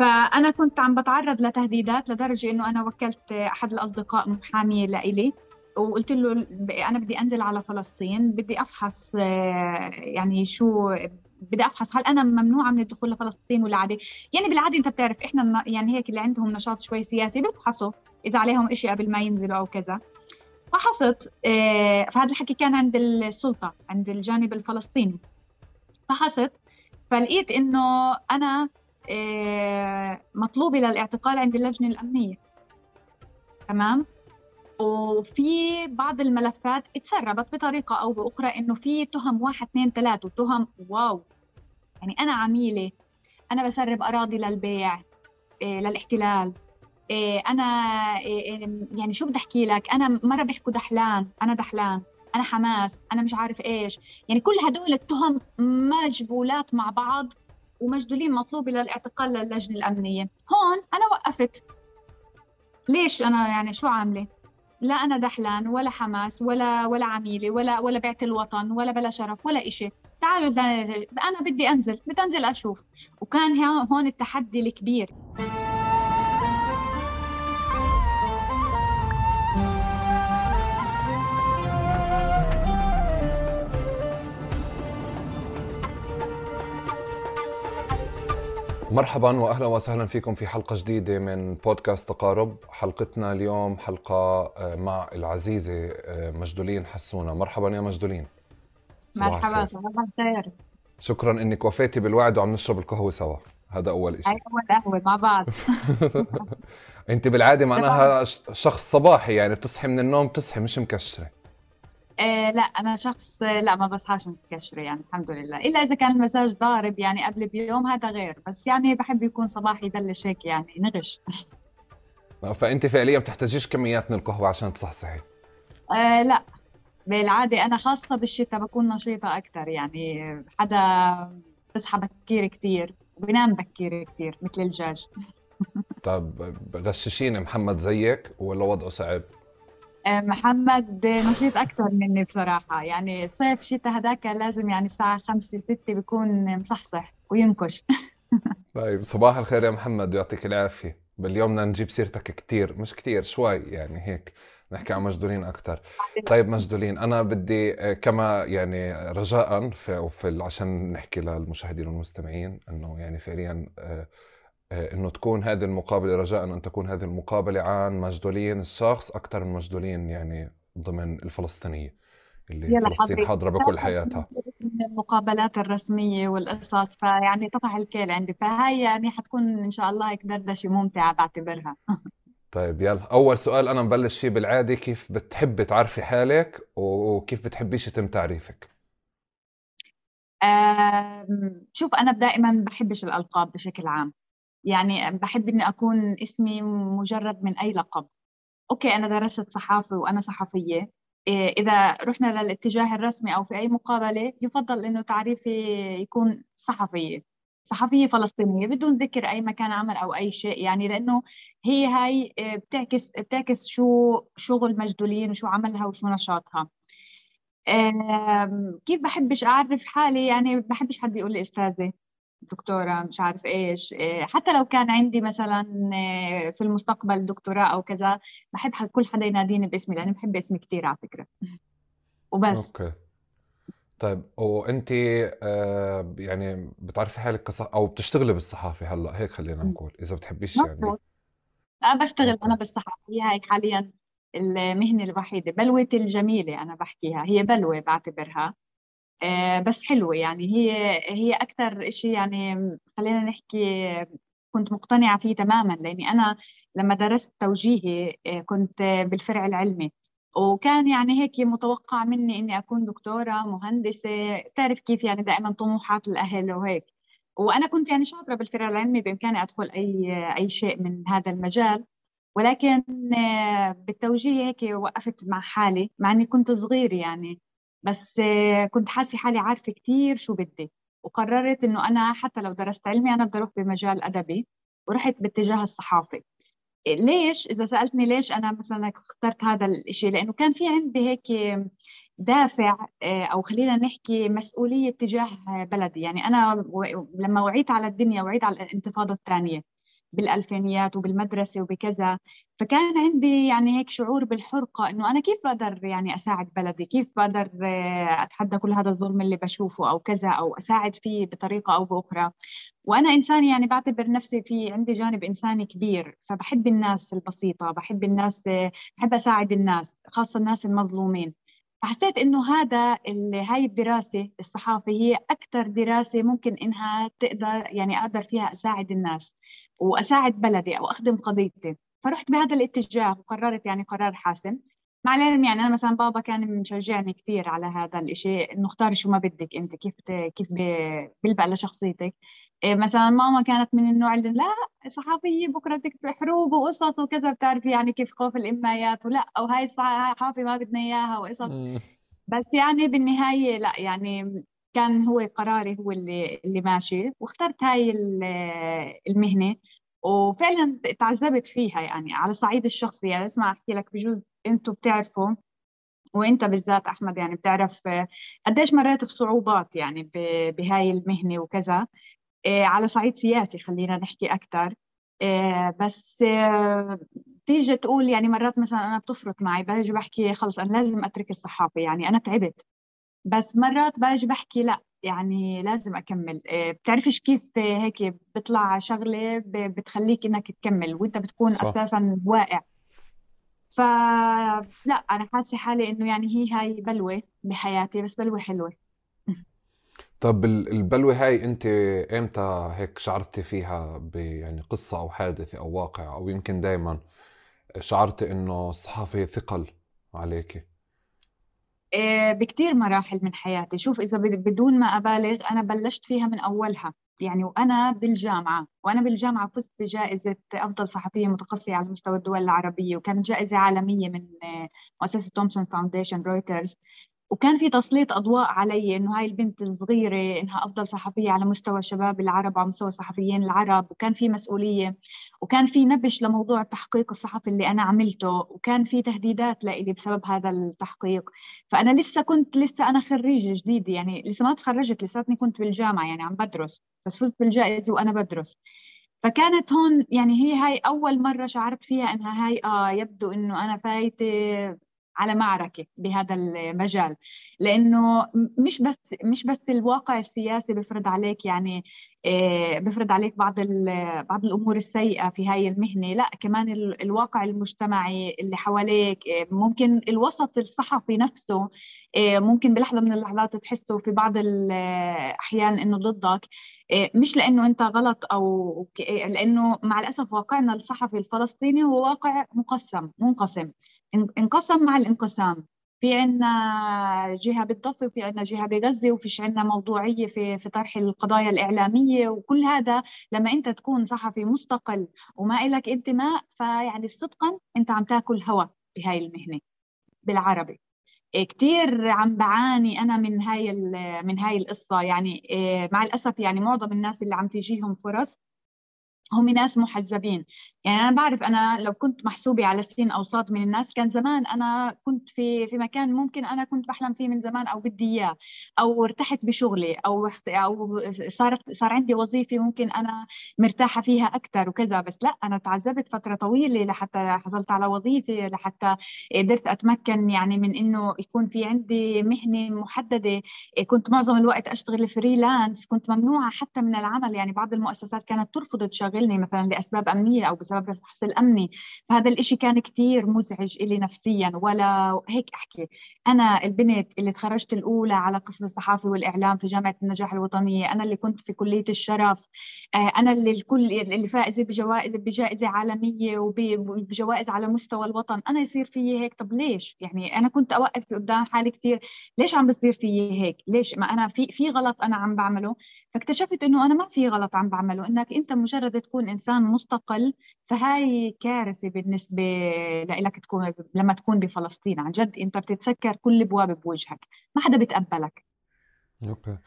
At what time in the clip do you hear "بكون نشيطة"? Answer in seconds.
128.60-129.36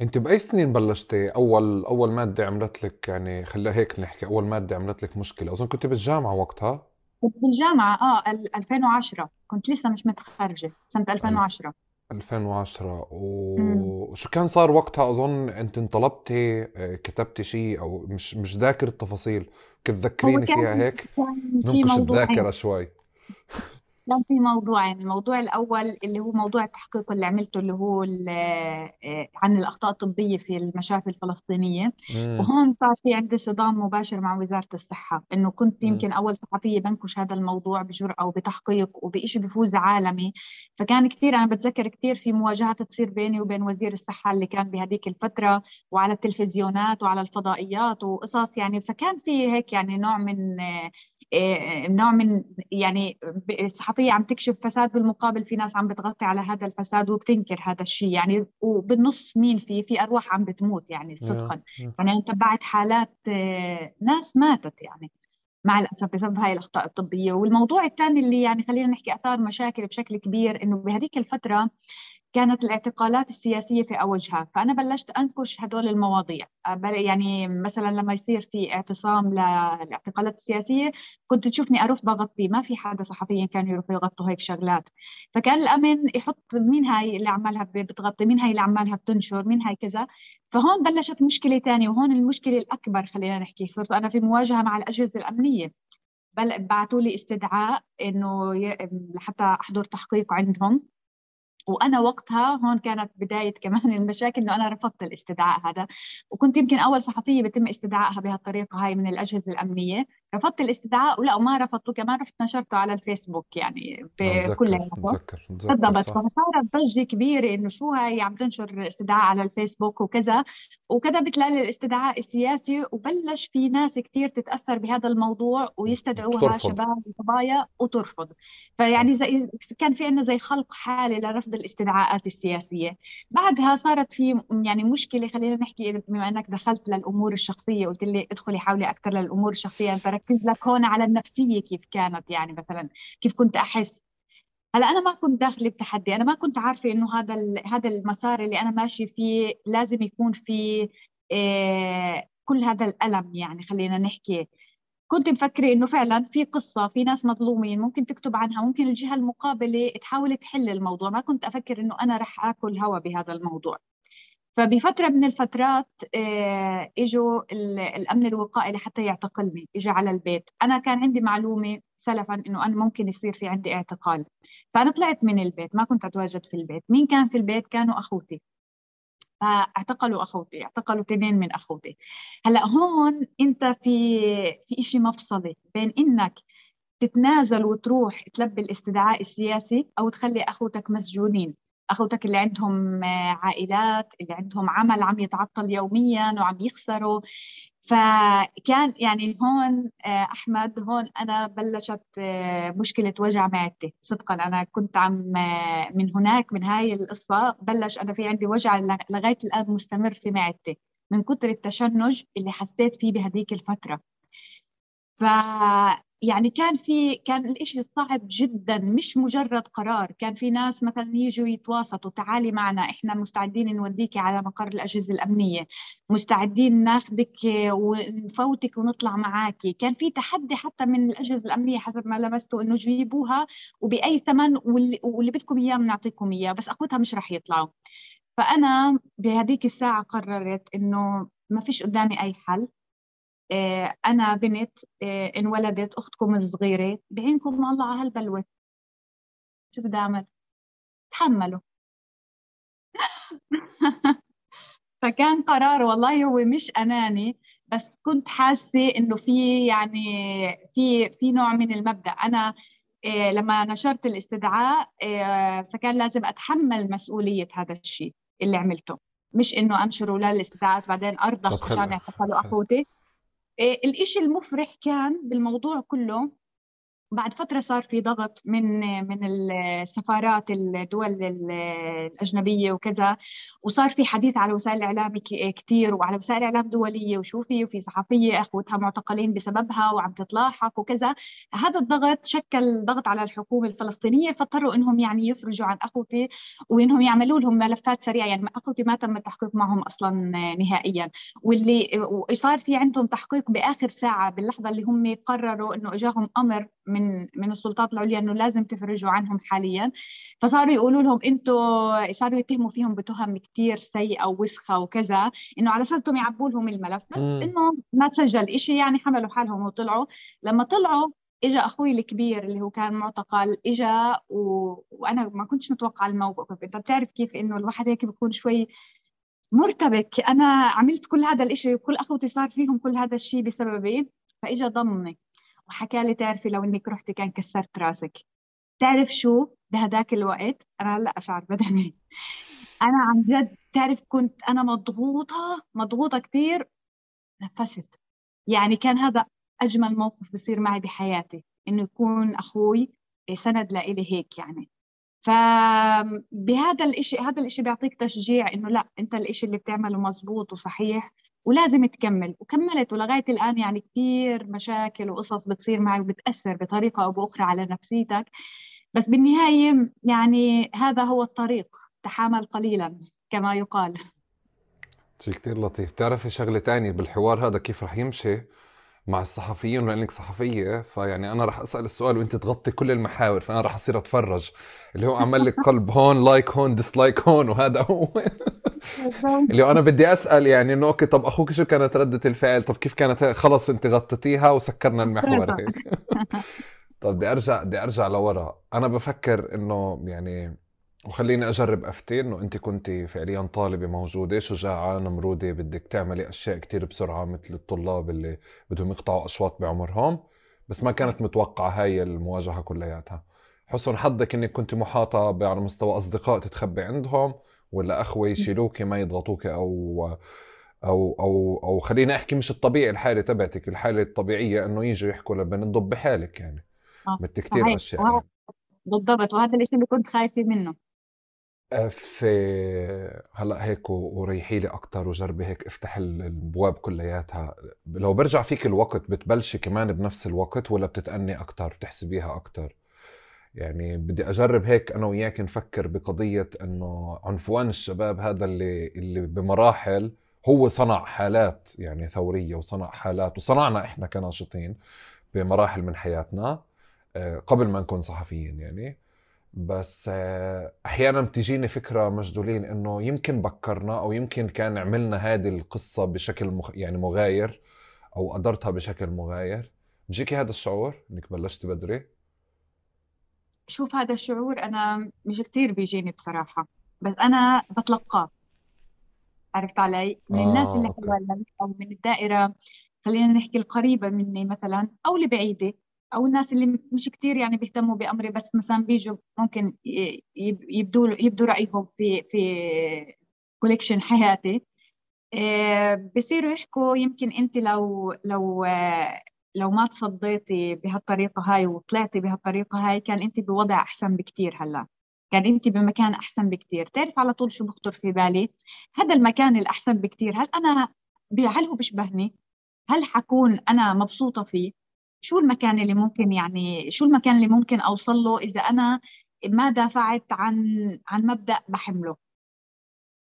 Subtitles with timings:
[0.00, 4.76] أنت بأي سنين بلشتي؟ اول أول مادة عملت لك يعني خليها هيك نحكي أول مادة
[4.76, 6.86] عملت لك مشكلة؟ أظن كنت بالجامعة وقتها؟
[7.20, 11.74] كنت بالجامعة آه 2010 كنت لسه مش متخرجة سنة 2010
[12.12, 18.88] 2010 وشو كان صار وقتها؟ أظن أنت انطلبتي آه، كتبتي شيء أو مش مش ذاكر
[18.88, 19.50] التفاصيل.
[19.84, 21.04] كتذكريني فيها هيك؟
[21.64, 22.88] ننقش الذاكرة شوي.
[24.08, 29.56] كان في موضوعين الموضوع الأول اللي هو موضوع التحقيق اللي عملته اللي هو آه، عن
[29.56, 31.92] الأخطاء الطبية في المشافي الفلسطينية.
[32.14, 32.38] مم.
[32.40, 37.18] وهون صار في عندي صدام مباشر مع وزارة الصحة إنه كنت يمكن أول صحفية بنكش
[37.18, 40.32] هذا الموضوع بجرأة وبتحقيق وبإشي بفوز عالمي.
[40.78, 45.06] فكان كثير أنا بتذكر كثير في مواجهات تصير بيني وبين وزير الصحة اللي كان بهذيك
[45.06, 48.80] الفترة وعلى التلفزيونات وعلى الفضائيات وقصص يعني.
[48.80, 50.90] فكان في هيك يعني نوع من آه،
[51.88, 53.18] نوع من يعني
[53.60, 58.08] الصحفية عم تكشف فساد بالمقابل في ناس عم بتغطي على هذا الفساد وبتنكر هذا الشيء.
[58.08, 61.60] يعني وبالنص مين في؟ في أرواح عم بتموت يعني صدقا.
[61.78, 65.10] يعني أنا تبعت حالات آه، ناس ماتت يعني.
[65.64, 67.32] مع الأسف بسبب هاي الأخطاء الطبية.
[67.32, 71.70] والموضوع الثاني اللي يعني خلينا نحكي آثار مشاكل بشكل كبير إنه بهذيك الفترة
[72.32, 74.48] كانت الاعتقالات السياسية في أوجها.
[74.54, 76.46] فأنا بلشت أنكش هدول المواضيع.
[76.82, 80.92] يعني مثلا لما يصير في اعتصام للاعتقالات السياسية
[81.26, 82.48] كنت تشوفني أروح بغطي.
[82.48, 84.88] ما في حدا صحفيا كان يروحوا يغطوا هيك شغلات.
[85.34, 89.76] فكان الأمن يحط مين هاي اللي عمالها بتغطي مين هاي اللي عمالها بتنشر مين هاي
[89.76, 90.06] كذا.
[90.50, 93.66] فهون بلشت مشكلة ثانية وهون المشكلة الأكبر خلينا نحكي.
[93.66, 95.72] صرت أنا في مواجهة مع الأجهزة الأمنية.
[96.58, 98.54] بعثوا لي استدعاء إنه
[99.14, 100.82] لحتى أحضر تحقيق عندهم.
[101.66, 105.86] وأنا وقتها هون كانت بداية كمان المشاكل إنه أنا رفضت الاستدعاء هذا
[106.30, 110.06] وكنت يمكن أول صحفية بيتم استدعائها بهالطريقة هاي من الأجهزة الأمنية.
[110.34, 114.78] رفضت الاستدعاء ولا وما رفضته كمان رحت نشرته على الفيسبوك يعني بكل
[115.50, 120.44] بالضبط فصارت ضجة كبيرة إنه شو هاي عم تنشر استدعاء على الفيسبوك وكذا.
[120.88, 128.28] وكتبت الاستدعاء السياسي وبلش في ناس كثير تتأثر بهذا الموضوع ويستدعوها شباب وصبايا وترفض.
[128.78, 132.98] فيعني زي كان في عندنا زي خلق حاله لرفض الاستدعاءات السياسية.
[133.30, 138.58] بعدها صارت في يعني مشكلة خلينا نحكي بما إنك دخلت للأمور الشخصية قلت لي ادخلي
[138.58, 142.88] حاولي أكثر للأمور الشخصية انت ركز لك هون على النفسية كيف كانت يعني مثلا؟
[143.20, 144.04] كيف كنت أحس؟
[144.74, 147.34] هلأ أنا ما كنت داخله بتحدي أنا ما كنت عارفة إنه هذا
[147.66, 150.88] هذا المسار اللي أنا ماشي فيه لازم يكون في
[151.30, 154.48] إيه كل هذا الألم يعني خلينا نحكي.
[155.08, 159.92] كنت مفكرة إنه فعلا في قصة في ناس مظلومين ممكن تكتب عنها ممكن الجهة المقابلة
[160.00, 161.10] تحاول تحل الموضوع.
[161.10, 163.78] ما كنت أفكر إنه أنا رح آكل هوا بهذا الموضوع.
[164.58, 167.42] فبفترة من الفترات آه، إجوا
[167.96, 170.50] الأمن الوقائي لحتى يعتقلني اجى على البيت.
[170.62, 174.24] أنا كان عندي معلومة سلفا إنه أنا ممكن يصير في عندي اعتقال.
[174.74, 176.84] فأنا طلعت من البيت ما كنت أتواجد في البيت.
[176.88, 178.42] مين كان في البيت؟ كانوا أخوتي.
[179.40, 181.96] فاعتقلوا أخوتي اعتقلوا اثنين من أخوتي.
[182.46, 184.20] هلأ هون أنت في
[184.66, 186.40] في شيء مفصلي بين إنك
[187.00, 191.54] تتنازل وتروح تلبي الاستدعاء السياسي أو تخلي أخوتك مسجونين.
[191.90, 193.04] أخوتك اللي عندهم
[193.42, 197.20] عائلات اللي عندهم عمل عم يتعطل يوميا وعم يخسروا.
[197.82, 203.94] فكان يعني هون آه، أحمد هون أنا بلشت آه، مشكلة وجع معدتي.
[204.02, 208.76] صدقا أنا كنت عم آه، من هناك من هاي القصة بلش أنا في عندي وجع
[209.10, 210.78] لغاية الآن مستمر في معدتي
[211.10, 214.00] من كثر التشنج اللي حسيت فيه بهذيك الفترة.
[215.16, 215.24] ف
[216.22, 220.12] يعني كان في كان الإشي صعب جدا مش مجرد قرار.
[220.18, 225.66] كان في ناس مثلا يجوا يتواسطوا تعالي معنا إحنا مستعدين نوديك على مقر الأجهزة الأمنية
[226.10, 227.32] مستعدين ناخذك
[227.72, 233.46] ونفوتك ونطلع معاكي كان في تحدي حتى من الأجهزة الأمنية حسب ما لمسته إنه جيبوها
[233.80, 237.68] وبأي ثمن واللي, واللي بدكم إياه بنعطيكم إياه بس أخوتها مش رح يطلعوا.
[238.36, 242.68] فأنا بهذيك الساعة قررت إنه ما فيش قدامي أي حل.
[243.52, 248.44] آه، أنا بنت آه، انولدت أختكم الصغيرة بعينكم الله على هالبلوة.
[249.76, 250.26] شو بدي أعمل؟
[251.10, 251.60] تحملوا.
[255.02, 257.36] فكان قرار والله هو مش أناني
[257.68, 260.04] بس كنت حاسة إنه في يعني
[260.74, 262.10] في في نوع من المبدأ.
[262.10, 262.54] أنا
[263.04, 264.90] آه، لما نشرت الاستدعاء
[265.72, 268.98] فكان لازم أتحمل مسؤولية هذا الشيء اللي عملته.
[269.32, 272.74] مش إنه أنشره للاستدعاءات بعدين أرضخ عشان يعتقلوا أخوتي.
[272.74, 272.84] إيه،
[273.60, 276.30] الإشي المفرح كان بالموضوع كله
[277.10, 283.16] بعد فترة صار في ضغط من من السفارات الدول الأجنبية وكذا
[283.62, 285.12] وصار في حديث على وسائل الإعلام
[285.56, 291.14] كثير وعلى وسائل الإعلام دولية وشوفي وفي صحفية أخوتها معتقلين بسببها وعم تتلاحق وكذا.
[291.54, 296.28] هذا الضغط شكل ضغط على الحكومة الفلسطينية فاضطروا إنهم يعني يفرجوا عن أخوتي
[296.68, 298.26] وإنهم يعملوا لهم ملفات سريعة.
[298.26, 300.10] يعني أخوتي ما تم التحقيق معهم أصلا
[300.58, 301.10] نهائيا.
[301.42, 306.97] واللي صار في عندهم تحقيق بآخر ساعة باللحظة اللي هم قرروا إنه إجاهم أمر من
[307.36, 309.92] من السلطات العليا إنه لازم تفرجوا عنهم حاليا.
[310.40, 311.52] فصاروا يقولوا لهم أنتم
[312.12, 317.02] صاروا يتهموا فيهم بتهم كثير سيئة ووسخة وكذا إنه على أساس يعبوا لهم الملف.
[317.10, 320.06] بس إنه ما تسجل شيء يعني حملوا حالهم وطلعوا.
[320.42, 321.10] لما طلعوا
[321.44, 324.74] اجى أخوي الكبير اللي هو كان معتقل اجى و...
[324.90, 326.62] وأنا ما كنتش متوقع الموقف.
[326.62, 328.68] أنت بتعرف كيف إنه الواحد هيك بيكون شوي
[329.52, 330.20] مرتبك.
[330.28, 334.10] أنا عملت كل هذا الإشي وكل أخوتي صار فيهم كل هذا الشيء بسببي.
[334.42, 335.18] فاجى ضمني
[335.68, 338.18] وحكى لي تعرفي لو إنك رحتي كان كسرت راسك.
[338.78, 341.94] تعرف شو؟ بهداك الوقت أنا هلأ أشعر بدني.
[342.82, 346.68] أنا عن جد تعرف كنت أنا مضغوطة مضغوطة كثير
[347.42, 348.00] نفست.
[348.46, 349.24] يعني كان هذا
[349.62, 352.90] أجمل موقف بصير معي بحياتي إنه يكون أخوي
[353.34, 354.70] سند لإلي هيك يعني.
[355.20, 361.12] فبهذا الإشي هذا الإشي بيعطيك تشجيع إنه لأ أنت الإشي اللي بتعمله مزبوط وصحيح.
[361.48, 362.34] ولازم تكمل.
[362.40, 368.24] وكملت ولغاية الآن يعني كثير مشاكل وقصص بتصير معي وبتأثر بطريقة أو بأخرى على نفسيتك.
[368.94, 371.76] بس بالنهاية يعني هذا هو الطريق.
[372.02, 372.98] تحامل قليلا
[373.30, 373.94] كما يقال.
[375.20, 375.90] شيء كثير لطيف.
[375.90, 378.40] تعرفي شغلة تانية بالحوار هذا كيف رح يمشي؟
[379.08, 383.74] مع الصحفيين لانك صحفية؟ فيعني أنا راح أسأل السؤال وأنت تغطي كل المحاور فأنا راح
[383.74, 384.50] أصير أتفرج.
[384.96, 388.08] اللي هو عمل لك قلب هون like هون dislike هون وهذا هو.
[389.50, 392.76] اللي هو أنا بدي أسأل يعني إنه أوكي طب أخوك شو كانت ردة الفعل؟ طب
[392.76, 395.50] كيف كانت؟ خلص أنت غطيتيها وسكرنا المحور.
[395.60, 395.88] هيك
[397.00, 398.58] طب بدي أرجع بدي أرجع لورا.
[398.74, 400.56] أنا بفكر إنه يعني
[401.06, 406.84] وخليني أجرب افتي انه انت كنت فعليا طالبة موجودة شجاعه نمروده بدك تعملي أشياء كتير
[406.84, 408.38] بسرعة مثل الطلاب اللي
[408.70, 410.18] بدهم يقطعوا اشواط بعمرهم
[410.68, 413.24] بس ما كانت متوقعة هاي المواجهة كلياتها.
[413.66, 417.34] حسن حظك إنك كنت محاطة على مستوى أصدقاء تتخبي عندهم
[417.72, 420.18] ولا اخوه يشيلوك ما يضغطوك أو
[420.84, 425.64] أو أو أو خليني أحكي مش الطبيعي الحالة تبعتك الحالة الطبيعية إنه يجوا يحكوا لبنت
[425.64, 426.64] ضب بحالك يعني.
[427.08, 427.18] آه.
[427.20, 428.22] مثل كثير أشياء يعني.
[428.86, 429.34] بالضبط.
[429.34, 430.87] وهذا الشيء اللي كنت خايفة منه.
[431.88, 432.26] في
[433.34, 437.54] هلا هيك وريحي لي أكثر وجربي هيك افتح الابواب كلياتها.
[437.86, 442.74] لو برجع فيك الوقت بتبلشي كمان بنفس الوقت ولا بتتأني أكثر بتحسبيها أكثر
[443.54, 450.12] يعني بدي أجرب هيك أنا وياك نفكر بقضية إنه عنفوان الشباب هذا اللي اللي بمراحل
[450.48, 454.76] هو صنع حالات يعني ثورية وصنع حالات وصنعنا إحنا كناشطين
[455.34, 456.62] بمراحل من حياتنا
[457.16, 458.98] آه، قبل ما نكون صحفيين يعني.
[459.54, 466.04] بس آه، أحيانا بتجيني فكرة مجدولين إنه يمكن بكرنا أو يمكن كان عملنا هذه القصة
[466.04, 466.70] بشكل مخ...
[466.74, 467.60] يعني مغاير
[468.16, 469.72] أو قدرتها بشكل مغاير.
[470.08, 472.06] بيجيكي هذا الشعور إنك بلشتي بدري؟
[473.66, 476.68] شوف هذا الشعور أنا مش كثير بيجيني بصراحة
[477.00, 478.30] بس أنا بتلقاه.
[479.54, 482.54] عرفت علي؟ من آه، الناس اللي حوالي أو من الدائرة
[483.04, 485.72] خلينا نحكي القريبة مني مثلا أو البعيده
[486.14, 489.74] أو الناس اللي مش كثير يعني بيهتموا بأمري بس مثلا بيجوا ممكن
[490.68, 493.14] يبدوا يبدوا رأيهم في في
[493.62, 494.62] كوليكشن حياتي.
[495.34, 498.64] آه، بصيروا يحكوا يمكن أنت لو لو
[499.54, 504.86] لو ما تصديتي بهالطريقة هاي وطلعتي بهالطريقة هاي كان أنت بوضع أحسن بكثير هلأ.
[505.30, 508.50] كان أنت بمكان أحسن بكثير تعرف على طول شو بخطر في بالي؟
[508.94, 510.88] هذا المكان الأحسن بكثير هل أنا
[511.38, 512.34] هل هو بيشبهني
[512.88, 514.72] هل حكون أنا مبسوطة فيه؟
[515.20, 519.00] شو المكان اللي ممكن يعني شو المكان اللي ممكن أوصل له إذا أنا
[519.48, 520.56] ما دافعت عن
[521.08, 522.16] عن مبدأ بحمله؟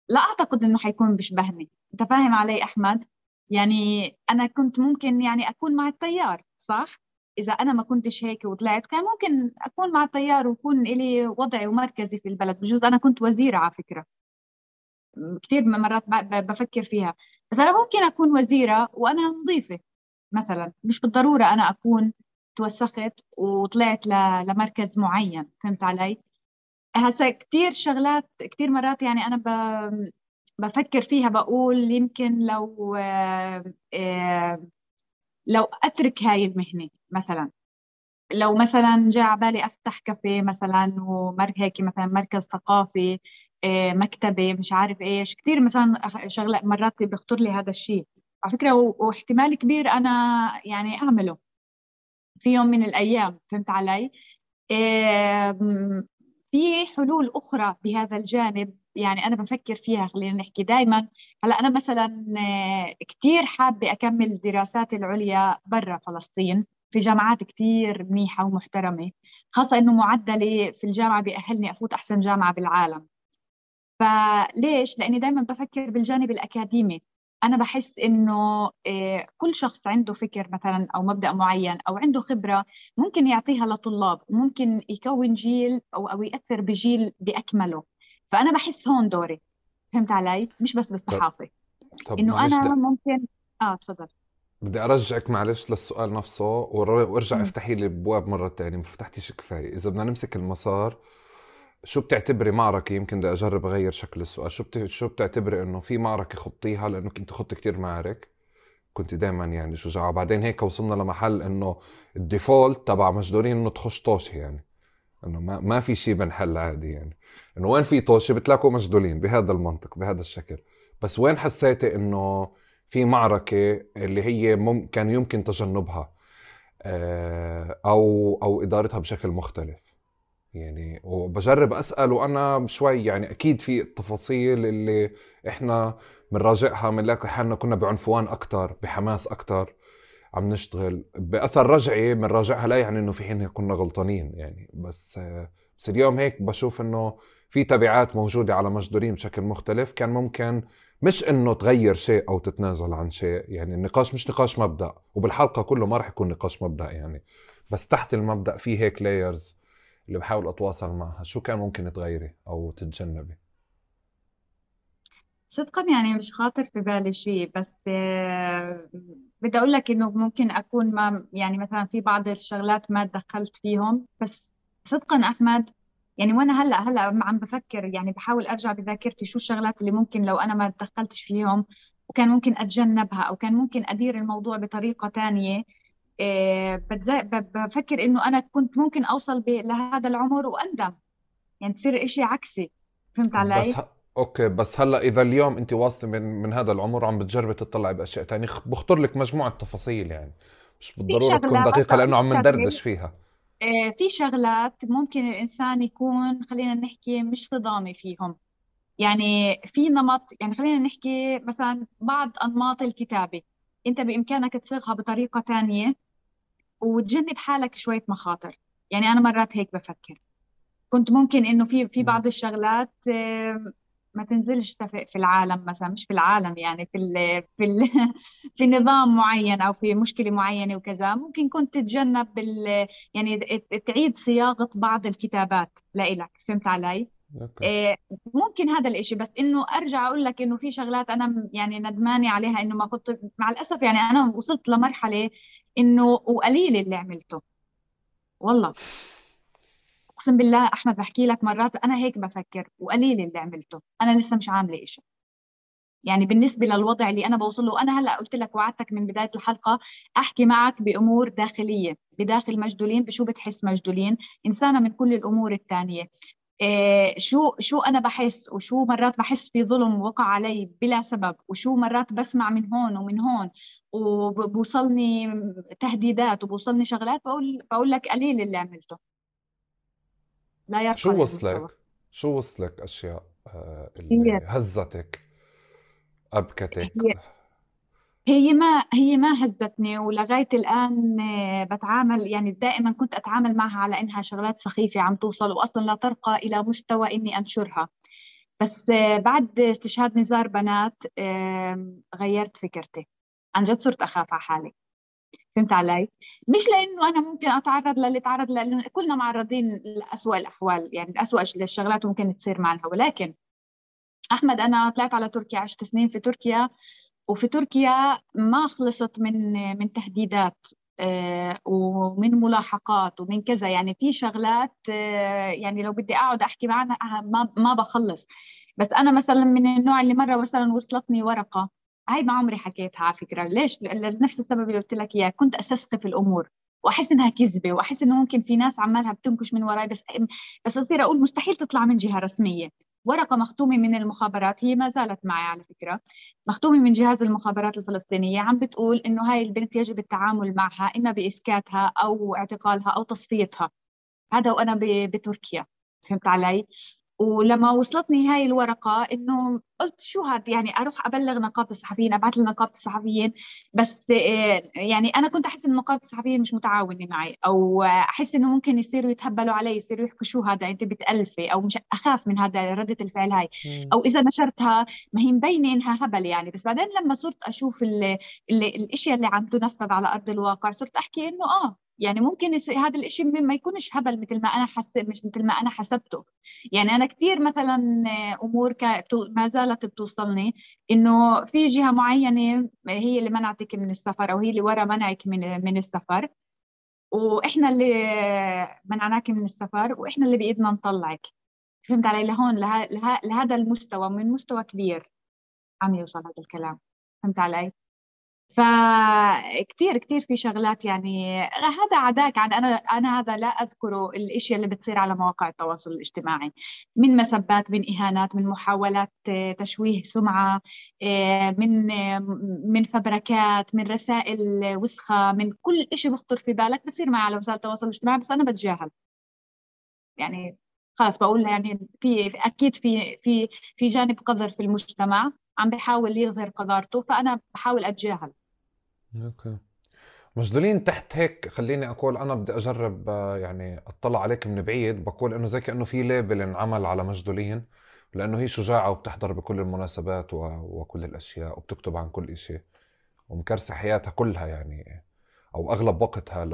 [0.08, 1.70] لا أعتقد إنه حيكون بيشبهني.
[1.92, 3.04] أنت فاهم علي أحمد؟
[3.50, 7.00] يعني أنا كنت ممكن يعني أكون مع التيار صح؟
[7.38, 12.18] إذا أنا ما كنتش هيك وطلعت كان ممكن أكون مع التيار ويكون لي وضعي ومركزي
[12.18, 14.04] في البلد بجوز أنا كنت وزيرة على فكرة.
[15.42, 16.04] كثير مرات
[16.44, 17.14] بفكر فيها.
[17.52, 19.78] بس أنا ممكن أكون وزيرة وأنا نظيفة.
[20.32, 20.72] مثلا.
[20.84, 22.12] مش بالضرورة أنا أكون
[22.56, 24.06] توسخت وطلعت
[24.46, 26.18] لمركز معين فهمت علي؟
[26.96, 29.36] هسا كثير شغلات كثير مرات يعني أنا
[30.58, 32.94] بفكر فيها بقول يمكن لو
[33.94, 34.68] آه،
[35.46, 37.50] لو أترك هاي المهنة مثلا.
[38.32, 43.18] لو مثلا جاء على بالي أفتح كافيه مثلا ومر هيك مثلا مركز ثقافي
[43.64, 45.34] آه، مكتبة مش عارف إيش.
[45.36, 48.06] كثير مثلا شغلات مرات بيخطر لي هذا الشيء.
[48.44, 50.10] على فكرة واحتمال كبير أنا
[50.64, 51.36] يعني أعمله
[52.38, 54.10] في يوم من الأيام فهمت علي؟
[56.50, 61.08] في حلول أخرى بهذا الجانب يعني أنا بفكر فيها خلينا نحكي دائما
[61.44, 68.44] هلأ أنا مثلا آه، كثير حابة أكمل دراساتي العليا برا فلسطين في جامعات كثير منيحة
[68.46, 69.10] ومحترمة
[69.50, 73.06] خاصة إنه معدلي في الجامعة بيأهلني أفوت أحسن جامعة بالعالم
[74.00, 77.02] فليش؟ لأني دائما بفكر بالجانب الأكاديمي
[77.44, 82.64] أنا بحس إنه آه، كل شخص عنده فكر مثلا أو مبدأ معين أو عنده خبرة
[82.96, 87.82] ممكن يعطيها لطلاب ممكن يكون جيل أو أو يأثر بجيل بأكمله.
[88.32, 89.40] فأنا بحس هون دوري.
[89.92, 91.48] فهمت علي؟ مش بس بالصحافة.
[92.06, 93.26] طب إنه معلش أنا بدي ممكن
[93.62, 94.06] آه تفضل.
[94.62, 97.42] بدي أرجعك معلش للسؤال نفسه وارجع.
[97.42, 98.76] افتحي لي الابواب مرة تانية.
[98.76, 99.74] ما فتحتيش كفاية.
[99.74, 100.96] إذا بدنا نمسك المسار
[101.84, 104.52] شو بتعتبري معركة يمكن بدي أجرب أغير شكل السؤال.
[104.52, 104.64] شو.
[104.86, 108.28] شو بتعتبري إنه في معركة خضتيها لأنك أنت خضت كتير معارك.
[108.92, 111.76] كنت دائما يعني شجاعة بعدين هيك وصلنا لمحل إنه
[112.16, 114.64] الديفولت تبع مجدورين إنه تخش طوشة يعني.
[115.26, 117.16] إنه ما, ما في شيء بنحل عادي يعني.
[117.58, 120.58] إنه وين في طوشة بتلاقوا مجدولين بهذا المنطق بهذا الشكل.
[121.02, 122.52] بس وين حسيتي إنه
[122.88, 124.56] في معركة اللي هي.
[124.92, 126.12] كان يمكن تجنبها؟
[126.82, 129.87] آه، أو أو إدارتها بشكل مختلف؟
[130.54, 135.10] يعني وبجرب اسال وأنا شوي يعني أكيد في التفاصيل اللي
[135.48, 135.98] إحنا
[136.32, 139.74] بنراجعها بنلاقي حالنا كنا بعنفوان أكثر بحماس أكثر
[140.34, 141.04] عم نشتغل.
[141.18, 144.70] بأثر رجعي بنراجعها لا يعني إنه في حين كنا غلطانين يعني.
[144.74, 145.20] بس
[145.78, 147.16] بس اليوم هيك بشوف إنه
[147.50, 149.92] في تبعات موجودة على مجدورين بشكل مختلف.
[149.92, 150.62] كان ممكن
[151.02, 153.74] مش إنه تغير شيء أو تتنازل عن شيء يعني.
[153.74, 157.24] النقاش مش نقاش مبدأ وبالحلقة كله ما راح يكون نقاش مبدأ يعني.
[157.70, 159.57] بس تحت المبدأ في هيك لايرز
[160.08, 161.22] اللي بحاول أتواصل معها.
[161.22, 163.34] شو كان ممكن تغيري أو تتجنبي؟
[165.48, 168.90] صدقا يعني مش خاطر في بالي شيء بس آه،
[169.42, 174.06] بدي أقول لك إنه ممكن أكون ما يعني مثلا في بعض الشغلات ما تدخلت فيهم.
[174.20, 174.50] بس
[174.84, 175.70] صدقا أحمد
[176.18, 180.36] يعني وأنا هلأ هلأ عم بفكر يعني بحاول أرجع بذاكرتي شو الشغلات اللي ممكن لو
[180.36, 181.66] أنا ما تدخلتش فيهم
[182.08, 185.58] وكان ممكن أتجنبها أو كان ممكن أدير الموضوع بطريقة تانية.
[185.58, 185.77] آه، بتز- ب-
[187.54, 190.92] بفكر إنه أنا كنت ممكن أوصل ب- لهذا العمر وأندم.
[191.60, 192.70] يعني تصير إشي عكسي.
[193.14, 193.88] فهمت بس علي؟ ه...
[194.16, 198.24] أوكي بس هلأ إذا اليوم انت واصلة من من هذا العمر عم بتجربي تطلعي بأشياء
[198.24, 198.46] تانية.
[198.46, 200.32] خ- بخطر لك مجموعة تفاصيل يعني.
[200.80, 203.12] مش بالضرورة تكون دقيقة لأنه عم ندردش فيها.
[203.62, 208.36] آه، في شغلات ممكن الإنسان يكون خلينا نحكي مش صدامي فيهم.
[208.98, 213.42] يعني في نمط يعني خلينا نحكي مثلا بعض أنماط الكتابة.
[213.86, 215.94] أنت بإمكانك تصيغها بطريقة تانية.
[216.80, 218.58] وتجنب حالك شوية مخاطر.
[218.90, 220.20] يعني أنا مرات هيك بفكر.
[220.88, 222.02] كنت ممكن إنه في في.
[222.02, 223.72] بعض الشغلات آه،
[224.14, 227.80] ما تنزلش في العالم مثلا مش في العالم يعني في ال في ال
[228.56, 231.14] في نظام معين أو في مشكلة معينة وكذا.
[231.14, 232.28] ممكن كنت تتجنب
[233.14, 233.38] يعني
[233.86, 236.30] تعيد صياغة بعض الكتابات لإلك.
[236.46, 237.08] فهمت علي؟
[237.40, 237.64] أوكي.
[237.64, 237.96] إيه،
[238.34, 242.30] ممكن هذا الإشي بس إنه أرجع أقول لك إنه في شغلات أنا م- يعني ندمانة
[242.30, 245.30] عليها إنه ما كنت مع الأسف يعني أنا وصلت لمرحلة
[245.78, 247.42] إنه وقليل اللي عملته.
[248.40, 248.74] والله.
[250.10, 253.80] أقسم بالله أحمد بحكي لك مرات أنا هيك بفكر وقليل اللي عملته.
[254.02, 255.02] أنا لسه مش عاملة إشي.
[256.04, 259.78] يعني بالنسبة للوضع اللي أنا بوصل له أنا هلأ قلت لك وعدتك من بداية الحلقة
[260.16, 266.10] أحكي معك بأمور داخلية بداخل مجدولين بشو بتحس مجدولين؟ إنسانة من كل الأمور الثانية إيه
[267.16, 272.12] شو شو أنا بحس وشو مرات بحس في ظلم وقع علي بلا سبب وشو مرات
[272.12, 273.50] بسمع من هون ومن هون
[273.92, 275.34] وبوصلني
[275.80, 278.96] تهديدات وبوصلني شغلات بقول بقول لك قليل اللي عملته.
[280.68, 281.78] لا يرقى شو وصلك؟
[282.10, 285.20] شو وصلك أشياء آه، اللي هزتك
[286.32, 287.14] أبكتك؟ هي
[288.28, 294.00] هي ما هي ما هزتني ولغاية الآن آه، بتعامل يعني دائما كنت أتعامل معها على
[294.00, 297.88] إنها شغلات سخيفة عم توصل وأصلا لا ترقى إلى مستوى إني أنشرها.
[298.60, 301.02] بس آه، بعد استشهاد نزار بنات
[302.20, 303.06] غيرت فكرتي.
[303.56, 304.74] عن جد صرت أخاف على حالي.
[305.56, 306.08] فهمت علي؟
[306.48, 312.06] مش لأنه أنا ممكن أتعرض للي تعرض لأنه كلنا معرضين لأسوأ الأحوال يعني أسوأ الشغلات
[312.06, 313.34] ممكن تصير معنا ولكن
[314.32, 316.68] أحمد أنا طلعت على تركيا عشت سنين في تركيا.
[317.28, 320.56] وفي تركيا ما خلصت من من تهديدات
[321.00, 323.68] آه، ومن ملاحقات ومن كذا.
[323.68, 328.26] يعني في شغلات آه، يعني لو بدي أقعد أحكي معنا ما ما بخلص.
[328.76, 331.70] بس أنا مثلا من النوع اللي مرة مثلا وصلتني ورقة.
[332.08, 333.44] هاي ما عمري حكيتها على فكرة.
[333.48, 335.30] ليش؟ لنفس السبب اللي قلت لك إياه.
[335.36, 336.50] كنت استسقف الأمور.
[336.84, 340.02] وأحس إنها كذبة وأحس إنه ممكن في ناس عمالها بتنكش من وراي بس
[340.64, 342.68] بس أصير أقول مستحيل تطلع من جهة رسمية.
[343.08, 346.00] ورقة مختومة من المخابرات هي ما زالت معي على فكرة
[346.46, 348.40] مختومة من جهاز المخابرات الفلسطينية.
[348.40, 353.70] عم بتقول إنه هاي البنت يجب التعامل معها إما بإسكاتها أو اعتقالها أو تصفيتها.
[354.32, 355.66] هذا وأنا بتركيا.
[356.02, 356.66] فهمت علي؟
[357.18, 362.70] ولما وصلتني هاي الورقة إنه قلت شو هاد يعني أروح أبلغ نقابة الصحفيين أبعث لنقابة
[362.72, 363.32] الصحفيين
[363.74, 368.48] بس آه، يعني أنا كنت أحس إن نقابة الصحفيين مش متعاونة معي أو أحس إنه
[368.54, 372.74] ممكن يصيروا يتهبلوا علي يصيروا يحكوا شو هذا أنت بتألفي أو مش أخاف من هذا
[372.74, 373.48] ردة الفعل هاي.
[373.92, 376.50] أو إذا نشرتها ما هي مبينة إنها هبل يعني.
[376.50, 378.04] بس بعدين لما صرت أشوف ال
[378.50, 382.98] ال الأشياء اللي عم تنفذ على أرض الواقع صرت أحكي إنه آه يعني ممكن هذا
[382.98, 386.24] الإشي ما يكونش هبل مثل ما أنا حس مش مثل ما أنا حسبته.
[386.72, 387.76] يعني أنا كثير مثلا
[388.42, 388.74] أمور
[389.30, 390.54] ما زالت بتوصلني
[390.90, 395.64] إنه في جهة معينة هي اللي منعتك من السفر أو هي اللي ورا منعك من
[395.64, 396.28] من السفر.
[397.12, 397.94] وإحنا اللي
[398.84, 401.26] منعناك من السفر وإحنا اللي بإيدنا نطلعك.
[401.88, 402.84] فهمت علي؟ لهون له...
[402.84, 403.20] له...
[403.24, 405.10] لهذا المستوى من مستوى كبير
[405.82, 406.78] عم يوصل هذا الكلام.
[407.22, 407.72] فهمت علي؟
[408.48, 414.76] فكتير كتير في شغلات يعني هذا عداك عن أنا أنا هذا لا اذكره الإشياء اللي
[414.76, 416.52] بتصير على مواقع التواصل الاجتماعي.
[416.96, 419.12] من مسبات من إهانات من محاولات
[419.58, 420.60] تشويه سمعة
[421.58, 421.86] من
[422.72, 424.38] من فبركات من رسائل
[424.76, 428.44] وسخة من كل شيء بخطر في بالك بصير معي على وسائل التواصل الاجتماعي بس أنا
[428.44, 428.90] بتجاهل.
[430.16, 430.58] يعني
[430.94, 436.48] خلص بقول يعني في أكيد في في في جانب قذر في المجتمع عم بحاول يظهر
[436.50, 438.32] قذارته فأنا بحاول أتجاهل.
[439.16, 439.56] أوكي.
[440.36, 445.04] مجدولين تحت هيك خليني أقول أنا بدي أجرب آه، يعني أطلع عليك من بعيد.
[445.04, 447.64] بقول إنه زي كأنه في label انعمل على مجدولين
[448.14, 452.60] لأنه هي شجاعة وبتحضر بكل المناسبات وكل الأشياء وبتكتب عن كل شيء
[453.28, 455.04] ومكرسة حياتها كلها يعني
[455.54, 456.44] أو أغلب وقتها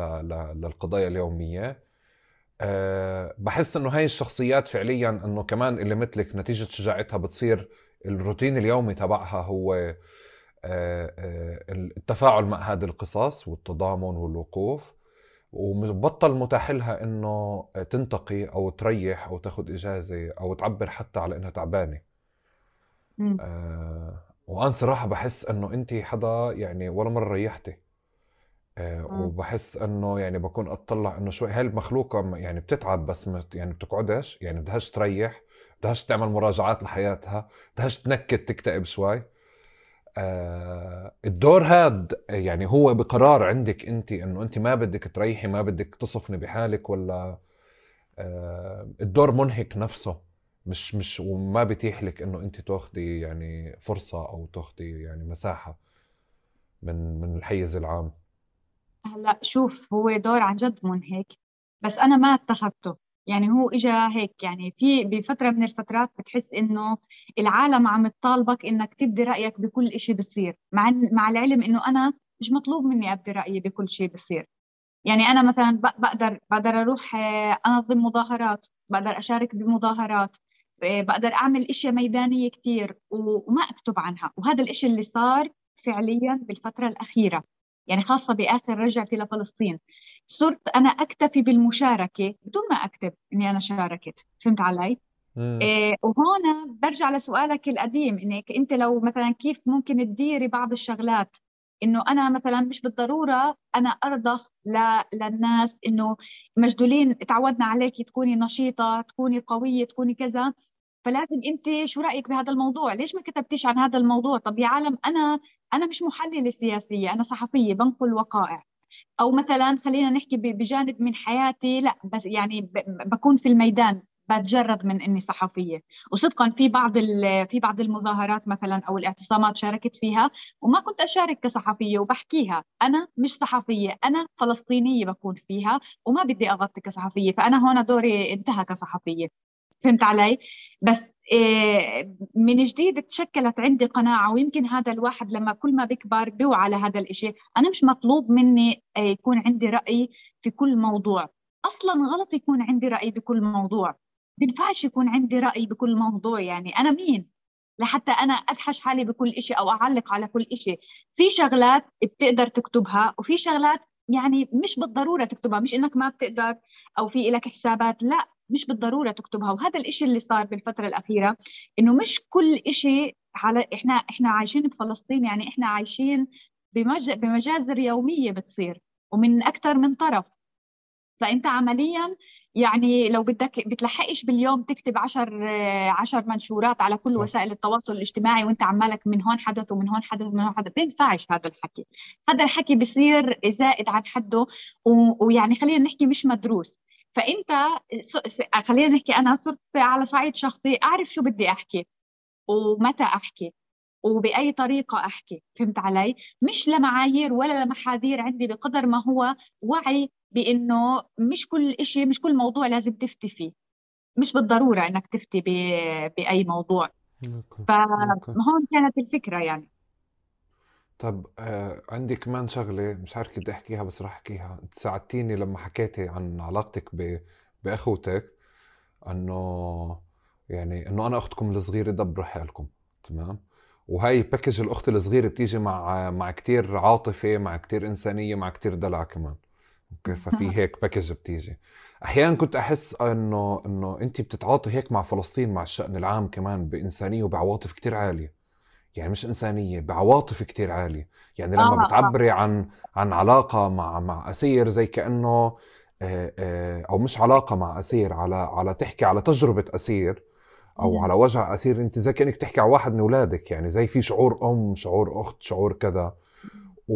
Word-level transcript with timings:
للقضايا 0.55 1.09
اليومية. 1.09 1.85
أه 2.61 3.35
بحس 3.39 3.77
إنه 3.77 3.89
هاي 3.89 4.05
الشخصيات 4.05 4.69
فعليا 4.69 5.11
إنه 5.11 5.43
كمان 5.43 5.79
اللي 5.79 5.95
مثلك 5.95 6.37
نتيجة 6.37 6.65
شجاعتها 6.65 7.17
بتصير 7.17 7.69
الروتين 8.07 8.59
اليومي 8.59 8.95
تبعها 8.95 9.41
هو 9.43 9.95
التفاعل 11.71 12.45
مع 12.45 12.59
هذه 12.59 12.85
القصص 12.85 13.49
والتضامن 13.49 14.17
والوقوف 14.17 14.95
وبطل 15.53 16.33
متاح 16.39 16.71
لها 16.71 17.03
إنه 17.03 17.65
تنتقي 17.91 18.45
أو 18.45 18.71
تريح 18.71 19.29
أو 19.29 19.39
تاخذ 19.39 19.71
إجازة 19.73 20.31
أو 20.31 20.55
تعبر 20.55 20.91
حتى 20.91 21.21
على 21.21 21.37
إنها 21.37 21.51
تعبانة. 21.51 22.01
آه 23.41 24.21
وأنا 24.47 24.71
صراحة 24.71 25.07
بحس 25.07 25.47
إنه 25.47 25.75
انت 25.75 25.95
حدا 25.95 26.53
يعني 26.53 26.89
ولا 26.89 27.11
مرة 27.11 27.33
ريحتي. 27.33 27.77
آه 28.79 29.07
وبحس 29.23 29.77
إنه 29.77 30.21
يعني 30.21 30.39
بكون 30.39 30.69
أطلع 30.69 31.19
إنه 31.19 31.31
شوي 31.31 31.51
هاي 31.51 31.61
المخلوقه 31.61 32.37
يعني 32.37 32.61
بتتعب 32.61 33.07
بس 33.07 33.31
يعني 33.55 33.73
بتقعدش؟ 33.73 34.39
يعني 34.43 34.61
بدهاش 34.61 34.91
تريح؟ 34.91 35.43
بدهاش 35.81 36.05
تعمل 36.05 36.29
مراجعات 36.29 36.83
لحياتها؟ 36.83 37.49
بدهاش 37.75 37.99
تنكد 37.99 38.39
تكتئب 38.39 38.85
شوي؟ 38.85 39.17
آه 39.17 39.25
الدور 41.25 41.63
هاد 41.63 42.13
يعني 42.31 42.67
هو 42.67 42.95
بقرار 42.95 43.43
عندك 43.43 43.87
انت 43.89 44.13
انه 44.13 44.43
انت 44.43 44.59
ما 44.59 44.75
بدك 44.75 45.05
تريحي 45.15 45.49
ما 45.49 45.63
بدك 45.63 45.95
تصفني 45.95 46.37
بحالك 46.37 46.91
ولا 46.91 47.39
آه 48.19 48.91
الدور 49.01 49.33
منهك 49.33 49.77
نفسه. 49.77 50.21
مش 50.67 50.95
مش 50.95 51.21
وما 51.21 51.65
بيتيح 51.65 52.03
لك 52.03 52.23
انه 52.23 52.41
انت 52.41 52.61
تاخذي 52.61 53.21
يعني 53.21 53.77
فرصة 53.81 54.19
أو 54.29 54.47
تاخذي 54.53 55.03
يعني 55.03 55.25
مساحة 55.25 55.79
من 56.83 57.21
من 57.21 57.37
الحيز 57.37 57.77
العام. 57.77 58.13
هلا 59.07 59.39
شوف 59.43 59.95
هو 59.95 60.17
دور 60.17 60.41
عن 60.41 60.57
جد 60.57 60.79
منهك 60.83 61.27
بس 61.83 61.99
أنا 61.99 62.17
ما 62.17 62.29
اتخذته. 62.35 62.97
يعني 63.27 63.51
هو 63.51 63.69
اجى 63.71 63.91
هيك 63.91 64.43
يعني 64.43 64.75
في 64.79 65.05
بفترة 65.05 65.51
من 65.51 65.63
الفترات 65.65 66.11
بتحس 66.19 66.53
إنه 66.55 66.97
العالم 67.39 67.89
عم 67.89 68.07
تطالبك 68.09 68.67
إنك 68.67 68.95
تبدي 68.95 69.25
رأيك 69.25 69.61
بكل 69.61 70.01
شيء 70.01 70.15
بصير 70.15 70.57
مع 70.73 70.91
مع 71.13 71.29
العلم 71.31 71.63
إنه 71.63 71.87
أنا 71.87 72.13
مش 72.41 72.53
مطلوب 72.53 72.85
مني 72.85 73.13
ابدي 73.13 73.33
رأيي 73.33 73.61
بكل 73.61 73.89
شيء 73.89 74.13
بصير. 74.15 74.47
يعني 75.05 75.23
أنا 75.27 75.43
مثلا 75.43 75.79
بقدر 75.99 76.39
بقدر 76.51 76.71
أروح 76.81 77.15
آه، 77.17 77.59
أنظم 77.67 77.99
مظاهرات 78.05 78.67
بقدر 78.89 79.19
أشارك 79.19 79.57
بمظاهرات 79.57 80.37
آه، 80.83 81.03
بقدر 81.03 81.33
أعمل 81.35 81.69
إشياء 81.71 81.93
ميدانية 81.93 82.51
كثير 82.51 82.97
وما 83.11 83.63
أكتب 83.63 83.95
عنها. 83.99 84.31
وهذا 84.37 84.63
الإشي 84.65 84.87
اللي 84.87 85.03
صار 85.03 85.49
فعليا 85.77 86.41
بالفترة 86.43 86.89
الأخيرة. 86.89 87.45
يعني 87.87 88.03
خاصة 88.03 88.35
بآخر 88.35 88.79
رجعتي 88.79 89.17
لفلسطين. 89.17 89.79
صرت 90.27 90.69
أنا 90.69 90.89
أكتفي 90.89 91.43
بالمشاركة 91.43 92.35
بدون 92.45 92.63
ما 92.71 92.77
أكتب 92.77 93.13
إني 93.33 93.51
أنا 93.51 93.59
شاركت 93.59 94.27
فهمت 94.41 94.61
علي؟ 94.61 94.99
إيه 95.63 95.95
وهون 96.03 96.77
برجع 96.83 97.11
لسؤالك 97.11 97.69
القديم 97.69 98.19
إنك 98.19 98.53
أنت 98.53 98.73
لو 98.73 99.01
مثلا 99.01 99.31
كيف 99.31 99.61
ممكن 99.67 99.97
تديري 99.97 100.49
بعض 100.49 100.73
الشغلات؟ 100.73 101.37
إنه 101.83 102.03
أنا 102.09 102.31
مثلا 102.31 102.61
مش 102.61 102.81
بالضرورة 102.81 103.57
أنا 103.77 103.89
أرضخ 103.89 104.51
ل... 104.67 104.79
للناس 105.15 105.79
إنه 105.87 106.17
مجدولين 106.57 107.19
تعودنا 107.19 107.65
عليك 107.65 108.03
تكوني 108.03 108.37
نشيطة 108.37 109.01
تكوني 109.01 109.39
قوية 109.39 109.85
تكوني 109.85 110.15
كذا. 110.15 110.55
فلازم 111.05 111.41
انت 111.47 111.85
شو 111.85 112.01
رأيك 112.01 112.29
بهذا 112.29 112.53
الموضوع؟ 112.53 112.93
ليش 112.95 113.15
ما 113.15 113.23
كتبتيش 113.23 113.67
عن 113.67 113.79
هذا 113.79 113.99
الموضوع؟ 113.99 114.39
طب 114.39 114.59
يا 114.59 114.67
عالم 114.69 114.97
أنا 115.07 115.41
أنا 115.75 115.87
مش 115.87 116.03
محلله 116.03 116.51
سياسيه 116.51 117.13
أنا 117.13 117.23
صحفية 117.23 117.75
بنقل 117.75 118.15
وقائع. 118.15 118.63
أو 119.21 119.31
مثلا 119.33 119.77
خلينا 119.85 120.11
نحكي 120.11 120.37
بجانب 120.37 121.03
من 121.03 121.15
حياتي 121.15 121.81
لا 121.81 121.97
بس 122.05 122.27
يعني 122.27 122.71
بكون 123.07 123.37
في 123.37 123.49
الميدان 123.49 124.03
بتجرد 124.31 124.87
من 124.87 125.03
إني 125.03 125.21
صحفية. 125.21 125.83
وصدقا 126.13 126.51
في 126.51 126.69
بعض 126.69 126.99
في 127.49 127.61
بعض 127.63 127.81
المظاهرات 127.81 128.49
مثلا 128.49 128.83
أو 128.89 128.99
الاعتصامات 128.99 129.57
شاركت 129.57 129.97
فيها 129.97 130.31
وما 130.63 130.81
كنت 130.81 131.01
أشارك 131.01 131.41
كصحفية 131.41 131.99
وبحكيها. 131.99 132.65
أنا 132.83 133.09
مش 133.17 133.35
صحفية 133.35 133.97
أنا 134.05 134.27
فلسطينية 134.37 135.07
بكون 135.07 135.35
فيها 135.35 135.81
وما 136.07 136.23
بدي 136.23 136.51
أغطي 136.51 136.81
كصحفية 136.81 137.33
فأنا 137.33 137.69
هون 137.69 137.85
دوري 137.85 138.33
انتهى 138.33 138.65
كصحفية. 138.65 139.29
فهمت 139.85 140.03
علي؟ 140.03 140.39
بس 140.83 141.15
آه، 141.33 142.17
من 142.35 142.63
جديد 142.63 143.03
تشكلت 143.03 143.61
عندي 143.61 143.87
قناعة 143.87 144.33
ويمكن 144.33 144.67
هذا 144.67 144.93
الواحد 144.93 145.33
لما 145.33 145.53
كل 145.53 145.75
ما 145.75 145.85
بيكبر 145.85 146.31
بيوعى 146.31 146.61
على 146.61 146.77
هذا 146.77 147.01
الإشي. 147.01 147.33
أنا 147.57 147.71
مش 147.71 147.85
مطلوب 147.85 148.31
مني 148.31 148.83
آه، 148.97 149.01
يكون 149.01 149.43
عندي 149.47 149.67
رأي 149.67 150.11
في 150.43 150.51
كل 150.51 150.77
موضوع. 150.77 151.29
أصلا 151.65 151.93
غلط 151.93 152.35
يكون 152.35 152.63
عندي 152.63 152.89
رأي 152.89 153.11
بكل 153.11 153.41
موضوع. 153.41 153.95
بينفعش 154.39 154.85
يكون 154.85 155.09
عندي 155.09 155.39
رأي 155.39 155.67
بكل 155.67 155.97
موضوع 155.97 156.41
يعني 156.41 156.71
أنا 156.79 156.91
مين؟ 156.91 157.31
لحتى 157.79 158.13
أنا 158.13 158.35
أدحش 158.35 158.81
حالي 158.81 159.05
بكل 159.05 159.31
إشي 159.31 159.55
أو 159.55 159.71
أعلق 159.71 160.13
على 160.15 160.29
كل 160.29 160.47
إشي. 160.53 160.77
في 161.17 161.31
شغلات 161.31 161.91
بتقدر 162.03 162.47
تكتبها 162.47 163.15
وفي 163.19 163.37
شغلات 163.37 163.81
يعني 164.09 164.49
مش 164.53 164.79
بالضرورة 164.79 165.25
تكتبها. 165.25 165.61
مش 165.61 165.75
إنك 165.75 165.97
ما 165.97 166.09
بتقدر 166.09 166.57
أو 166.99 167.07
في 167.07 167.31
لك 167.31 167.49
حسابات. 167.49 168.03
لا 168.03 168.29
مش 168.51 168.67
بالضرورة 168.67 169.11
تكتبها. 169.11 169.53
وهذا 169.53 169.81
الإشي 169.81 170.05
اللي 170.05 170.19
صار 170.21 170.45
بالفترة 170.47 170.87
الأخيرة 170.89 171.37
إنه 171.79 171.95
مش 171.95 172.21
كل 172.31 172.55
إشي 172.67 173.17
على 173.37 173.67
إحنا 173.75 173.95
إحنا 173.95 174.31
عايشين 174.31 174.63
بفلسطين 174.63 175.25
يعني 175.25 175.49
إحنا 175.49 175.67
عايشين 175.67 176.27
بمج... 176.73 177.11
بمجازر 177.13 177.79
يوميه 177.79 178.31
بتصير 178.33 178.81
ومن 179.13 179.43
أكثر 179.43 179.75
من 179.75 179.95
طرف. 179.95 180.27
فأنت 181.21 181.47
عمليا 181.47 182.17
يعني 182.55 183.09
لو 183.09 183.23
بدك 183.23 183.69
بتلحقش 183.69 184.25
باليوم 184.25 184.63
تكتب 184.63 184.99
عشر 184.99 185.45
عشر 185.89 186.25
منشورات 186.27 186.83
على 186.83 186.97
كل 186.97 187.17
وسائل 187.17 187.51
التواصل 187.53 187.93
الاجتماعي 187.93 188.45
وأنت 188.45 188.63
عمالك 188.63 189.07
من 189.07 189.23
هون 189.23 189.39
حدث 189.39 189.73
ومن 189.73 189.89
هون 189.89 190.03
حدث 190.03 190.27
ومن 190.27 190.41
هون 190.41 190.55
حدث. 190.57 190.73
بينفعش 190.77 191.27
هذا 191.31 191.49
الحكي. 191.49 191.87
هذا 192.29 192.45
الحكي 192.45 192.77
بصير 192.77 193.39
زائد 193.49 193.89
عن 193.89 194.05
حده 194.07 194.47
ويعني 195.21 195.55
خلينا 195.55 195.85
نحكي 195.85 196.07
مش 196.07 196.27
مدروس. 196.27 196.81
فأنت 197.15 197.51
خلينا 198.67 198.95
نحكي 198.95 199.13
أنا 199.13 199.37
صرت 199.37 199.59
على 199.77 200.05
صعيد 200.05 200.37
شخصي 200.37 200.79
أعرف 200.83 201.09
شو 201.09 201.23
بدي 201.23 201.51
أحكي 201.51 201.87
ومتى 202.49 203.05
أحكي 203.05 203.53
وبأي 204.03 204.53
طريقة 204.53 204.99
أحكي 204.99 205.43
فهمت 205.59 205.79
علي؟ 205.79 206.15
مش 206.43 206.69
لمعايير 206.69 207.33
ولا 207.33 207.65
لمحاذير 207.65 208.21
عندي 208.21 208.47
بقدر 208.47 208.87
ما 208.87 209.03
هو 209.09 209.35
وعي 209.63 210.11
بأنه 210.31 211.03
مش 211.19 211.49
كل 211.49 211.71
إشي 211.71 212.07
مش 212.07 212.21
كل 212.21 212.37
موضوع 212.37 212.67
لازم 212.67 212.93
تفتي 212.93 213.29
فيه. 213.29 213.53
مش 214.17 214.33
بالضرورة 214.33 214.81
إنك 214.81 215.07
تفتي 215.07 215.41
بأي 216.17 216.45
موضوع. 216.45 216.89
فهون 217.69 218.67
كانت 218.73 218.99
الفكرة 218.99 219.39
يعني. 219.39 219.69
طب 220.99 221.27
آه 221.39 221.83
عندي 221.91 222.17
كمان 222.17 222.49
شغلة 222.49 222.93
مش 222.93 223.17
عارف 223.17 223.29
كيف 223.29 223.49
أحكيها 223.51 223.83
بس 223.83 224.03
راح 224.03 224.13
أحكيها. 224.13 224.59
أنت 224.63 224.75
ساعدتيني 224.79 225.37
لما 225.37 225.59
حكيتي 225.59 226.09
عن 226.09 226.41
علاقتك 226.41 226.91
ب... 226.95 227.21
بأخوتك 227.65 228.33
إنه 229.09 230.01
يعني 230.49 230.89
إنه 230.89 231.07
أنا 231.07 231.19
أختكم 231.19 231.51
الصغيرة 231.51 231.91
دبروا 231.91 232.25
حالكم 232.27 232.69
تمام؟ 233.05 233.41
وهي 233.89 234.23
package 234.23 234.61
الأخت 234.61 234.89
الصغيرة 234.89 235.29
بتيجي 235.29 235.59
مع 235.59 236.11
مع 236.11 236.31
كتير 236.31 236.77
عاطفة 236.79 237.39
مع 237.39 237.57
كتير 237.57 237.87
إنسانية 237.87 238.35
مع 238.35 238.51
كتير 238.51 238.75
دلع 238.75 239.05
كمان. 239.05 239.37
أوكي؟ 239.93 240.17
ففي 240.17 240.57
هيك 240.57 240.81
package 240.83 241.13
بتيجي. 241.13 241.59
أحيانا 242.05 242.37
كنت 242.37 242.57
أحس 242.57 242.95
إنه 243.03 243.63
إنه 243.67 244.01
انت 244.01 244.21
بتتعاطي 244.21 244.71
هيك 244.71 244.93
مع 244.93 245.03
فلسطين 245.03 245.55
مع 245.55 245.63
الشأن 245.63 245.97
العام 245.97 246.29
كمان 246.29 246.69
بإنسانية 246.69 247.23
وبعواطف 247.25 247.73
كتير 247.73 247.95
عالية. 247.95 248.44
يعني 248.97 249.11
مش 249.11 249.27
إنسانية 249.27 249.81
بعواطف 249.81 250.43
كتير 250.43 250.71
عالية. 250.71 251.09
يعني 251.39 251.57
لما 251.57 251.83
آه 251.83 251.87
بتعبري 251.87 252.31
آه. 252.31 252.35
عن 252.35 252.69
عن 252.97 253.13
علاقة 253.13 253.69
مع 253.69 254.01
مع 254.01 254.31
أسير 254.31 254.69
زي 254.69 254.87
كأنه 254.87 255.57
آه، 256.03 256.33
آه، 256.39 256.83
أو 256.91 256.99
مش 256.99 257.21
علاقة 257.21 257.57
مع 257.57 257.79
أسير 257.79 258.13
على 258.13 258.37
على 258.37 258.75
تحكي 258.75 259.05
على 259.05 259.23
تجربة 259.23 259.65
أسير 259.75 260.23
أو 260.81 260.99
على 260.99 261.15
وجع 261.15 261.55
أسير. 261.55 261.81
أنت 261.81 261.99
زي 261.99 262.13
كأنك 262.13 262.37
تحكي 262.37 262.61
على 262.61 262.71
واحد 262.71 262.95
من 262.95 263.01
أولادك. 263.01 263.51
يعني 263.51 263.69
زي 263.69 263.87
في 263.87 264.03
شعور 264.03 264.39
أم 264.51 264.75
شعور 264.75 265.21
أخت 265.21 265.43
شعور 265.43 265.73
كذا. 265.73 266.15
و... 266.89 266.95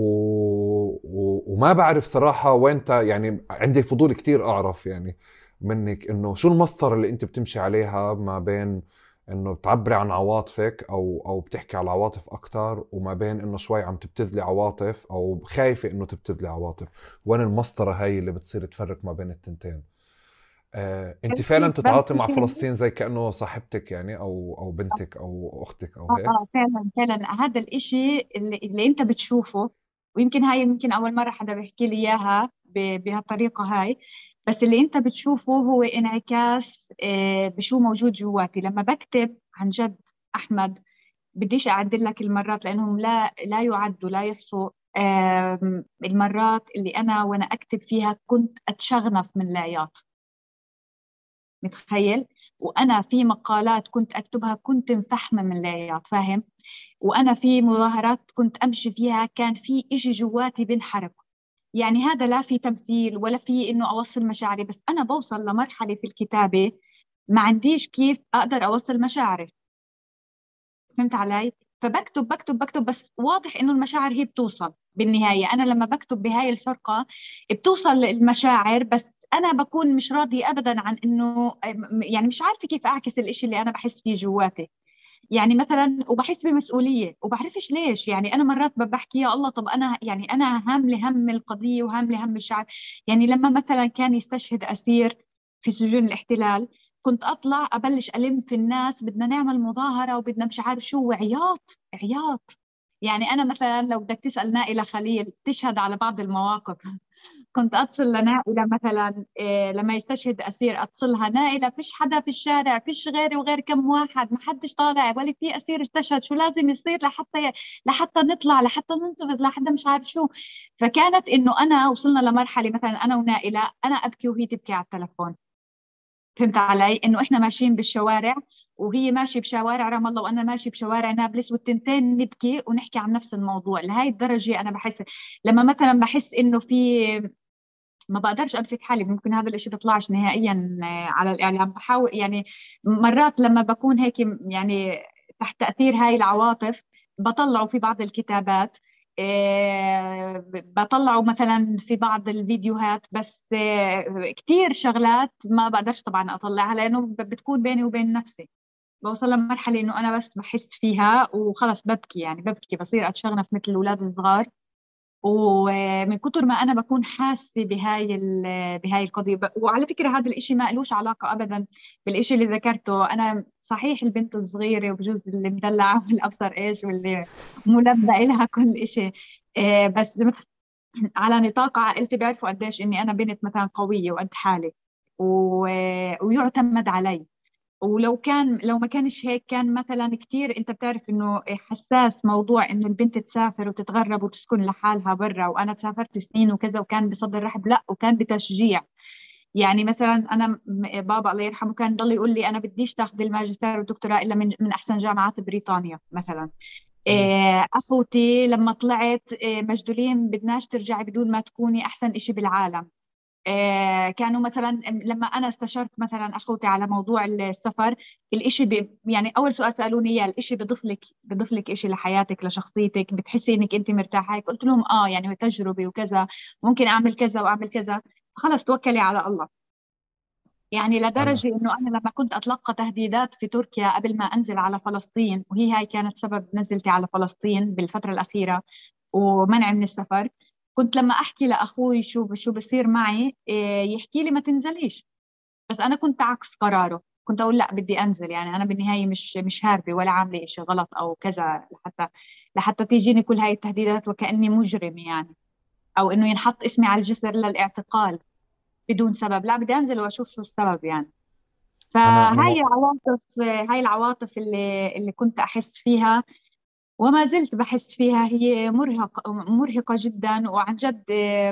و... 1.05 1.43
وما 1.47 1.73
بعرف 1.73 2.05
صراحة 2.05 2.53
وين 2.53 2.83
يعني 2.89 3.45
عندي 3.51 3.83
فضول 3.83 4.13
كتير 4.13 4.49
أعرف 4.49 4.87
يعني 4.87 5.17
منك 5.61 6.11
إنه 6.11 6.35
شو 6.35 6.49
المسطرة 6.49 6.95
اللي 6.95 7.09
أنت 7.09 7.25
بتمشي 7.25 7.61
عليها 7.61 8.15
ما 8.15 8.39
بين 8.39 8.83
إنه 9.31 9.53
بتعبري 9.53 9.95
عن 9.95 10.11
عواطفك 10.11 10.87
أو 10.91 11.23
أو 11.27 11.41
بتحكي 11.41 11.77
على 11.77 11.85
العواطف 11.85 12.29
أكثر 12.29 12.85
وما 12.93 13.14
بين 13.14 13.41
إنه 13.41 13.57
شوي 13.57 13.83
عم 13.83 13.97
تبتذلي 13.97 14.41
عواطف 14.41 15.07
أو 15.07 15.41
خايفة 15.45 15.91
إنه 15.91 16.07
تبتذلي 16.07 16.49
عواطف. 16.49 16.88
وين 17.27 17.41
المسطرة 17.41 17.93
هاي 17.93 18.19
اللي 18.19 18.33
بتصير 18.33 18.67
تفرق 18.67 19.05
ما 19.05 19.12
بين 19.12 19.31
التنتين؟ 19.31 19.83
آه، 20.75 21.19
انت 21.25 21.43
فعلا 21.43 21.69
تتعاطي 21.69 22.14
مع 22.14 22.27
فلسطين 22.27 22.75
زي 22.75 22.91
كأنه 22.91 23.31
صاحبتك 23.31 23.93
يعني 23.93 24.17
أو 24.17 24.57
أو 24.59 24.71
بنتك 24.71 25.17
أو 25.17 25.61
أختك 25.62 25.99
أو 25.99 26.12
هيك؟ 26.17 26.27
آه 26.27 26.47
فعلا 26.55 26.91
فعلا. 26.97 27.45
هذا 27.45 27.61
الإشي 27.61 28.29
اللي, 28.37 28.57
اللي 28.62 28.87
أنت 28.87 29.03
بتشوفه 29.03 29.71
ويمكن 30.17 30.45
هاي 30.45 30.61
يمكن 30.61 30.93
أول 30.93 31.14
مرة 31.14 31.31
حدا 31.31 31.55
بيحكي 31.55 31.87
لي 31.87 31.97
إياها 31.97 32.51
بهالطريقة 32.75 33.64
هاي 33.64 33.99
بس 34.49 34.63
اللي 34.63 34.81
انت 34.81 34.97
بتشوفه 34.97 35.53
هو 35.53 35.83
انعكاس 35.83 36.93
آه، 37.03 37.49
بشو 37.49 37.79
موجود 37.79 38.13
جواتي. 38.13 38.61
لما 38.61 38.83
بكتب 38.83 39.37
عن 39.55 39.69
جد 39.69 39.97
أحمد 40.37 40.79
بديش 41.35 41.69
أعدل 41.69 42.05
لك 42.05 42.21
المرات 42.21 42.65
لأنهم 42.65 42.99
لا 43.01 43.35
لا 43.47 43.63
يعدوا 43.63 44.11
لا 44.11 44.25
يحصوا. 44.25 44.71
المرات 46.05 46.69
اللي 46.77 46.91
أنا 46.91 47.25
وأنا 47.25 47.45
أكتب 47.45 47.83
فيها 47.83 48.17
كنت 48.27 48.59
أتشغنف 48.69 49.37
من 49.37 49.51
العياط 49.51 50.07
متخيل؟ 51.63 52.27
وأنا 52.59 53.03
في 53.03 53.25
مقالات 53.25 53.89
كنت 53.89 54.13
أكتبها 54.15 54.55
كنت 54.55 54.93
مفحمه 54.93 55.43
من 55.43 55.57
العياط 55.57 56.07
فاهم؟ 56.07 56.43
وأنا 57.01 57.35
في 57.35 57.63
مظاهرات 57.63 58.31
كنت 58.35 58.57
أمشي 58.57 58.93
فيها 58.93 59.27
كان 59.27 59.55
في 59.55 59.85
إشي 59.93 60.11
جواتي 60.11 60.65
بنحرق. 60.65 61.13
يعني 61.75 62.05
هذا 62.05 62.27
لا 62.27 62.43
في 62.43 62.59
تمثيل 62.59 63.17
ولا 63.17 63.39
في 63.39 63.71
إنه 63.71 63.91
أوصل 63.91 64.27
مشاعري 64.27 64.65
بس 64.65 64.83
أنا 64.89 65.03
بوصل 65.05 65.41
لمرحلة 65.45 65.95
في 65.95 66.05
الكتابة 66.05 66.73
ما 67.29 67.41
عنديش 67.41 67.89
كيف 67.89 68.19
أقدر 68.35 68.65
أوصل 68.65 69.01
مشاعري. 69.01 69.53
فهمت 70.99 71.15
علي؟ 71.15 71.53
فبكتب 71.83 72.29
بكتب 72.29 72.59
بكتب 72.59 72.85
بس 72.85 73.13
واضح 73.19 73.57
إنه 73.57 73.73
المشاعر 73.73 74.13
هي 74.13 74.25
بتوصل 74.25 74.73
بالنهاية. 74.95 75.53
أنا 75.53 75.63
لما 75.63 75.87
بكتب 75.87 76.23
بهاي 76.23 76.51
الحرقة 76.51 77.07
بتوصل 77.53 78.05
المشاعر 78.05 78.83
بس 78.85 79.15
أنا 79.35 79.53
بكون 79.53 79.97
مش 79.97 80.13
راضي 80.13 80.45
ابدا 80.45 80.81
عن 80.81 80.97
إنه 81.05 81.55
يعني 82.03 82.27
مش 82.27 82.43
عارفة 82.43 82.69
كيف 82.69 82.87
أعكس 82.87 83.19
الإشي 83.19 83.47
اللي 83.47 83.63
أنا 83.63 83.71
بحس 83.71 84.03
فيه 84.03 84.15
جواتي. 84.15 84.71
يعني 85.31 85.55
مثلا 85.55 85.99
وبحس 86.09 86.47
بمسؤولية 86.47 87.17
وبعرفش 87.23 87.71
ليش؟ 87.71 88.09
يعني 88.09 88.35
أنا 88.35 88.45
مرات 88.45 88.73
بحكي 88.79 89.19
يا 89.21 89.33
الله 89.35 89.51
طب 89.51 89.69
أنا 89.69 89.99
يعني 90.03 90.33
أنا 90.33 90.62
هامله 90.69 91.09
هم 91.11 91.31
القضية 91.31 91.83
وهامله 91.83 92.25
هم 92.25 92.37
الشعب. 92.37 92.67
يعني 93.07 93.27
لما 93.27 93.51
مثلا 93.51 93.87
كان 93.87 94.14
يستشهد 94.14 94.64
أسير 94.64 95.17
في 95.61 95.71
سجون 95.71 96.07
الاحتلال 96.07 96.69
كنت 97.03 97.25
أطلع 97.25 97.69
أبلش 97.73 98.11
ألم 98.11 98.41
في 98.41 98.55
الناس 98.55 99.05
بدنا 99.05 99.27
نعمل 99.27 99.61
مظاهرة 99.61 100.17
وبدنا 100.19 100.47
مش 100.47 100.61
عارف 100.61 100.83
شو 100.85 100.99
وعياط 101.09 101.79
عياط. 101.95 102.59
يعني 103.03 103.31
أنا 103.31 103.45
مثلا 103.45 103.83
لو 103.83 104.01
بدك 104.01 104.21
تسال 104.23 104.53
نائله 104.53 104.83
خليل 104.83 105.33
تشهد 105.45 105.79
على 105.79 105.97
بعض 105.97 106.21
المواقف. 106.21 106.77
كنت 107.59 107.75
أتصل 107.75 108.05
لنائله 108.05 108.66
مثلا 108.73 109.25
إيه 109.38 109.73
لما 109.73 109.94
يستشهد 109.94 110.40
أسير 110.40 110.83
أتصلها 110.83 111.29
نائلة 111.29 111.71
فيش 111.71 111.92
حدا 111.92 112.21
في 112.21 112.29
الشارع 112.29 112.79
فيش 112.79 113.09
غيري 113.09 113.37
وغير 113.37 113.61
كم 113.61 113.90
واحد 113.90 114.33
ما 114.33 114.38
حدش 114.40 114.75
طالع 114.75 115.14
ولا 115.16 115.35
في 115.40 115.57
أسير 115.57 115.81
استشهد 115.81 116.23
شو 116.23 116.35
لازم 116.35 116.71
يصير 116.71 116.99
لحتى 117.03 117.53
لحتى 117.87 118.21
نطلع 118.21 118.61
لحتى 118.61 118.94
ننتفض 118.94 119.40
لحتى 119.42 119.71
مش 119.71 119.87
عارف 119.87 120.05
شو؟ 120.05 120.29
فكانت 120.79 121.29
إنه 121.29 121.61
أنا 121.61 121.88
وصلنا 121.90 122.21
لمرحلة 122.21 122.71
مثلا 122.71 122.90
أنا 123.05 123.16
ونائلة 123.16 123.71
أنا 123.85 123.94
أبكي 123.94 124.29
وهي 124.29 124.47
تبكي 124.47 124.73
على 124.73 124.85
التلفون. 124.85 125.35
فهمت 126.37 126.57
علي؟ 126.57 126.97
إنه 127.05 127.21
إحنا 127.21 127.38
ماشيين 127.38 127.77
بالشوارع 127.77 128.35
وهي 128.77 129.12
ماشية 129.12 129.40
بشوارع 129.40 129.88
رام 129.88 130.07
الله 130.07 130.23
وأنا 130.23 130.42
ماشي 130.42 130.71
بشوارع 130.71 131.12
نابلس 131.12 131.53
والتنتين 131.53 132.16
نبكي 132.16 132.62
ونحكي 132.66 132.99
عن 132.99 133.12
نفس 133.12 133.35
الموضوع. 133.35 133.81
لهي 133.81 134.09
الدرجة 134.09 134.61
أنا 134.61 134.71
بحس 134.71 135.03
لما 135.44 135.62
مثلا 135.62 135.92
بحس 136.01 136.35
إنه 136.35 136.59
في 136.59 137.31
ما 138.09 138.21
بقدرش 138.21 138.57
أمسك 138.57 138.83
حالي 138.83 139.05
ممكن 139.05 139.35
هذا 139.35 139.49
الشيء 139.49 139.73
بيطلعش 139.73 140.11
نهائيا 140.11 140.77
على 141.09 141.31
الاعلام 141.33 141.73
بحاول 141.73 142.11
يعني 142.12 142.44
مرات 142.85 143.40
لما 143.40 143.62
بكون 143.62 143.99
هيك 143.99 144.14
يعني 144.40 145.03
تحت 145.40 145.61
تأثير 145.61 145.94
هاي 145.94 146.16
العواطف 146.16 146.83
بطلعه 147.18 147.66
في 147.66 147.79
بعض 147.79 148.01
الكتابات 148.03 148.79
آه، 149.18 150.44
بطلعه 150.55 151.23
مثلا 151.23 151.77
في 151.79 151.97
بعض 151.97 152.29
الفيديوهات 152.29 153.07
بس 153.12 153.49
آه، 153.53 154.33
كثير 154.37 154.73
شغلات 154.73 155.33
ما 155.44 155.68
بقدرش 155.68 156.03
طبعا 156.03 156.35
أطلعها 156.35 156.75
لأنه 156.75 157.07
بتكون 157.18 157.62
بيني 157.62 157.85
وبين 157.85 158.12
نفسي. 158.12 158.49
بوصل 159.03 159.31
لمرحلة 159.31 159.81
إنه 159.81 159.99
أنا 160.01 160.16
بس 160.16 160.38
بحس 160.38 160.68
فيها 160.81 161.29
وخلص 161.37 161.83
ببكي 161.87 162.21
يعني 162.21 162.42
ببكي 162.42 162.77
بصير 162.77 163.09
أتشغنف 163.09 163.47
مثل 163.53 163.62
الأولاد 163.68 164.03
الصغار. 164.03 164.47
ومن 165.29 166.19
كثر 166.19 166.45
ما 166.47 166.55
أنا 166.55 166.75
بكون 166.75 167.05
حاسة 167.05 167.64
بهاي 167.64 168.07
بهاي 168.85 169.03
القضية. 169.05 169.41
وعلى 169.57 169.87
فكرة 169.87 170.09
هذا 170.09 170.27
الإشي 170.31 170.55
ما 170.55 170.73
لهش 170.73 170.93
علاقة 170.93 171.33
ابدا 171.33 171.67
بالإشي 172.07 172.35
اللي 172.35 172.47
ذكرته. 172.47 173.05
أنا 173.11 173.45
صحيح 173.64 174.03
البنت 174.03 174.35
الصغيرة 174.37 174.93
وبجوز 174.93 175.23
اللي 175.29 175.51
مدلعة 175.51 176.03
والأبصر 176.09 176.47
إيش 176.47 176.85
واللي 176.85 177.27
ملبى 177.67 178.27
لها 178.27 178.45
كل 178.47 178.75
إشي. 178.83 179.12
آه، 179.59 179.87
بس 179.88 180.21
على 181.17 181.49
نطاق 181.49 181.79
عائلتي 181.79 182.17
بيعرفوا 182.17 182.49
قديش 182.49 182.81
إني 182.83 183.03
أنا 183.03 183.12
بنت 183.12 183.45
مثلا 183.45 183.71
قوية 183.75 184.12
وقد 184.12 184.29
حالي. 184.35 184.73
ويعتمد 185.19 186.88
علي. 186.88 187.27
ولو 187.83 188.17
كان 188.17 188.59
لو 188.64 188.79
ما 188.79 188.87
كانش 188.87 189.27
هيك 189.27 189.45
كان 189.49 189.75
مثلا 189.75 190.17
كثير 190.17 190.57
أنت 190.59 190.71
بتعرف 190.71 191.03
إنه 191.11 191.43
حساس 191.49 192.25
موضوع 192.25 192.71
إنه 192.71 192.87
البنت 192.87 193.19
تسافر 193.19 193.69
وتتغرب 193.69 194.23
وتسكن 194.23 194.61
لحالها 194.62 195.14
برا 195.14 195.47
وأنا 195.47 195.75
سافرت 195.75 196.19
سنين 196.19 196.53
وكذا 196.53 196.81
وكان 196.81 197.09
بصدر 197.09 197.43
رحب 197.43 197.69
لا 197.69 197.83
وكان 197.88 198.17
بتشجيع. 198.17 198.81
يعني 199.55 199.85
مثلا 199.85 200.14
أنا 200.33 200.61
بابا 201.01 201.33
الله 201.33 201.43
يرحمه 201.45 201.75
كان 201.75 201.97
ضل 201.97 202.12
يقول 202.12 202.35
لي 202.35 202.49
أنا 202.49 202.59
بديش 202.59 202.95
تاخذي 202.95 203.25
الماجستير 203.25 203.79
والدكتوراه 203.79 204.23
إلا 204.23 204.35
من 204.35 204.51
من 204.61 204.73
أحسن 204.73 204.99
جامعات 204.99 205.41
بريطانيا 205.41 205.99
مثلا. 206.12 206.51
إيه 207.07 207.67
أخوتي 207.75 208.47
لما 208.47 208.73
طلعت 208.73 209.33
إيه 209.33 209.62
مجدولين 209.62 210.31
بدناش 210.31 210.67
ترجعي 210.67 211.05
بدون 211.05 211.31
ما 211.31 211.41
تكوني 211.41 211.87
أحسن 211.87 212.11
إشي 212.11 212.33
بالعالم. 212.33 212.79
آه، 212.79 212.98
كانوا 214.17 214.41
مثلا 214.41 214.81
لما 215.05 215.27
أنا 215.27 215.49
استشرت 215.49 215.91
مثلا 215.99 216.37
أخوتي 216.37 216.67
على 216.67 216.87
موضوع 216.87 217.25
السفر 217.25 217.95
الإشي 218.33 218.65
ب... 218.65 218.99
يعني 219.05 219.33
أول 219.37 219.53
سؤال 219.53 219.75
سألوني 219.77 220.11
إياه 220.11 220.25
الإشي 220.25 220.57
بضيف 220.57 220.85
لك 220.85 221.05
بضيف 221.25 221.53
لك 221.53 221.70
إشي 221.70 221.89
لحياتك 221.89 222.45
لشخصيتك 222.45 223.14
بتحسي 223.14 223.55
إنك 223.55 223.75
أنت 223.75 223.91
مرتاحة؟ 223.91 224.35
هيك 224.37 224.45
قلت 224.45 224.64
لهم 224.64 224.85
آه 224.91 225.09
يعني 225.09 225.37
تجربة 225.37 225.87
وكذا 225.87 226.27
ممكن 226.62 226.87
أعمل 226.87 227.14
كذا 227.14 227.43
وأعمل 227.43 227.68
كذا. 227.68 228.03
خلص 228.35 228.64
توكلي 228.64 228.99
على 228.99 229.27
الله. 229.27 229.49
يعني 230.72 231.01
لدرجة 231.01 231.49
إنه 231.49 231.79
أنا 231.79 231.89
لما 231.89 232.11
كنت 232.14 232.35
أتلقى 232.35 232.75
تهديدات 232.75 233.35
في 233.35 233.47
تركيا 233.47 233.97
قبل 233.97 234.16
ما 234.16 234.25
أنزل 234.25 234.59
على 234.59 234.81
فلسطين 234.81 235.45
وهي 235.51 235.72
هاي 235.72 235.87
كانت 235.87 236.18
سبب 236.18 236.47
نزلتي 236.55 236.91
على 236.91 237.07
فلسطين 237.12 237.75
بالفترة 237.75 238.12
الأخيرة 238.12 238.62
ومنع 239.12 239.72
من 239.72 239.83
السفر. 239.83 240.29
كنت 240.79 240.97
لما 240.97 241.14
أحكي 241.14 241.47
لأخوي 241.47 242.03
شو 242.03 242.35
شو 242.35 242.53
بصير 242.53 242.87
معي 242.87 243.37
إيه، 243.49 243.95
يحكي 243.95 244.22
لي 244.22 244.31
ما 244.31 244.41
تنزليش. 244.41 245.07
بس 245.70 245.81
أنا 245.81 245.97
كنت 245.97 246.22
عكس 246.22 246.55
قراره. 246.55 247.03
كنت 247.24 247.41
أقول 247.41 247.59
لا 247.59 247.74
بدي 247.74 248.01
أنزل. 248.01 248.31
يعني 248.31 248.57
أنا 248.57 248.64
بالنهاية 248.64 249.07
مش 249.07 249.37
مش 249.37 249.64
هاربة 249.64 249.95
ولا 249.95 250.11
عاملة 250.11 250.45
إشي 250.45 250.61
غلط 250.61 250.89
أو 250.95 251.14
كذا 251.14 251.64
لحتى 251.72 252.07
لحتى 252.57 252.85
تيجيني 252.85 253.22
كل 253.22 253.39
هاي 253.39 253.53
التهديدات 253.53 254.09
وكأني 254.09 254.49
مجرم 254.49 254.99
يعني. 254.99 255.35
أو 255.99 256.11
إنه 256.11 256.31
ينحط 256.31 256.64
اسمي 256.64 256.87
على 256.87 256.99
الجسر 256.99 257.33
للإعتقال 257.33 258.18
بدون 258.89 259.12
سبب. 259.12 259.47
لا 259.47 259.57
بدي 259.57 259.74
أنزل 259.74 260.01
وأشوف 260.01 260.29
شو 260.29 260.43
السبب 260.43 260.85
يعني. 260.85 261.11
فهاي 261.89 262.61
العواطف 262.61 263.41
هاي 263.70 263.81
العواطف 263.81 264.39
اللي 264.39 264.97
اللي 264.97 265.12
كنت 265.12 265.39
أحس 265.39 265.72
فيها 265.72 266.24
وما 266.99 267.24
زلت 267.24 267.55
بحس 267.55 267.96
فيها 267.96 268.26
هي 268.26 268.70
مرهقة 268.70 269.32
مرهقة 269.32 269.94
جدا. 269.99 270.51
وعن 270.51 270.76
جد 270.76 271.05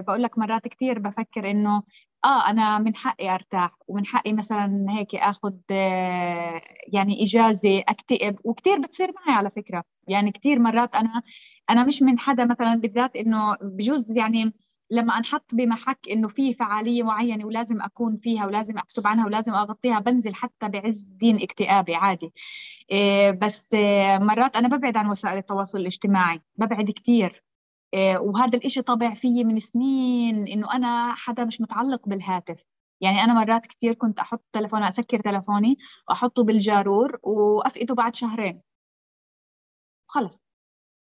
بقول 0.06 0.22
لك 0.22 0.38
مرات 0.38 0.68
كثير 0.68 0.98
بفكر 0.98 1.50
إنه 1.50 1.82
آه 2.24 2.50
أنا 2.50 2.78
من 2.78 2.96
حقي 2.96 3.34
أرتاح. 3.34 3.70
ومن 3.88 4.06
حقي 4.06 4.32
مثلا 4.32 4.86
هيك 4.90 5.14
اخذ 5.14 5.52
يعني 6.92 7.22
إجازة 7.24 7.78
أكتئب. 7.88 8.38
وكثير 8.44 8.80
بتصير 8.80 9.12
معي 9.12 9.36
على 9.36 9.50
فكرة. 9.50 9.84
يعني 10.08 10.32
كثير 10.32 10.58
مرات 10.58 10.94
أنا 10.94 11.22
أنا 11.70 11.84
مش 11.84 12.02
من 12.02 12.18
حدا 12.18 12.44
مثلا 12.44 12.74
بالذات 12.74 13.16
إنه 13.16 13.56
بجوز 13.62 14.06
يعني 14.10 14.52
لما 14.90 15.18
أنحط 15.18 15.54
بمحك 15.54 15.98
إنه 16.10 16.28
في 16.28 16.52
فعالية 16.52 17.02
معينة 17.02 17.46
ولازم 17.46 17.82
أكون 17.82 18.16
فيها 18.16 18.46
ولازم 18.46 18.78
أكتب 18.78 19.06
عنها 19.06 19.26
ولازم 19.26 19.54
أغطيها 19.54 19.98
بنزل 19.98 20.34
حتى 20.34 20.68
بعز 20.68 21.10
دين 21.12 21.42
اكتئابي 21.42 21.94
عادي. 21.94 22.32
إيه 22.90 23.30
بس 23.30 23.74
إيه 23.74 24.18
مرات 24.18 24.56
أنا 24.56 24.68
ببعد 24.76 24.96
عن 24.96 25.10
وسائل 25.10 25.38
التواصل 25.38 25.78
الاجتماعي 25.78 26.42
ببعد 26.56 26.90
كثير 26.90 27.42
إيه 27.94 28.18
وهذا 28.18 28.58
الإشي 28.58 28.82
طبع 28.82 29.14
فيي 29.14 29.44
من 29.44 29.58
سنين 29.60 30.48
إنه 30.48 30.72
أنا 30.72 31.14
حدا 31.14 31.44
مش 31.44 31.60
متعلق 31.60 32.08
بالهاتف. 32.08 32.64
يعني 33.00 33.24
أنا 33.24 33.34
مرات 33.34 33.66
كثير 33.66 33.94
كنت 33.94 34.18
أحط 34.18 34.44
تلفون 34.52 34.82
أسكر 34.82 35.18
تلفوني 35.18 35.78
واحطه 36.08 36.44
بالجارور 36.44 37.18
وأفقده 37.22 37.94
بعد 37.94 38.14
شهرين. 38.16 38.62
خلص. 40.08 40.42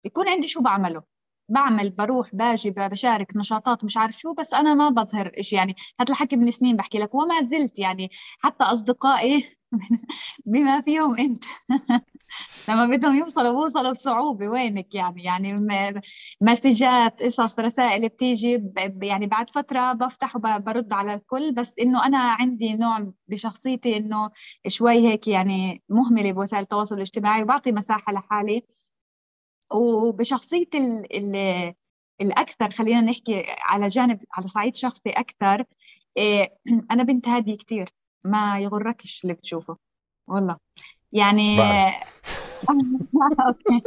يكون 0.06 0.28
عندي 0.30 0.48
شو 0.48 0.62
بعمله. 0.62 1.04
بعمل 1.50 1.90
بروح 1.90 2.36
باجي 2.36 2.72
بشارك 2.72 3.38
نشاطات 3.38 3.84
مش 3.84 3.98
عارف 3.98 4.18
شو 4.20 4.34
بس 4.34 4.54
أنا 4.54 4.74
ما 4.74 4.90
بظهر 4.90 5.32
شيء 5.42 5.60
يعني 5.60 5.76
هذا 6.00 6.12
الحكي 6.14 6.36
من 6.36 6.52
سنين 6.52 6.76
بحكي 6.78 6.98
لك 6.98 7.16
وما 7.16 7.44
زلت 7.44 7.80
يعني 7.80 8.12
حتى 8.40 8.64
أصدقائي 8.64 9.58
بما 10.46 10.82
فيهم 10.82 11.20
أنت 11.20 11.44
لما 12.70 12.86
بدهم 12.86 13.16
يوصلوا 13.16 13.54
بوصلوا 13.54 13.92
بصعوبة 13.92 14.48
وينك 14.50 14.96
يعني؟ 14.96 15.24
يعني 15.24 15.54
مسجات 16.42 17.24
قصص 17.24 17.60
رسائل 17.60 18.10
بتيجي 18.10 18.64
يعني 19.02 19.28
بعد 19.28 19.50
فترة 19.50 19.94
بفتح 19.94 20.36
وبرد 20.36 20.94
على 20.94 21.14
الكل. 21.14 21.54
بس 21.54 21.74
إنه 21.80 22.06
أنا 22.06 22.18
عندي 22.18 22.74
نوع 22.74 23.14
بشخصيتي 23.28 23.98
إنه 23.98 24.32
شوي 24.68 25.08
هيك 25.08 25.28
يعني 25.28 25.84
مهملة 25.90 26.32
بوسائل 26.32 26.64
التواصل 26.64 26.96
الاجتماعي 26.96 27.44
وبعطي 27.44 27.72
مساحة 27.72 28.14
لحالي. 28.14 28.64
وبشخصيتي 29.74 30.78
ال 30.78 31.74
الأكثر 32.22 32.72
خلينا 32.72 33.02
نحكي 33.02 33.46
على 33.48 33.88
جانب 33.88 34.20
على 34.34 34.48
صعيد 34.48 34.76
شخصي 34.76 35.10
أكثر 35.10 35.64
إيه 36.18 36.58
أنا 36.92 37.04
بنت 37.04 37.28
هادية 37.28 37.58
كثير 37.58 37.90
ما 38.24 38.60
يغركش 38.60 39.24
اللي 39.24 39.34
بتشوفه 39.34 39.78
والله. 40.28 40.58
يعني 41.12 41.60
أوكي 43.48 43.82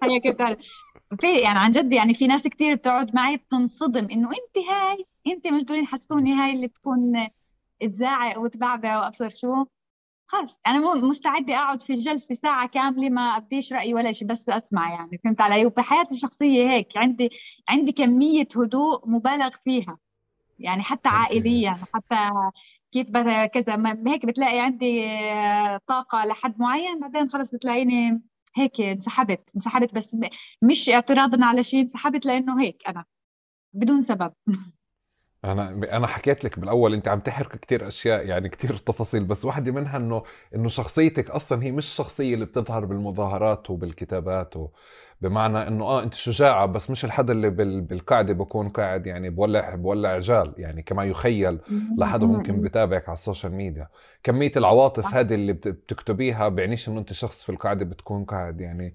في 1.20 1.40
يعني 1.40 1.58
عن 1.58 1.70
جد 1.70 1.92
يعني 1.92 2.14
في 2.14 2.26
ناس 2.26 2.48
كثير 2.48 2.74
بتقعد 2.74 3.14
معي 3.14 3.36
بتنصدم 3.36 4.10
إنه 4.10 4.28
أنت 4.28 4.66
هاي 4.70 5.06
أنت 5.26 5.46
مجدولين 5.46 5.86
حسوني 5.86 6.32
هاي 6.34 6.52
اللي 6.52 6.66
بتكون 6.66 7.28
تزاعق 7.80 8.38
وتبعبع 8.38 8.98
وأبصر 8.98 9.28
شو. 9.28 9.64
خلص. 10.30 10.60
أنا 10.66 10.94
مستعدة 10.94 11.54
أقعد 11.54 11.82
في 11.82 11.92
الجلسة 11.92 12.34
ساعة 12.34 12.68
كاملة 12.68 13.10
ما 13.10 13.36
أبديش 13.36 13.72
رأيي 13.72 13.94
ولا 13.94 14.12
شيء 14.12 14.28
بس 14.28 14.48
أسمع 14.48 14.92
يعني 14.92 15.20
فهمت 15.24 15.40
علي؟ 15.40 15.66
وبحياتي 15.66 16.14
الشخصية 16.14 16.70
هيك 16.70 16.96
عندي 16.96 17.30
عندي 17.68 17.92
كمية 17.92 18.48
هدوء 18.56 19.08
مبالغ 19.08 19.50
فيها 19.64 19.98
يعني 20.58 20.82
حتى 20.82 21.08
عائليا 21.08 21.78
حتى 21.94 22.30
كيف 22.92 23.10
كذا 23.54 24.02
هيك 24.06 24.26
بتلاقي 24.26 24.60
عندي 24.60 25.06
آه، 25.06 25.80
طاقة 25.86 26.24
لحد 26.24 26.60
معين 26.60 27.00
بعدين 27.00 27.30
خلص 27.30 27.50
بتلاقيني 27.50 28.22
هيك 28.56 28.80
انسحبت 28.80 29.50
انسحبت 29.56 29.94
بس 29.94 30.16
مش 30.62 30.88
اعتراضا 30.88 31.44
على 31.44 31.62
شيء 31.62 31.80
انسحبت 31.80 32.26
لأنه 32.26 32.62
هيك 32.62 32.82
أنا 32.88 33.04
بدون 33.72 34.02
سبب. 34.02 34.32
أنا 35.44 35.70
أنا 35.96 36.06
حكيت 36.06 36.44
لك 36.44 36.58
بالأول 36.58 36.94
أنت 36.94 37.08
عم 37.08 37.20
تحرك 37.20 37.56
كثير 37.60 37.88
أشياء 37.88 38.26
يعني 38.26 38.48
كثير 38.48 38.76
تفاصيل 38.76 39.24
بس 39.24 39.44
واحدة 39.44 39.72
منها 39.72 39.96
إنه 39.96 40.22
إنه 40.54 40.68
شخصيتك 40.68 41.30
أصلا 41.30 41.62
هي 41.62 41.72
مش 41.72 41.84
الشخصيه 41.86 42.34
اللي 42.34 42.44
بتظهر 42.46 42.84
بالمظاهرات 42.84 43.70
وبالكتابات 43.70 44.56
و... 44.56 44.68
بمعنى 45.20 45.68
إنه 45.68 45.84
آه 45.84 46.02
أنت 46.02 46.14
شجاعة 46.14 46.66
بس 46.66 46.90
مش 46.90 47.04
الحدا 47.04 47.32
اللي 47.32 47.50
بال... 47.50 47.80
بالقاعدة 47.80 48.32
بكون 48.32 48.68
قاعد 48.68 49.06
يعني 49.06 49.30
بولع 49.30 49.74
بولع 49.74 50.18
جال 50.18 50.54
يعني 50.58 50.82
كما 50.82 51.04
يخيل 51.04 51.58
لحدا 51.98 52.26
ممكن 52.26 52.60
بتابعك 52.60 53.08
على 53.08 53.12
ال 53.16 53.21
social 53.21 53.52
media. 53.52 53.88
كمية 54.22 54.52
العواطف 54.56 55.14
هذه 55.14 55.34
اللي 55.34 55.52
بتكتبيها 55.52 56.48
بيعنيش 56.48 56.88
إنه 56.88 56.98
أنت 57.00 57.12
شخص 57.12 57.42
في 57.42 57.48
القاعدة 57.52 57.84
بتكون 57.84 58.24
قاعد 58.24 58.60
يعني 58.60 58.94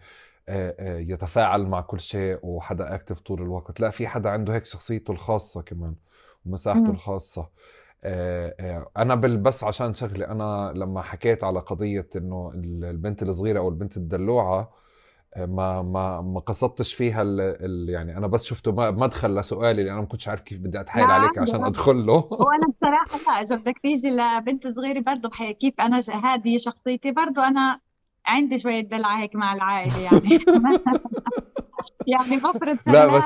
يتفاعل 0.79 1.63
مع 1.65 1.81
كل 1.81 1.99
شيء 1.99 2.39
وحدا 2.43 2.95
active 2.95 3.19
طول 3.21 3.41
الوقت 3.41 3.79
لا 3.79 3.89
في 3.89 4.07
حدا 4.07 4.29
عنده 4.29 4.53
هيك 4.55 4.65
شخصيته 4.65 5.11
الخاصة 5.11 5.61
كمان. 5.61 5.95
ومساحته 6.45 6.89
الخاصة. 6.89 7.49
أنا 8.97 9.15
بس 9.15 9.63
عشان 9.63 9.93
شغلي 9.93 10.27
أنا 10.27 10.73
لما 10.75 11.01
حكيت 11.01 11.43
على 11.43 11.59
قضية 11.59 12.09
إنه 12.15 12.51
البنت 12.83 13.23
الصغيرة 13.23 13.59
أو 13.59 13.69
البنت 13.69 13.97
الدلوعة 13.97 14.71
ما 15.37 15.81
ما 15.81 16.21
ما 16.21 16.39
قصدتش 16.39 16.93
فيها 16.93 17.21
ال 17.21 17.41
ال 17.41 17.89
يعني 17.89 18.17
أنا 18.17 18.27
بس 18.27 18.45
شفته 18.45 18.71
مدخل 18.71 19.35
لسؤالي 19.35 19.83
لأن 19.83 19.91
أنا 19.91 20.01
ما 20.01 20.07
كنتش 20.07 20.27
عارف 20.27 20.41
كيف 20.41 20.59
بدي 20.59 20.79
أتحايل 20.79 21.05
عليك 21.05 21.37
عشان 21.37 21.65
أدخل 21.65 22.05
له. 22.05 22.13
وأنا 22.13 22.67
بصراحة 22.73 23.19
لا 23.27 23.41
إذا 23.41 23.55
بدك 23.55 23.79
تيجي 23.81 24.09
لبنت 24.09 24.67
صغيرة 24.67 24.99
برضه 24.99 25.29
كيف 25.59 25.73
أنا 25.79 26.01
هذه 26.23 26.57
شخصيتي 26.57 27.11
برضه 27.11 27.47
أنا 27.47 27.79
عندي 28.25 28.57
شوية 28.57 28.81
دلع 28.81 29.19
هيك 29.21 29.35
مع 29.35 29.53
العائلة 29.53 29.99
يعني. 29.99 30.39
يعني 32.07 32.37
بفرض 32.37 32.77
لا 32.93 33.07
بس 33.07 33.23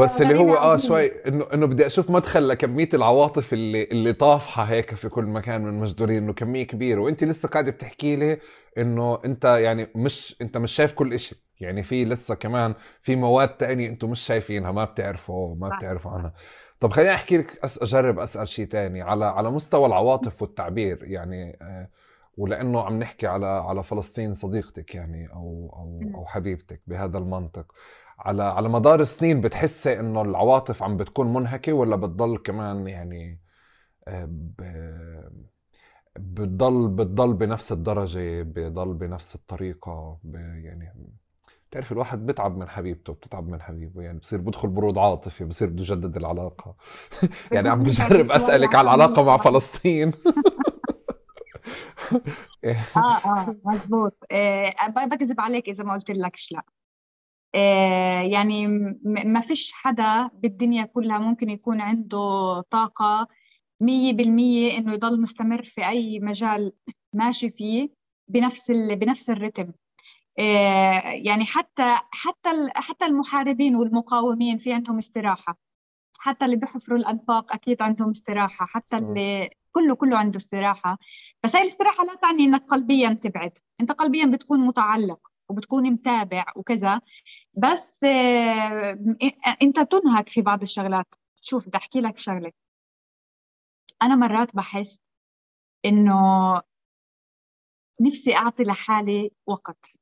بس 0.00 0.22
اللي 0.22 0.38
هو 0.38 0.54
آه 0.54 0.76
شوي 0.76 1.06
إنه 1.28 1.46
إنه 1.54 1.66
بدي 1.66 1.86
أشوف 1.86 2.10
مدخل 2.10 2.48
لكمية 2.48 2.88
العواطف 2.94 3.52
اللي 3.52 3.84
اللي 3.84 4.12
طافحة 4.12 4.62
هيك 4.62 4.94
في 4.94 5.08
كل 5.08 5.24
مكان 5.24 5.62
من 5.64 5.80
مجدورين 5.80 6.22
إنه 6.22 6.32
كمية 6.32 6.66
كبيرة. 6.66 7.00
وأنت 7.00 7.24
لسه 7.24 7.48
قاعدة 7.48 7.70
بتحكي 7.70 8.16
لي 8.16 8.38
إنه 8.78 9.18
أنت 9.24 9.44
يعني 9.44 9.90
مش 9.94 10.36
أنت 10.42 10.56
مش 10.58 10.72
شايف 10.72 10.92
كل 10.92 11.20
شيء 11.20 11.38
يعني 11.60 11.82
في 11.82 12.04
لسه 12.04 12.34
كمان 12.34 12.74
في 13.00 13.16
مواد 13.16 13.48
تانية 13.56 13.88
أنتم 13.88 14.10
مش 14.10 14.20
شايفينها 14.20 14.72
ما 14.72 14.84
بتعرفوا 14.84 15.54
ما 15.54 15.68
بتعرفوا 15.68 16.10
عنها. 16.10 16.34
طب 16.80 16.92
خليني 16.92 17.10
أحكي 17.14 17.36
لك 17.38 17.60
أجرب 17.82 18.18
أسأل 18.18 18.48
شيء 18.48 18.66
تاني. 18.66 19.02
على 19.02 19.24
على 19.24 19.50
مستوى 19.50 19.86
العواطف 19.86 20.42
والتعبير 20.42 21.04
يعني 21.04 21.58
آه 21.62 21.88
ولأنه 22.36 22.82
عم 22.82 22.98
نحكي 22.98 23.26
على 23.26 23.46
على 23.46 23.82
فلسطين 23.82 24.32
صديقتك 24.32 24.94
يعني 24.94 25.32
أو 25.32 25.70
أو 25.76 26.12
أو 26.14 26.26
حبيبتك 26.26 26.82
بهذا 26.86 27.18
المنطق. 27.18 27.72
على 28.18 28.42
على 28.42 28.68
مدار 28.68 29.00
السنين 29.00 29.40
بتحسي 29.40 30.00
إنه 30.00 30.22
العواطف 30.22 30.82
عم 30.82 30.96
بتكون 30.96 31.32
منهكة 31.34 31.72
ولا 31.72 31.96
بتضل 31.96 32.38
كمان 32.38 32.88
يعني 32.88 33.40
آه، 34.08 34.30
بتضل 36.18 36.88
بتضل 36.88 37.34
بنفس 37.34 37.72
الدرجة 37.72 38.42
بضل 38.42 38.94
بنفس 38.94 39.34
الطريقة 39.34 40.18
يعني 40.34 40.92
بتعرف 41.70 41.92
الواحد 41.92 42.26
بتعب 42.26 42.56
من 42.56 42.68
حبيبته 42.68 43.12
بتتعب 43.12 43.48
من 43.48 43.62
حبيبه. 43.62 44.02
يعني 44.02 44.18
بصير 44.18 44.40
بدخل 44.40 44.68
برود 44.68 44.98
عاطفي 44.98 45.44
بصير 45.44 45.68
بده 45.68 45.82
يجدد 45.82 46.16
العلاقة. 46.16 46.74
يعني 47.52 47.68
عم 47.68 47.82
بجرب 47.84 48.30
أسألك 48.30 48.74
على 48.74 48.84
العلاقة 48.84 49.22
مع 49.24 49.36
فلسطين. 49.46 50.12
آه 52.96 53.00
آه 53.24 53.56
مزبوط 53.64 54.16
آه 54.30 54.74
بكذب 54.88 55.40
عليك 55.40 55.68
إذا 55.68 55.84
ما 55.84 55.92
قلت 55.92 56.10
لكش 56.10 56.52
لا. 56.52 56.62
آه 57.54 58.20
يعني 58.22 58.66
ما 59.06 59.40
فيش 59.40 59.72
حدا 59.72 60.30
بالدنيا 60.34 60.84
كلها 60.84 61.18
ممكن 61.18 61.50
يكون 61.50 61.80
عنده 61.80 62.18
طاقة 62.70 63.28
مية 63.80 64.12
بالمية 64.12 64.78
إنه 64.78 64.92
يضل 64.92 65.20
مستمر 65.20 65.62
في 65.64 65.88
أي 65.88 66.20
مجال 66.20 66.72
ماشي 67.12 67.50
فيه 67.50 67.90
بنفس 68.28 68.70
بنفس 68.70 69.30
الرتم. 69.30 69.72
آه 70.38 71.00
يعني 71.12 71.44
حتى 71.46 71.96
حتى 72.12 72.50
حتى 72.74 73.04
المحاربين 73.06 73.76
والمقاومين 73.76 74.58
في 74.58 74.72
عندهم 74.72 74.98
استراحة. 74.98 75.63
حتى 76.24 76.44
اللي 76.44 76.56
بيحفروا 76.56 76.98
الأنفاق 76.98 77.52
أكيد 77.54 77.82
عندهم 77.82 78.10
استراحة 78.10 78.66
حتى 78.68 78.96
اللي 78.96 79.50
كله 79.72 79.94
كله 79.94 80.18
عنده 80.18 80.36
استراحة. 80.38 80.98
بس 81.44 81.56
هاي 81.56 81.62
الاستراحة 81.62 82.04
لا 82.04 82.14
تعني 82.14 82.44
إنك 82.44 82.64
قلبيا 82.64 83.14
تبعد. 83.22 83.58
أنت 83.80 83.92
قلبيا 83.92 84.26
بتكون 84.26 84.60
متعلق 84.60 85.30
وبتكون 85.48 85.90
متابع 85.90 86.44
وكذا. 86.56 87.00
بس 87.54 88.04
آه، 88.04 88.98
أنت 89.62 89.80
تنهك 89.80 90.28
في 90.28 90.42
بعض 90.42 90.62
الشغلات. 90.62 91.06
شوف 91.40 91.68
بدي 91.68 91.76
أحكي 91.78 92.00
لك 92.00 92.18
شغلة. 92.18 92.52
أنا 94.02 94.16
مرات 94.16 94.56
بحس 94.56 95.00
إنه 95.84 96.14
نفسي 98.00 98.36
أعطي 98.36 98.62
لحالي 98.64 99.30
وقت. 99.46 99.98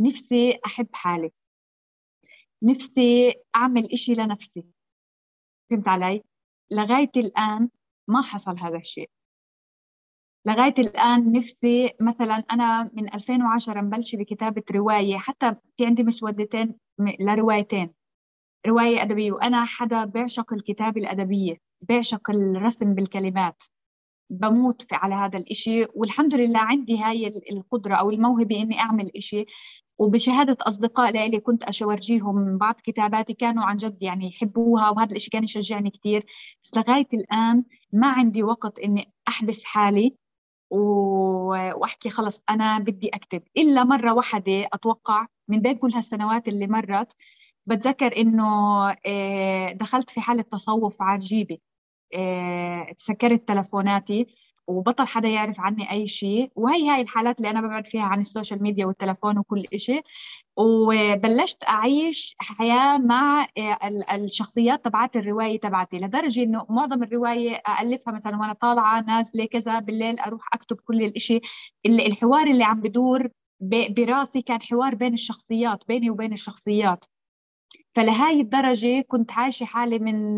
نفسي 0.00 0.60
أحب 0.66 0.88
حالي. 0.94 1.32
نفسي 2.62 3.34
أعمل 3.56 3.92
إشي 3.92 4.14
لنفسي. 4.14 4.79
فهمت 5.70 5.88
علي؟ 5.88 6.22
لغاية 6.72 7.10
الآن 7.16 7.70
ما 8.08 8.22
حصل 8.22 8.58
هذا 8.58 8.76
الشيء. 8.76 9.10
لغاية 10.46 10.74
الآن 10.78 11.32
نفسي 11.32 11.90
مثلا 12.00 12.34
أنا 12.34 12.90
من 12.94 13.14
2010 13.14 13.80
مبلشة 13.80 14.16
بكتابة 14.16 14.62
رواية 14.70 15.16
حتى 15.18 15.56
في 15.76 15.86
عندي 15.86 16.02
مسودتين 16.02 16.74
لروايتين. 17.20 17.90
رواية 18.66 19.02
أدبية 19.02 19.32
وأنا 19.32 19.64
حدا 19.64 20.04
بيعشق 20.04 20.52
الكتابة 20.52 21.00
الأدبية 21.00 21.56
بيعشق 21.80 22.30
الرسم 22.30 22.94
بالكلمات. 22.94 23.62
بموت 24.30 24.82
في 24.82 24.94
على 24.94 25.14
هذا 25.14 25.38
الإشي 25.38 25.86
والحمد 25.94 26.34
لله 26.34 26.60
عندي 26.60 26.98
هاي 26.98 27.26
القدرة 27.52 27.94
أو 27.94 28.10
الموهبة 28.10 28.62
إني 28.62 28.78
أعمل 28.80 29.10
إشي. 29.16 29.44
وبشهادة 30.00 30.56
أصدقاء 30.62 31.28
لي 31.28 31.40
كنت 31.40 31.62
أشورجيهم 31.62 32.58
بعض 32.58 32.74
كتاباتي 32.84 33.34
كانوا 33.34 33.64
عن 33.64 33.76
جد 33.76 34.02
يعني 34.02 34.26
يحبوها 34.28 34.90
وهذا 34.90 35.10
الإشي 35.10 35.30
كان 35.30 35.44
يشجعني 35.44 35.90
كثير 35.90 36.26
بس 36.62 36.76
لغاية 36.76 37.08
الآن 37.14 37.64
ما 37.92 38.06
عندي 38.12 38.42
وقت 38.42 38.78
إني 38.78 39.12
أحبس 39.28 39.64
حالي 39.64 40.16
وأحكي 40.70 42.10
خلص 42.10 42.42
أنا 42.50 42.78
بدي 42.78 43.08
أكتب. 43.08 43.42
إلا 43.56 43.84
مرة 43.84 44.14
واحدة 44.14 44.68
أتوقع 44.72 45.26
من 45.48 45.60
بين 45.60 45.76
كل 45.78 45.92
هالسنوات 45.94 46.48
اللي 46.48 46.66
مرت 46.66 47.16
بتذكر 47.66 48.16
إنه 48.16 48.44
آه، 49.06 49.72
دخلت 49.72 50.10
في 50.10 50.20
حالة 50.20 50.42
تصوف 50.42 51.02
عجيبة. 51.02 51.58
آه، 52.14 52.92
تسكرت 52.92 53.48
تلفوناتي. 53.48 54.26
وبطل 54.70 55.06
حدا 55.06 55.28
يعرف 55.28 55.60
عني 55.60 55.90
أي 55.90 56.06
شيء. 56.06 56.50
وهي 56.56 56.88
هاي 56.90 57.00
الحالات 57.00 57.38
اللي 57.38 57.50
أنا 57.50 57.60
ببعد 57.60 57.86
فيها 57.86 58.02
عن 58.02 58.20
ال 58.20 58.26
social 58.26 58.62
media 58.62 58.86
والتلفون 58.86 59.38
وكل 59.38 59.66
شيء 59.76 60.02
وبلشت 60.56 61.64
أعيش 61.64 62.36
حياة 62.38 62.98
مع 62.98 63.46
آه، 63.58 63.78
الشخصيات 64.14 64.84
تبعات 64.84 65.16
الرواية 65.16 65.60
تبعتي 65.60 65.98
لدرجة 65.98 66.42
إنه 66.42 66.66
معظم 66.70 67.02
الرواية 67.02 67.62
الفها 67.80 68.14
مثلا 68.14 68.36
وأنا 68.36 68.52
طالعة 68.52 69.00
نازله 69.00 69.46
كذا 69.46 69.78
بالليل 69.78 70.18
أروح 70.18 70.48
أكتب 70.54 70.76
كل 70.76 71.04
الشيء 71.04 71.42
الحوار 71.86 72.46
اللي 72.46 72.64
عم 72.64 72.80
بدور 72.80 73.28
براسي 73.90 74.42
كان 74.42 74.62
حوار 74.62 74.94
بين 74.94 75.12
الشخصيات 75.12 75.84
بيني 75.88 76.10
وبين 76.10 76.32
الشخصيات. 76.32 77.04
فلهاي 77.94 78.40
الدرجة 78.40 79.00
كنت 79.00 79.32
عايشة 79.32 79.64
حالي 79.64 79.98
من 79.98 80.36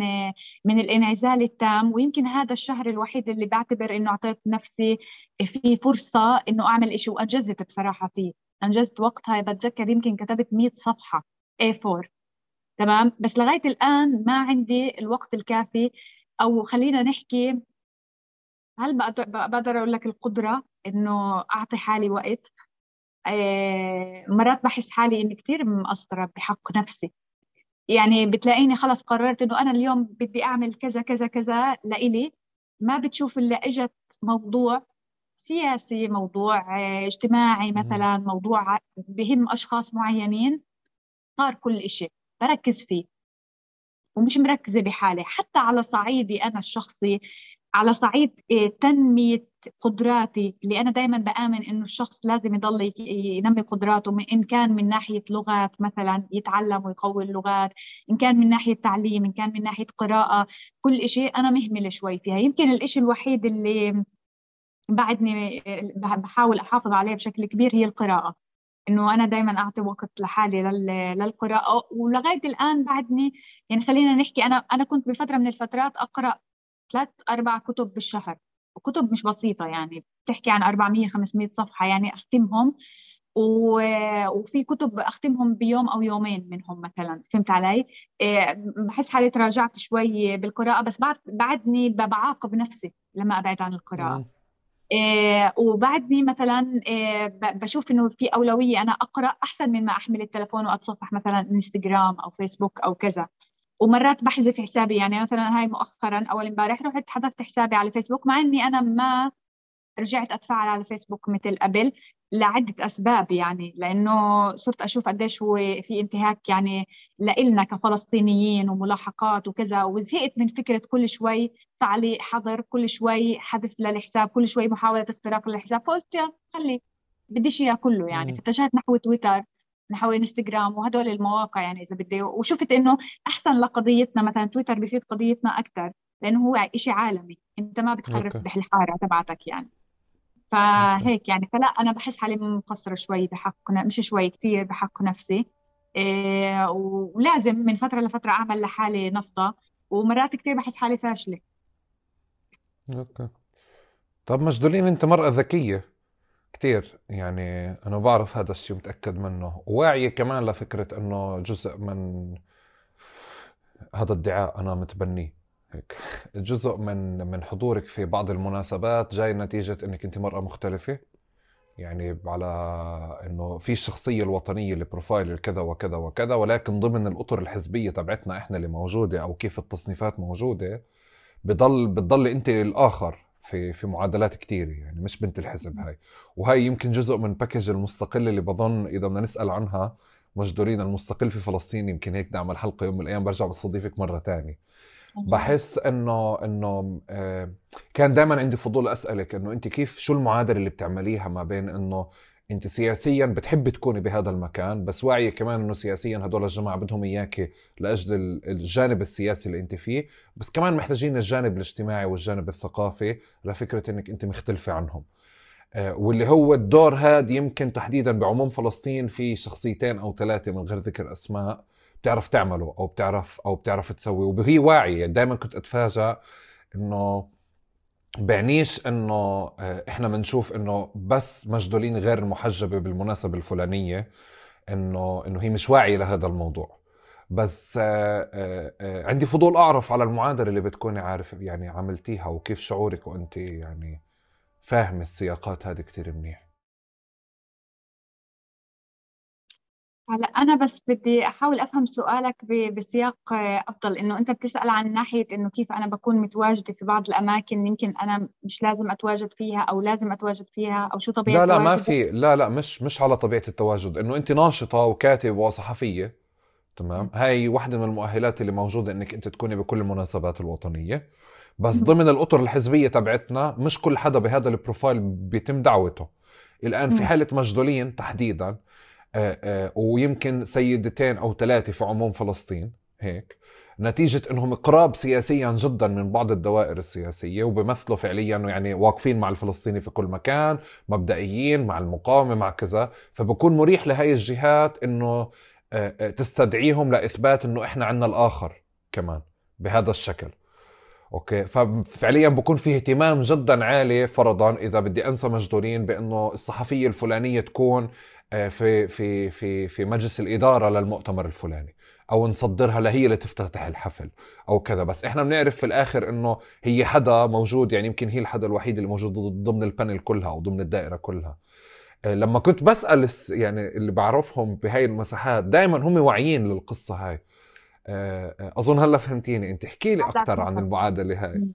من 0.64 0.80
الانعزال 0.80 1.42
التام 1.42 1.92
ويمكن 1.92 2.26
هذا 2.26 2.52
الشهر 2.52 2.86
الوحيد 2.86 3.28
اللي 3.28 3.46
بعتبر 3.46 3.96
إنه 3.96 4.10
أعطيت 4.10 4.40
نفسي 4.46 4.98
فيه 5.44 5.76
فرصة 5.76 6.36
إنه 6.48 6.66
أعمل 6.66 6.92
إشي 6.92 7.10
وأنجزت 7.10 7.62
بصراحة 7.62 8.10
فيه. 8.14 8.32
أنجزت 8.62 9.00
وقتها 9.00 9.40
بتذكر 9.40 9.88
يمكن 9.88 10.16
كتبت 10.16 10.48
100 10.52 10.70
صفحة 10.74 11.26
A4 11.62 12.08
تمام؟ 12.78 13.12
بس 13.20 13.38
لغاية 13.38 13.60
الآن 13.64 14.24
ما 14.26 14.38
عندي 14.42 14.98
الوقت 14.98 15.34
الكافي 15.34 15.90
أو 16.40 16.62
خلينا 16.62 17.02
نحكي 17.02 17.60
هل 18.78 18.98
بقدر 18.98 19.78
أقول 19.78 19.92
لك 19.92 20.06
القدرة 20.06 20.62
إنه 20.86 21.44
أعطي 21.54 21.76
حالي 21.76 22.10
وقت؟ 22.10 22.52
آه، 23.26 24.24
مرات 24.28 24.64
بحس 24.64 24.90
حالي 24.90 25.20
إني 25.22 25.34
كثير 25.34 25.64
مقصرة 25.64 26.30
بحق 26.36 26.76
نفسي. 26.76 27.12
يعني 27.88 28.26
بتلاقيني 28.26 28.76
خلص 28.76 29.02
قررت 29.02 29.42
إنه 29.42 29.60
أنا 29.60 29.70
اليوم 29.70 30.04
بدي 30.04 30.44
أعمل 30.44 30.74
كذا 30.74 31.02
كذا 31.02 31.26
كذا 31.26 31.76
لإلي. 31.84 32.32
ما 32.80 32.98
بتشوف 32.98 33.38
الا 33.38 33.56
إجت 33.56 33.92
موضوع 34.22 34.86
سياسي 35.36 36.08
موضوع 36.08 36.78
اجتماعي 37.06 37.72
مثلا 37.72 38.18
موضوع 38.18 38.78
بهم 38.96 39.50
أشخاص 39.50 39.94
معينين. 39.94 40.62
صار 41.36 41.54
كل 41.54 41.88
شيء 41.90 42.12
بركز 42.40 42.84
فيه. 42.84 43.04
ومش 44.16 44.38
مركزة 44.38 44.80
بحالي. 44.82 45.24
حتى 45.24 45.58
على 45.58 45.82
صعيدي 45.82 46.44
أنا 46.44 46.58
الشخصي 46.58 47.20
على 47.74 47.92
صعيد 47.92 48.40
آه، 48.52 48.66
تنمية 48.80 49.46
قدراتي 49.80 50.56
اللي 50.64 50.80
أنا 50.80 50.90
دائما 50.90 51.18
بآمن 51.18 51.62
إنه 51.64 51.82
الشخص 51.82 52.26
لازم 52.26 52.54
يضل 52.54 52.92
ينمي 52.98 53.60
قدراته 53.62 54.16
إن 54.32 54.42
كان 54.42 54.72
من 54.72 54.88
ناحية 54.88 55.24
لغات 55.30 55.80
مثلا 55.80 56.26
يتعلم 56.32 56.86
ويقوي 56.86 57.24
اللغات 57.24 57.72
إن 58.10 58.16
كان 58.16 58.36
من 58.36 58.48
ناحية 58.48 58.74
تعليم 58.74 59.24
إن 59.24 59.32
كان 59.32 59.52
من 59.52 59.62
ناحية 59.62 59.86
قراءة 59.98 60.46
كل 60.80 61.08
شيء 61.08 61.36
أنا 61.36 61.50
مهملة 61.50 61.88
شوي 61.88 62.18
فيها. 62.18 62.38
يمكن 62.38 62.70
الإشي 62.70 63.00
الوحيد 63.00 63.46
اللي 63.46 64.04
بعدني 64.88 65.62
آه، 65.66 66.16
بحاول 66.16 66.58
أحافظ 66.58 66.92
عليه 66.92 67.14
بشكل 67.14 67.44
كبير 67.46 67.74
هي 67.74 67.84
القراءة. 67.84 68.34
إنه 68.88 69.14
أنا 69.14 69.26
دائما 69.26 69.58
أعطي 69.58 69.80
وقت 69.80 70.20
لحالي 70.20 70.62
للقراءة 71.16 71.82
ولغاية 71.90 72.40
الآن 72.44 72.84
بعدني 72.84 73.32
يعني 73.70 73.82
خلينا 73.82 74.14
نحكي 74.14 74.44
أنا 74.44 74.56
أنا 74.72 74.84
كنت 74.84 75.08
بفترة 75.08 75.36
من 75.38 75.46
الفترات 75.46 75.96
أقرأ 75.96 76.34
ثلاث 76.92 77.08
أربع 77.30 77.58
كتب 77.58 77.94
بالشهر. 77.94 78.36
وكتب 78.76 79.12
مش 79.12 79.22
بسيطة 79.22 79.66
يعني 79.66 80.04
بتحكي 80.24 80.50
عن 80.50 80.62
400 80.62 81.08
500 81.08 81.50
صفحة 81.52 81.86
يعني 81.86 82.14
أختمهم. 82.14 82.74
وفي 83.34 84.64
كتب 84.64 84.98
أختمهم 84.98 85.54
بيوم 85.54 85.88
أو 85.88 86.02
يومين 86.02 86.48
منهم 86.50 86.80
مثلا 86.80 87.22
فهمت 87.30 87.50
علي؟ 87.50 87.86
إيه، 88.20 88.64
بحس 88.88 89.08
حالي 89.10 89.30
تراجعت 89.30 89.78
شوي 89.78 90.36
بالقراءة 90.36 90.82
بس 90.82 91.00
بعد 91.00 91.16
بعدني 91.26 91.88
بعاقب 91.88 92.54
نفسي 92.54 92.92
لما 93.14 93.38
أبعد 93.38 93.62
عن 93.62 93.74
القراءة. 93.74 94.24
إيه 94.92 95.52
وبعدني 95.58 96.22
مثلا 96.22 96.80
إيه 96.86 97.26
بشوف 97.54 97.90
إنه 97.90 98.08
في 98.08 98.26
أولوية 98.26 98.82
أنا 98.82 98.92
أقرأ 98.92 99.32
أحسن 99.44 99.70
من 99.70 99.84
ما 99.84 99.92
أحمل 99.92 100.22
التلفون 100.22 100.66
وأتصفح 100.66 101.12
مثلا 101.12 101.40
إنستغرام 101.40 102.20
أو 102.20 102.30
فيسبوك 102.30 102.80
أو 102.80 102.94
كذا. 102.94 103.28
ومرات 103.82 104.24
بحذف 104.24 104.60
حسابي 104.60 104.96
يعني 104.96 105.20
مثلا 105.22 105.58
هاي 105.58 105.66
مؤخرا 105.66 106.24
أول 106.30 106.46
امبارح 106.46 106.82
رحت 106.82 107.10
حذفت 107.10 107.42
حسابي 107.42 107.76
على 107.76 107.90
فيسبوك 107.90 108.26
مع 108.26 108.40
إني 108.40 108.64
أنا 108.64 108.80
ما 108.80 109.30
رجعت 109.98 110.32
أتفاعل 110.32 110.68
على 110.68 110.84
فيسبوك 110.84 111.28
مثل 111.28 111.56
قبل 111.56 111.92
لعدة 112.32 112.86
أسباب 112.86 113.32
يعني 113.32 113.74
لأنه 113.76 114.56
صرت 114.56 114.82
أشوف 114.82 115.08
قديش 115.08 115.42
هو 115.42 115.56
في 115.56 116.00
انتهاك 116.00 116.48
يعني 116.48 116.88
لإلنا 117.18 117.64
كفلسطينيين 117.64 118.70
وملاحقات 118.70 119.48
وكذا 119.48 119.84
وزهقت 119.84 120.32
من 120.36 120.48
فكرة 120.48 120.82
كل 120.90 121.08
شوي 121.08 121.52
تعليق 121.80 122.22
حظر 122.22 122.60
كل 122.60 122.88
شوي 122.88 123.38
حذف 123.38 123.74
للحساب 123.78 124.28
كل 124.28 124.48
شوي 124.48 124.68
محاولة 124.68 125.06
اختراق 125.10 125.48
للحساب 125.48 125.82
فقلت 125.86 126.14
يا 126.14 126.32
خلي 126.54 126.80
بديش 127.28 127.60
إياه 127.60 127.74
كله 127.74 128.08
يعني 128.08 128.34
فاتجهت 128.34 128.74
نحو 128.74 128.96
تويتر 128.96 129.44
نحو 129.92 130.12
انستغرام 130.12 130.78
وهدول 130.78 131.08
المواقع 131.08 131.62
يعني 131.62 131.82
إذا 131.82 131.96
بدي 131.96 132.22
وشفت 132.22 132.72
إنه 132.72 132.98
أحسن 133.26 133.60
لقضيتنا 133.60 134.22
مثلا 134.22 134.46
تويتر 134.46 134.78
بفيد 134.78 135.04
قضيتنا 135.04 135.50
أكثر 135.58 135.92
لأنه 136.22 136.48
هو 136.48 136.70
شيء 136.76 136.92
عالمي 136.92 137.38
أنت 137.58 137.80
ما 137.80 137.94
بتخرف 137.94 138.36
بالحارة 138.36 138.96
تبعتك 139.00 139.46
يعني. 139.46 139.68
فهيك 140.50 141.28
يعني 141.28 141.48
فلا 141.52 141.66
أنا 141.66 141.92
بحس 141.92 142.16
حالي 142.16 142.36
مقصره 142.36 142.94
شوي 142.94 143.26
بحق 143.26 143.70
مش 143.70 144.00
شوي 144.00 144.30
كثير 144.30 144.64
بحق 144.64 145.02
نفسي. 145.02 145.46
إيه 145.96 146.70
ولازم 146.70 147.56
من 147.56 147.74
فترة 147.74 148.00
لفترة 148.00 148.30
أعمل 148.30 148.60
لحالي 148.60 149.10
نفضة 149.10 149.54
ومرات 149.90 150.36
كثير 150.36 150.56
بحس 150.56 150.76
حالي 150.76 150.98
فاشلة. 150.98 151.38
أوكي. 152.94 153.28
طب 154.26 154.42
مجدولين 154.42 154.86
أنت 154.86 155.04
مرأة 155.04 155.28
ذكية. 155.28 155.91
كتير 156.52 156.98
يعني 157.08 157.70
أنا 157.86 157.98
بعرف 157.98 158.36
هذا 158.36 158.50
الشيء 158.50 158.76
متأكد 158.76 159.18
منه. 159.18 159.62
وواعية 159.66 160.08
كمان 160.08 160.46
لفكرة 160.46 160.98
إنه 160.98 161.38
جزء 161.38 161.76
من 161.78 162.34
هذا 163.94 164.12
الادعاء 164.12 164.60
أنا 164.60 164.74
متبنيه. 164.74 165.34
هيك. 165.72 165.96
جزء 166.36 166.76
من 166.76 167.26
من 167.26 167.44
حضورك 167.44 167.84
في 167.84 168.04
بعض 168.04 168.30
المناسبات 168.30 169.14
جاي 169.14 169.32
نتيجة 169.32 169.78
إنك 169.84 170.04
أنت 170.04 170.18
مرأة 170.18 170.40
مختلفة. 170.40 170.98
يعني 171.78 172.18
على 172.26 172.46
إنه 173.26 173.58
في 173.58 173.72
الشخصية 173.72 174.22
الوطنية 174.22 174.74
ال 174.74 174.81
profile 174.82 175.32
الكذا 175.32 175.60
وكذا 175.60 175.96
وكذا 175.96 176.34
ولكن 176.34 176.80
ضمن 176.80 177.06
الأطر 177.06 177.38
الحزبية 177.38 177.90
تبعتنا 177.90 178.38
إحنا 178.38 178.56
اللي 178.56 178.68
موجودة 178.68 179.22
أو 179.22 179.34
كيف 179.34 179.58
التصنيفات 179.58 180.20
موجودة 180.20 180.82
بضل 181.44 181.86
بتضل 181.88 182.26
أنت 182.26 182.48
الآخر. 182.48 183.31
في 183.42 183.72
في 183.72 183.86
معادلات 183.86 184.34
كثيرة 184.34 184.70
يعني 184.70 185.00
مش 185.00 185.18
بنت 185.18 185.38
الحزب 185.38 185.78
هاي. 185.78 185.98
وهي 186.36 186.62
يمكن 186.66 186.90
جزء 186.90 187.16
من 187.16 187.34
باكج 187.34 187.70
المستقل 187.70 188.28
اللي 188.28 188.40
بظن 188.40 188.86
إذا 188.86 189.06
بدنا 189.06 189.20
نسأل 189.20 189.50
عنها 189.50 189.96
مجدولين 190.36 190.80
المستقل 190.80 191.30
في 191.30 191.38
فلسطين 191.38 191.88
يمكن 191.88 192.14
هيك 192.14 192.32
نعمل 192.32 192.58
حلقه 192.58 192.84
يوم 192.84 192.94
من 192.94 193.00
الأيام 193.00 193.24
برجع 193.24 193.46
بستضيفك 193.46 193.98
مرة 193.98 194.18
تانية. 194.18 194.58
بحس 195.16 195.78
إنه 195.78 196.44
إنه 196.44 197.00
آه، 197.10 197.50
كان 197.94 198.14
دائما 198.14 198.40
عندي 198.40 198.56
فضول 198.56 198.88
أسألك 198.88 199.34
إنه 199.34 199.52
أنت 199.52 199.68
كيف 199.68 199.98
شو 199.98 200.12
المعادلة 200.12 200.58
اللي 200.58 200.70
بتعمليها 200.70 201.28
ما 201.28 201.42
بين 201.42 201.68
إنه 201.68 202.08
انت 202.52 202.66
سياسيا 202.66 203.26
بتحبي 203.26 203.70
تكوني 203.70 204.00
بهذا 204.00 204.30
المكان 204.30 204.84
بس 204.84 205.04
واعيه 205.04 205.30
كمان 205.30 205.60
إنه 205.60 205.72
سياسيا 205.72 206.18
هدول 206.18 206.42
الجماعة 206.44 206.76
بدهم 206.76 207.04
اياك 207.04 207.50
لأجل 207.80 208.40
الجانب 208.46 209.00
السياسي 209.00 209.48
اللي 209.48 209.60
أنت 209.60 209.74
فيه. 209.74 210.06
بس 210.36 210.50
كمان 210.50 210.76
محتاجين 210.76 211.16
الجانب 211.16 211.52
الاجتماعي 211.54 212.04
والجانب 212.04 212.48
الثقافي 212.48 213.18
لفكرة 213.44 213.90
إنك 213.90 214.10
أنت 214.10 214.24
مختلفة 214.24 214.72
عنهم. 214.72 215.04
آه، 215.74 215.94
واللي 215.94 216.28
هو 216.28 216.54
الدور 216.54 216.94
هذا 216.94 217.32
يمكن 217.32 217.72
تحديدا 217.72 218.12
بعموم 218.12 218.48
فلسطين 218.48 219.06
في 219.06 219.36
شخصيتين 219.36 219.98
أو 219.98 220.14
ثلاثة 220.18 220.52
من 220.52 220.62
غير 220.68 220.78
ذكر 220.78 221.12
أسماء 221.12 221.64
بتعرف 222.02 222.28
تعمله 222.28 222.74
أو 222.78 222.86
بتعرف 222.86 223.40
أو 223.46 223.54
بتعرف 223.54 223.92
تسوي. 223.92 224.24
وهي 224.24 224.58
واعية. 224.58 225.06
دائما 225.06 225.34
كنت 225.34 225.54
أتفاجأ 225.54 226.20
إنه 226.74 227.28
بعنيش 228.18 228.86
إنه 228.86 229.14
آه، 229.60 229.84
إحنا 229.88 230.08
بنشوف 230.08 230.52
إنه 230.52 230.90
بس 230.94 231.46
مجدولين 231.46 231.96
غير 231.96 232.18
المحجبه 232.18 232.78
بالمناسبة 232.78 233.36
الفلانية 233.38 234.10
إنه 234.68 235.26
إنه 235.26 235.42
هي 235.42 235.50
مش 235.50 235.70
واعية 235.70 235.96
لهذا 235.96 236.26
الموضوع. 236.26 236.78
بس 237.30 237.78
آه، 237.82 238.30
آه، 238.80 239.06
عندي 239.08 239.26
فضول 239.26 239.56
أعرف 239.56 239.92
على 239.92 240.04
المعادلة 240.04 240.48
اللي 240.48 240.60
بتكوني 240.60 241.00
عارف 241.00 241.32
يعني 241.32 241.68
عملتيها 241.68 242.26
وكيف 242.26 242.60
شعورك 242.60 243.06
وانت 243.06 243.36
يعني 243.36 244.02
فاهم 244.60 245.00
السياقات 245.00 245.66
هذه 245.66 245.80
كتير 245.80 246.12
منيح. 246.12 246.51
هلا 250.10 250.26
أنا 250.26 250.54
بس 250.54 250.82
بدي 250.88 251.26
أحاول 251.26 251.60
أفهم 251.60 251.86
سؤالك 251.86 252.44
بسياق 252.72 253.16
أفضل 253.68 253.96
إنه 253.96 254.18
أنت 254.18 254.30
بتسأل 254.30 254.68
عن 254.68 254.92
ناحية 254.92 255.26
إنه 255.32 255.50
كيف 255.50 255.72
أنا 255.72 255.86
بكون 255.86 256.16
متواجدة 256.16 256.72
في 256.72 256.84
بعض 256.84 257.08
الأماكن 257.08 257.66
يمكن 257.66 257.94
أنا 258.02 258.28
مش 258.42 258.62
لازم 258.62 258.90
أتواجد 258.90 259.32
فيها 259.32 259.60
أو 259.60 259.80
لازم 259.80 260.12
أتواجد 260.12 260.46
فيها 260.48 260.90
أو 260.94 260.98
شو 260.98 261.12
طبيعة 261.12 261.44
لا 261.44 261.52
لا 261.52 261.58
ما 261.58 261.76
في 261.76 262.10
لا 262.10 262.36
لا 262.36 262.48
مش 262.48 262.82
مش 262.82 263.02
على 263.02 263.16
طبيعة 263.16 263.42
التواجد 263.48 263.98
إنه 263.98 264.16
أنت 264.16 264.32
ناشطة 264.32 264.78
وكاتب 264.78 265.36
وصحفية 265.36 266.22
تمام؟ 266.76 267.10
هاي 267.14 267.48
واحدة 267.48 267.78
من 267.78 267.84
المؤهلات 267.84 268.40
اللي 268.40 268.52
موجودة 268.52 268.92
إنك 268.92 269.14
أنت 269.14 269.28
تكوني 269.28 269.56
بكل 269.56 269.78
المناسبات 269.78 270.40
الوطنية. 270.40 271.08
بس 271.58 271.82
ضمن 271.82 272.08
الأطر 272.08 272.40
الحزبية 272.40 272.88
تبعتنا 272.88 273.54
مش 273.58 273.80
كل 273.80 273.98
حدا 273.98 274.18
بهذا 274.18 274.48
البروفايل 274.48 275.00
بيتم 275.00 275.62
دعوته. 275.62 276.06
الآن 276.64 276.90
في 276.90 277.04
حالة 277.04 277.26
مجدولين 277.32 277.96
تحديدا 277.96 278.46
آه، 278.46 278.50
آه، 278.50 278.58
ويمكن 279.74 280.44
سيدتين 280.44 281.18
أو 281.18 281.34
ثلاثة 281.34 281.72
في 281.72 281.84
عموم 281.84 282.12
فلسطين 282.12 282.72
هيك. 283.00 283.38
نتيجة 283.80 284.22
إنهم 284.30 284.54
قراب 284.54 284.96
سياسيا 284.96 285.52
جدا 285.52 285.86
من 285.86 286.12
بعض 286.12 286.30
الدوائر 286.30 286.78
السياسية 286.78 287.44
وبمثلوا 287.44 287.96
فعليا 287.96 288.38
يعني 288.38 288.74
واقفين 288.74 289.20
مع 289.20 289.28
الفلسطيني 289.28 289.80
في 289.80 289.90
كل 289.90 290.04
مكان 290.04 290.58
مبدئيين 290.88 291.66
مع 291.66 291.78
المقاومة 291.78 292.34
مع 292.34 292.50
كذا. 292.50 292.90
فبكون 293.12 293.56
مريح 293.56 293.86
لهي 293.86 294.12
الجهات 294.12 294.84
إنه 294.84 295.30
آه، 295.72 296.10
تستدعيهم 296.10 296.92
لإثبات 296.92 297.44
إنه 297.44 297.64
إحنا 297.64 297.84
عنا 297.84 298.06
الآخر 298.06 298.62
كمان 298.92 299.20
بهذا 299.58 299.90
الشكل. 299.90 300.28
أوكي؟ 301.14 301.44
ففعليا 301.44 302.28
بكون 302.28 302.56
في 302.56 302.74
اهتمام 302.74 303.20
جدا 303.20 303.64
عالي 303.64 304.06
فرضا 304.06 304.54
إذا 304.54 304.80
بدي 304.80 305.08
أنسى 305.08 305.28
مجدولين 305.28 305.86
بإنه 305.86 306.30
الصحفية 306.34 306.86
الفلانية 306.86 307.40
تكون 307.40 307.84
آه، 307.84 307.90
في 308.32 308.88
في 308.88 309.30
في 309.30 309.68
في 309.68 309.84
مجلس 309.84 310.20
الإدارة 310.20 310.68
للمؤتمر 310.68 311.26
الفلاني 311.26 311.76
أو 312.12 312.28
نصدرها 312.28 312.80
لهي 312.80 313.04
اللي 313.04 313.16
تفتتح 313.16 313.62
الحفل 313.62 314.10
أو 314.48 314.60
كذا. 314.60 314.82
بس 314.84 315.04
إحنا 315.04 315.22
بنعرف 315.22 315.56
في 315.56 315.66
الآخر 315.66 316.08
إنه 316.08 316.38
هي 316.62 316.84
حدا 316.84 317.26
موجود 317.26 317.72
يعني 317.72 317.86
يمكن 317.86 318.08
هي 318.08 318.18
الحدا 318.18 318.46
الوحيد 318.46 318.76
اللي 318.76 318.88
موجود 318.88 319.12
ضمن 319.42 319.62
ال 319.62 319.68
panel 319.68 319.98
كلها 319.98 320.30
أو 320.30 320.40
ضمن 320.40 320.60
الدائرة 320.60 320.96
كلها. 320.96 321.38
آه، 322.04 322.14
لما 322.14 322.38
كنت 322.38 322.62
بسأل 322.62 323.08
يعني 323.30 323.68
اللي 323.68 323.92
بعرفهم 323.92 324.56
بهاي 324.56 324.84
المساحات 324.84 325.44
دائما 325.44 325.78
هم 325.78 325.96
واعيين 325.96 326.48
للقصة 326.48 326.94
هاي. 326.94 327.24
آه، 327.86 328.52
أظن 328.56 328.78
هلأ 328.78 328.98
فهمتيني. 328.98 329.50
أنت 329.50 329.64
احكي 329.64 329.94
لي 329.94 330.02
أكثر 330.02 330.40
عن 330.40 330.58
المعادلة 330.58 331.24
هاي. 331.24 331.48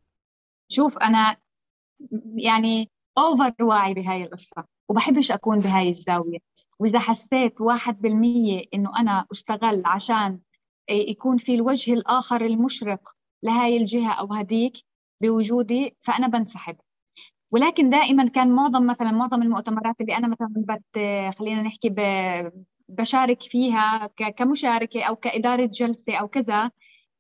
شوف 0.72 0.98
أنا 0.98 1.38
يعني 2.36 2.90
over 3.18 3.54
واعي 3.64 3.94
بهاي 3.94 4.24
القصة 4.24 4.64
وبحبش 4.90 5.32
أكون 5.32 5.58
بهاي 5.58 5.90
الزاوية. 5.90 6.40
وإذا 6.80 7.00
حسيت 7.00 7.62
واحد 7.62 8.02
بالمية 8.02 8.64
إنه 8.74 9.00
أنا 9.00 9.26
أشتغل 9.32 9.84
عشان 9.86 10.40
يكون 10.90 11.38
في 11.38 11.56
الوجه 11.56 11.94
الآخر 11.94 12.42
المشرق 12.46 13.10
لهاي 13.44 13.78
الجهة 13.78 14.12
أو 14.12 14.34
هديك 14.34 14.74
بوجودي 15.22 15.98
فأنا 16.02 16.28
بنسحب. 16.28 16.76
ولكن 17.52 17.90
دائما 17.90 18.28
كان 18.30 18.52
معظم 18.52 18.88
مثلا 18.88 19.12
معظم 19.12 19.42
المؤتمرات 19.42 20.02
اللي 20.02 20.18
أنا 20.18 20.28
مثلا 20.28 20.54
بت 20.56 20.84
خلينا 21.40 21.62
نحكي 21.62 21.96
بشارك 22.90 23.44
فيها 23.44 24.08
كمشاركة 24.38 25.04
أو 25.04 25.16
كإدارة 25.16 25.66
جلسة 25.66 26.16
أو 26.16 26.28
كذا 26.28 26.72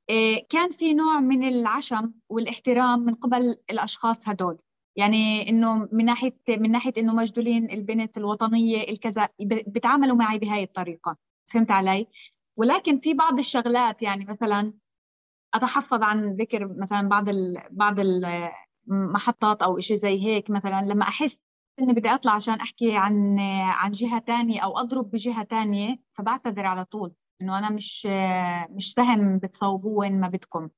إيه، 0.09 0.47
كان 0.49 0.71
في 0.71 0.93
نوع 0.93 1.19
من 1.19 1.47
العشم 1.47 2.13
والاحترام 2.29 2.99
من 2.99 3.15
قبل 3.15 3.57
الأشخاص 3.71 4.29
هدول. 4.29 4.57
يعني 4.97 5.49
إنه 5.49 5.89
من 5.91 6.05
ناحية 6.05 6.33
من 6.49 6.71
ناحية 6.71 6.93
إنه 6.97 7.13
مجدولين 7.13 7.71
البنت 7.71 8.17
الوطنية 8.17 8.89
الكذا 8.89 9.29
بيتعاملوا 9.67 10.15
معي 10.15 10.39
بهاي 10.39 10.63
الطريقة. 10.63 11.17
فهمت 11.47 11.71
علي؟ 11.71 12.07
ولكن 12.57 12.99
في 12.99 13.13
بعض 13.13 13.39
الشغلات 13.39 14.01
يعني 14.03 14.25
مثلا 14.25 14.73
أتحفظ 15.53 16.03
عن 16.03 16.33
ذكر 16.35 16.67
مثلا 16.67 17.09
بعض 17.09 17.29
ال 17.29 17.61
بعض 17.71 17.95
المحطات 18.89 19.61
أو 19.61 19.79
شيء 19.79 19.97
زي 19.97 20.25
هيك 20.25 20.49
مثلا. 20.49 20.81
لما 20.81 21.03
أحس 21.07 21.39
إني 21.79 21.93
بدي 21.93 22.09
أطلع 22.09 22.31
عشان 22.31 22.53
أحكي 22.53 22.97
عن 22.97 23.39
عن 23.63 23.91
جهة 23.91 24.19
ثانية 24.19 24.59
أو 24.61 24.77
أضرب 24.77 25.11
بجهة 25.11 25.43
ثانية 25.43 25.99
فبعتذر 26.13 26.65
على 26.65 26.85
طول 26.85 27.13
إنه 27.41 27.57
أنا 27.57 27.69
مش 27.69 28.05
مش 28.69 28.93
سهم 28.93 29.37
بتصوبوه 29.39 29.93
وين 29.93 30.19
ما 30.19 30.27
بدكم. 30.27 30.69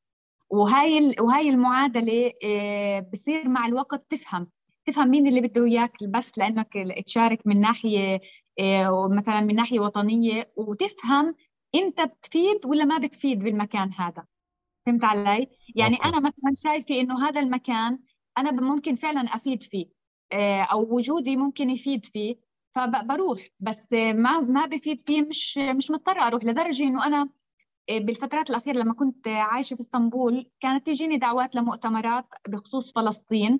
وهاي 0.50 1.16
وهي 1.20 1.50
المعادلة 1.50 2.34
آه، 2.44 3.00
بصير 3.14 3.50
مع 3.50 3.66
الوقت 3.66 4.06
تفهم. 4.12 4.48
تفهم 4.86 5.08
مين 5.10 5.28
اللي 5.28 5.42
بده 5.42 5.66
إياك 5.66 6.04
بس 6.04 6.38
لأنك 6.38 6.70
تشارك 7.06 7.48
من 7.48 7.62
ناحية 7.62 8.22
آه، 8.60 9.10
مثلا 9.12 9.42
من 9.42 9.56
ناحية 9.56 9.80
وطنية 9.80 10.52
وتفهم 10.56 11.36
إنت 11.76 12.02
بتفيد 12.02 12.66
ولا 12.66 12.86
ما 12.86 12.98
بتفيد 12.98 13.40
بالمكان 13.44 13.92
هذا. 13.94 14.26
فهمت 14.86 15.04
علي؟ 15.04 15.48
يعني 15.76 15.96
أوكي. 15.96 16.10
أنا 16.10 16.20
مثلا 16.20 16.54
شايفة 16.56 16.96
إنه 16.96 17.30
هذا 17.30 17.40
المكان 17.40 18.00
أنا 18.38 18.52
ممكن 18.52 18.96
فعلا 18.96 19.22
أفيد 19.22 19.64
فيه 19.64 19.86
آه، 20.34 20.62
أو 20.62 20.96
وجودي 20.96 21.38
ممكن 21.38 21.70
يفيد 21.70 22.06
فيه 22.06 22.36
فبروح 22.76 23.48
بس 23.60 23.94
ما 23.94 24.40
ما 24.40 24.66
بفيد 24.66 25.04
فيه 25.08 25.22
مش 25.22 25.58
مش 25.58 25.92
مضطره 25.92 26.28
أروح 26.28 26.44
لدرجة 26.44 26.84
إنه 26.84 27.06
أنا 27.08 27.30
بالفترات 27.90 28.50
الأخيرة 28.50 28.78
لما 28.78 28.94
كنت 28.94 29.28
عايشة 29.28 29.76
في 29.76 29.82
إسطنبول 29.82 30.50
كانت 30.60 30.88
تجيني 30.88 31.18
دعوات 31.18 31.56
لمؤتمرات 31.56 32.26
بخصوص 32.48 32.94
فلسطين. 32.94 33.60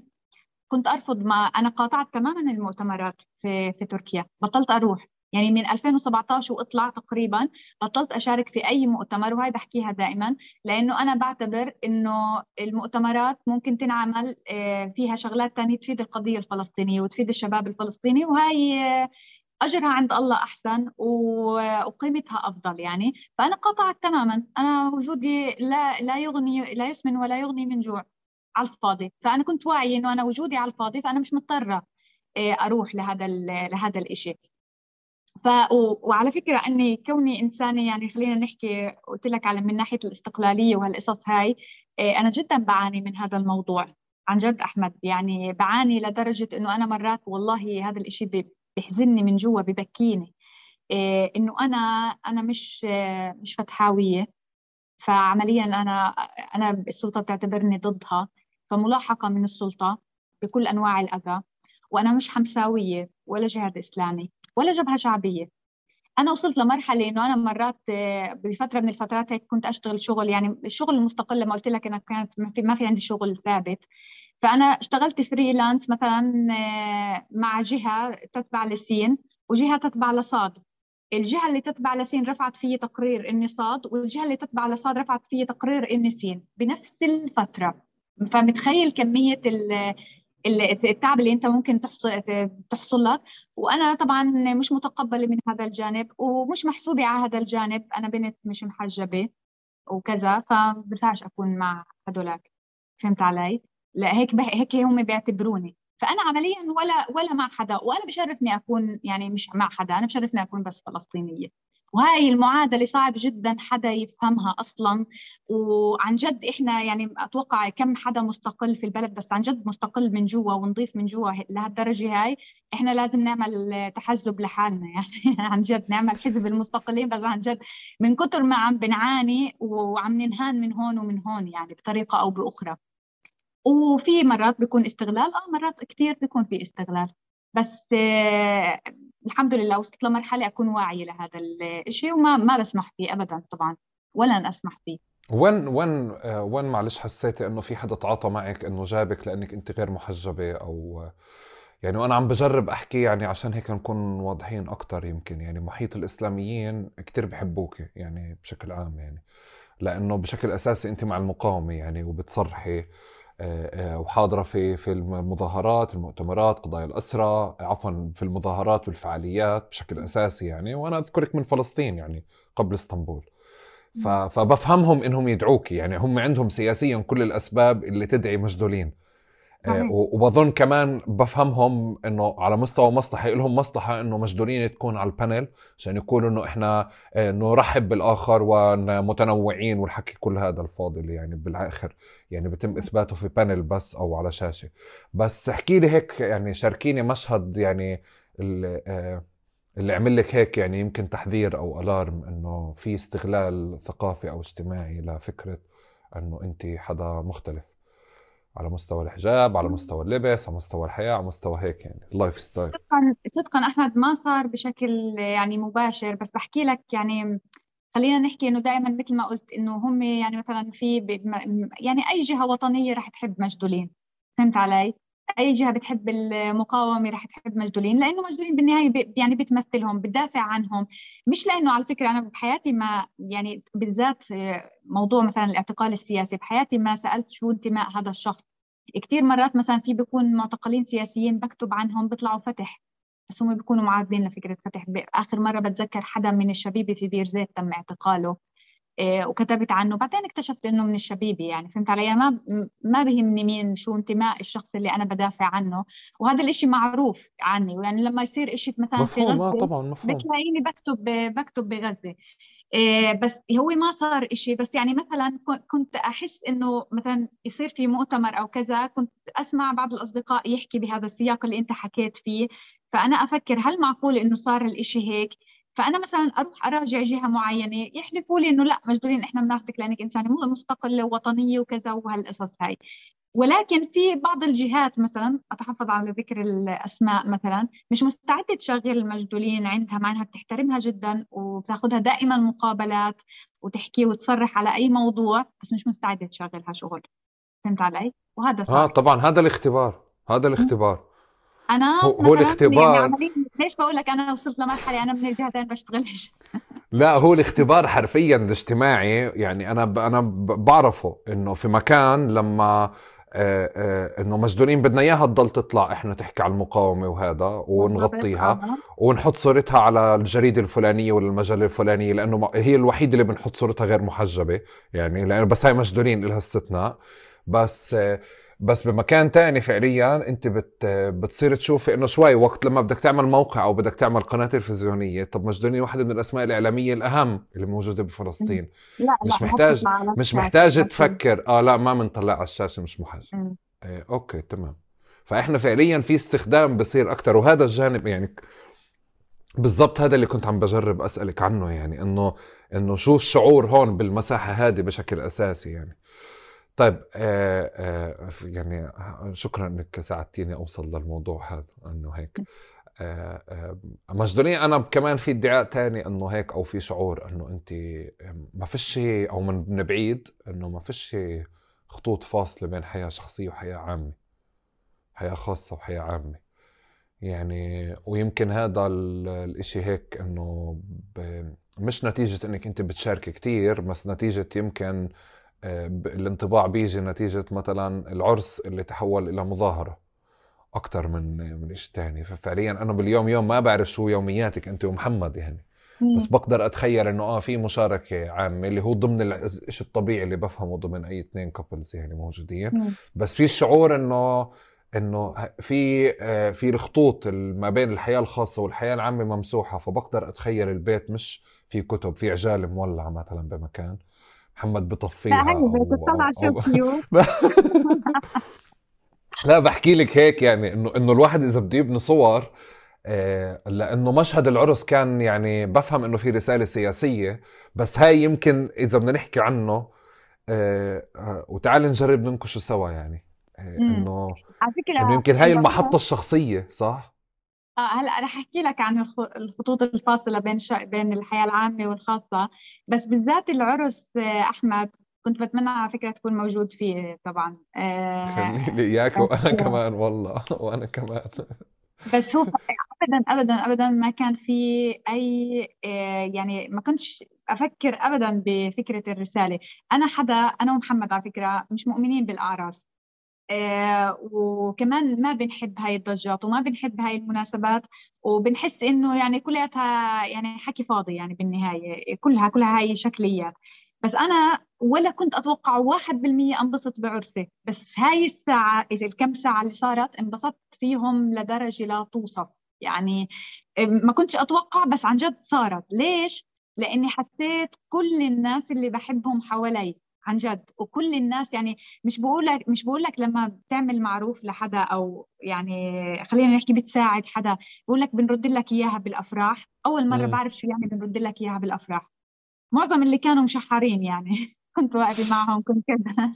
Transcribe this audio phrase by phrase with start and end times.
[0.68, 4.26] كنت أرفض ما أنا قاطعت تماما المؤتمرات في في تركيا.
[4.42, 5.08] بطلت أروح.
[5.34, 7.50] يعني من 2017 واطلع تقريبا
[7.82, 14.36] بطلت أشارك في أي مؤتمر وهي بحكيها دائما لأنه أنا بعتبر إنه المؤتمرات ممكن تنعمل
[14.52, 19.10] آه، فيها شغلات ثانية تفيد القضية الفلسطينية وتفيد الشباب الفلسطيني وهي
[19.62, 23.14] أجرها عند الله أحسن وقيمتها أفضل يعني.
[23.38, 24.44] فأنا قطعت تماما.
[24.58, 28.06] أنا وجودي لا لا يغني لا يسمن ولا يغني من جوع
[28.56, 29.14] على الفاضي.
[29.22, 31.86] فأنا كنت واعية إنه أنا وجودي على الفاضي فأنا مش مضطرة
[32.38, 33.28] آه، أروح لهذا
[33.68, 34.40] لهذا الشيء
[35.44, 35.48] ف
[36.04, 41.30] وعلى فكرة إني كوني إنسانة يعني خلينا نحكي قلت لك على من ناحية الاستقلالية وهالقصص
[41.30, 41.56] هاي
[42.00, 43.96] آه، أنا جدا بعاني من هذا الموضوع.
[44.28, 48.28] عن جد أحمد يعني بعاني لدرجة إنه أنا مرات والله هذا الشيء
[48.78, 50.34] بحزني من جوا ببكيني.
[50.92, 51.78] إيه إنه أنا
[52.28, 52.86] أنا مش
[53.42, 54.28] مش فتحاوية.
[54.98, 56.10] فعمليا أنا
[56.56, 58.30] أنا السلطة بتعتبرني ضدها.
[58.70, 59.98] فملاحقة من السلطة
[60.42, 61.42] بكل أنواع الأذى.
[61.92, 65.50] وأنا مش حمساوية ولا جهاد إسلامي ولا جبهة شعبية.
[66.20, 67.82] أنا وصلت لمرحلة إنه أنا مرات
[68.44, 70.30] بفترة من الفترات هيك كنت أشتغل شغل.
[70.30, 73.88] يعني الشغل المستقل لما قلت لك أنا كانت ما في عندي شغل ثابت.
[74.42, 79.18] فأنا اشتغلت فريلانس مثلا آه، مع جهة تتبع لسين
[79.50, 80.58] وجهة تتبع لصاد.
[81.14, 85.46] الجهة اللي تتبع لسين رفعت في تقرير إني صاد والجهة اللي تتبع لصاد رفعت في
[85.46, 86.44] تقرير إني سين.
[86.58, 87.82] بنفس الفترة.
[88.32, 89.42] فمتخيل كمية
[90.46, 92.22] التعب اللي أنت ممكن تحصل
[92.70, 93.22] تحصل لك.
[93.56, 94.24] وأنا طبعا
[94.54, 97.86] مش متقبلة من هذا الجانب ومش محسوبة على هذا الجانب.
[97.98, 99.30] أنا بنت مش محجبة
[99.88, 100.40] وكذا.
[100.50, 102.52] فبنفعش أكون مع هدولاك
[102.98, 105.76] فهمت علي؟ لا هيك هيك هم بيعتبروني.
[105.98, 110.42] فأنا عمليا ولا ولا مع حدا وأنا بشرفني أكون يعني مش مع حدا أنا بشرفني
[110.42, 111.48] أكون بس فلسطينية.
[111.94, 115.06] وهاي المعادلة صعب جدا حدا يفهمها أصلا.
[115.50, 120.26] وعن جد إحنا يعني أتوقع كم حدا مستقل في البلد بس عن جد مستقل من
[120.26, 122.38] جوا ونضيف من جوا لهالدرجة هاي.
[122.74, 127.64] إحنا لازم نعمل تحزب لحالنا يعني عن جد نعمل حزب المستقلين بس عن جد
[128.00, 132.76] من كثر ما عم بنعاني وعم ننهان من هون ومن هون يعني بطريقة أو بأخرى.
[133.66, 137.10] وفي مرات بيكون استغلال آه مرات كثير بيكون في استغلال.
[137.54, 138.80] بس آه
[139.26, 141.40] الحمد لله وصلت لمرحلة أكون واعية لهذا
[141.88, 143.76] الشيء وما ما بسمح فيه ابدا طبعا
[144.14, 144.98] ولن أسمح فيه.
[145.32, 149.72] وين وين آه وين معلش حسيتي إنه في حدا تعاطى معك إنه جابك لأنك أنت
[149.72, 151.10] غير محجبة أو
[151.84, 156.90] يعني وأنا عم بجرب أحكي يعني عشان هيك نكون واضحين أكثر يمكن يعني محيط الإسلاميين
[157.08, 159.24] كثير بحبوك يعني بشكل عام يعني
[159.82, 162.86] لأنه بشكل أساسي أنت مع المقاومة يعني وبتصرحي آه، آه،
[163.76, 170.98] وحاضرة في في المظاهرات المؤتمرات قضايا الاسرى عفوا في المظاهرات والفعاليات بشكل أساسي يعني وأنا
[170.98, 172.26] أذكرك من فلسطين يعني
[172.56, 173.26] قبل إسطنبول.
[174.30, 178.94] فبفهمهم إنهم يدعوك يعني هم عندهم سياسيا كل الأسباب اللي تدعي مجدولين.
[179.68, 185.48] آه، وبظن كمان بفهمهم إنه على مستوى مصلحة لهم مصلحة إنه مجدولين تكون على البانل
[185.78, 191.96] عشان يقولوا إنه إحنا آه، نرحب بالآخر ومتنوعين والحكي كل هذا الفاضي اللي يعني بالآخر
[192.32, 194.70] يعني بتم إثباته في panel بس أو على شاشة.
[195.14, 198.04] بس احكي لي هيك يعني شاركيني مشهد يعني
[198.40, 199.24] اللي, آه،
[199.78, 205.02] اللي عمل لك هيك يعني يمكن تحذير أو alarm إنه في استغلال ثقافي أو اجتماعي
[205.02, 205.58] لفكرة
[206.16, 207.79] إنه أنت حدا مختلف.
[208.58, 212.72] على مستوى الحجاب على مستوى اللبس على مستوى الحياة على مستوى هيك يعني ال lifestyle
[212.72, 214.90] صدقا صدقا أحمد ما صار بشكل
[215.20, 217.42] يعني مباشر بس بحكي لك يعني
[217.96, 220.98] خلينا نحكي إنه دائما مثل ما قلت إنه هم يعني مثلا في
[221.80, 223.90] يعني أي جهة وطنية رح تحب مجدولين.
[224.38, 224.94] فهمت علي؟
[225.40, 230.88] أي جهة بتحب المقاومة رح تحب مجدولين لأنه مجدولين بالنهاية يعني بتمثلهم بتدافع عنهم.
[231.28, 234.24] مش لأنه على فكرة أنا بحياتي ما يعني بالذات
[234.86, 238.42] موضوع مثلا الاعتقال السياسي بحياتي ما سألت شو انتماء هذا الشخص.
[239.04, 242.82] كثير مرات مثلا في بيكون معتقلين سياسيين بكتب عنهم بيطلعوا فتح
[243.30, 244.86] بس هم بيكونوا معارضين لفكرة فتح.
[245.16, 248.38] اخر مرة بتذكر حدا من الشبيبة في بير زيت تم اعتقاله.
[249.02, 249.98] وكتبت عنه.
[249.98, 252.40] بعدين اكتشفت إنه من الشبيبه يعني فهمت علي؟ ما
[252.84, 255.86] ما بهمني مين شو انتماء الشخص اللي أنا بدافع عنه.
[256.20, 260.16] وهذا الإشي معروف عني يعني لما يصير إشي مثلا في آه، غزة طبعا مفهوم.
[260.16, 261.04] بتلاقيني بكتب
[261.36, 262.16] بكتب بغزة.
[262.74, 264.56] آه، بس هو ما صار إشي.
[264.56, 269.94] بس يعني مثلا كنت أحس إنه مثلا يصير في مؤتمر أو كذا كنت أسمع بعض
[269.94, 272.48] الأصدقاء يحكي بهذا السياق اللي أنت حكيت فيه.
[272.94, 275.34] فأنا أفكر هل معقول إنه صار الإشي هيك؟
[275.74, 280.30] فأنا مثلا أروح أراجع جهة معينة يحلفوا لي إنه لا مجدولين إحنا بناخذك لإنك إنسانة
[280.52, 282.78] مستقلة ووطنية وكذا وهالقصص هاي.
[283.34, 289.98] ولكن في بعض الجهات مثلا أتحفظ على ذكر الأسماء مثلا مش مستعدة تشغل المجدولين عندها
[289.98, 293.22] مع إنها بتحترمها جدا وبتاخذها دائما مقابلات
[293.62, 297.02] وتحكي وتصرح على أي موضوع بس مش مستعدة تشغلها شغل.
[297.64, 298.84] فهمت علي؟ وهذا صار.
[298.84, 301.09] آه طبعا هذا الاختبار هذا الاختبار.
[301.70, 302.96] أنا هو, هو الاختبار.
[302.96, 306.34] يعني ليش بقول لك أنا وصلت لمرحلة أنا من الجهتين بشتغلش
[306.92, 310.00] لا هو الاختبار حرفيا الاجتماعي يعني أنا ب...
[310.00, 312.92] أنا بعرفه إنه في مكان لما
[313.34, 319.36] آه، آه، إنه مجدولين بدنا إياها تضل تطلع إحنا تحكي عن المقاومة وهذا ونغطيها ونحط
[319.36, 324.62] صورتها على الجريدة الفلانية ولا المجله الفلانية لأنه هي الوحيدة اللي بنحط صورتها غير محجبة
[324.94, 326.98] يعني لأنه بس هاي مجدولين لها استثناء.
[327.48, 328.20] بس آه،
[328.60, 333.64] بس بمكان تاني فعليا أنت بت بتصير تشوف إنه شوي وقت لما بدك تعمل موقع
[333.64, 338.70] أو بدك تعمل قناة تلفزيونية طب مجدوني واحدة من الأسماء الإعلامية الأهم اللي موجودة بفلسطين.
[339.00, 339.84] لا مش لا محتاج
[340.18, 341.44] مش محتاج تفكر.
[341.48, 343.56] آه لا ما بنطلع على الشاشة مش محجب
[343.86, 344.76] إيه أوكي تمام.
[345.26, 348.36] فإحنا فعليا في استخدام بصير أكثر وهذا الجانب يعني
[349.58, 352.36] بالضبط هذا اللي كنت عم بجرب أسألك عنه يعني إنه
[352.76, 355.98] إنه شو الشعور هون بالمساحة هذه بشكل أساسي يعني.
[356.80, 358.92] طيب آه آه يعني
[359.34, 362.42] شكرا إنك ساعدتيني أوصل للموضوع هذا إنه هيك.
[363.02, 363.78] آه، آه،
[364.10, 367.74] مجدولين أنا كمان في ادعاء تاني إنه هيك أو في شعور إنه انت
[368.54, 371.18] ما فيش أو من بعيد إنه ما فيش
[371.88, 374.14] خطوط فاصلة بين حياة شخصية وحياة عامة
[375.14, 376.40] حياة خاصة وحياة عامة.
[377.22, 380.80] يعني ويمكن هذا الإشي هيك إنه
[381.78, 385.10] مش نتيجة إنك أنت بتشاركي كتير بس نتيجة يمكن آه،
[385.64, 389.98] الانطباع بيجي نتيجة مثلا العرس اللي تحول إلى مظاهرة
[390.74, 395.38] أكثر من من شيء ثاني ففعليا أنا باليوم يوم ما بعرف شو يومياتك أنت ومحمد
[395.38, 395.66] يعني.
[396.18, 400.78] بس بقدر أتخيل إنه آه في مشاركة عامة اللي هو ضمن الشيء الطبيعي اللي بفهمه
[400.78, 402.72] ضمن أي اثنين كابلز يعني موجودين.
[403.16, 404.52] بس في الشعور إنه
[404.96, 409.78] إنه في آه، في الخطوط ما بين الحياة الخاصة والحياة العامة ممسوحة.
[409.78, 413.98] فبقدر أتخيل البيت مش في كتب في عجالة مولعة مثلا بمكان.
[414.60, 417.02] محمد بطفيها لا هي بتطلع شو
[419.46, 422.44] لا بحكي لك هيك يعني انه إنه الواحد إذا بده يبني صور
[423.06, 427.42] آه لأنه مشهد العرس كان يعني بفهم إنه في رسالة سياسية
[427.76, 429.88] بس هاي يمكن إذا بدنا نحكي عنه
[430.50, 433.26] آه آه وتعال نجرب ننكشه سوا يعني.
[433.60, 437.19] انه على فكرة إنه يمكن هاي المحطة الشخصية صح؟
[437.80, 439.06] آه هلأ رح أحكي لك عن
[439.38, 440.74] الخطوط الفاصلة بين ش...
[440.74, 442.50] بين الحياة العامة والخاصة.
[442.88, 444.90] بس بالذات العرس آه، أحمد
[445.26, 447.58] كنت بتمنى على فكرة تكون موجود فيه طبعا.
[447.76, 451.22] آه خليني إياك وأنا كمان والله وأنا كمان.
[452.14, 452.44] بس هو
[453.02, 459.60] ابدا ابدا ابدا ما كان في أي آه، يعني ما كنتش أفكر ابدا بفكرة الرسالة.
[459.92, 462.88] أنا حدا أنا ومحمد على فكرة مش مؤمنين بالأعراس.
[462.88, 462.89] آه،
[464.32, 467.86] وكمان ما بنحب هاي الضجات وما بنحب هاي المناسبات
[468.24, 473.54] وبنحس إنه يعني كلياتها يعني حكي فاضي يعني بالنهاية كلها كلها هاي شكليات.
[474.04, 475.36] بس أنا ولا كنت
[475.70, 481.86] واحد بالمية أنبسط بعرسي بس هاي الساعة إذا الكم ساعة اللي صارت انبسطت فيهم لدرجة
[481.86, 482.48] لا توصف.
[482.82, 483.28] يعني
[483.80, 485.84] ما كنتش أتوقع بس عن جد صارت.
[485.94, 486.46] ليش؟
[486.78, 489.96] لأني حسيت كل الناس اللي بحبهم حوالي.
[490.26, 490.70] عن جد.
[490.78, 496.24] وكل الناس يعني مش بقول لك مش بقول لك لما بتعمل معروف لحدا أو يعني
[496.24, 497.58] خلينا نحكي بتساعد حدا
[497.88, 499.66] بقول لك بنرد لك إياها بالأفراح.
[499.86, 500.32] أول مرة م.
[500.32, 502.12] بعرف شو يعني بنرد لك إياها بالأفراح.
[502.72, 504.58] معظم اللي كانوا مشحرين يعني.
[504.76, 506.16] كنت واقفة معهم كنت كذا.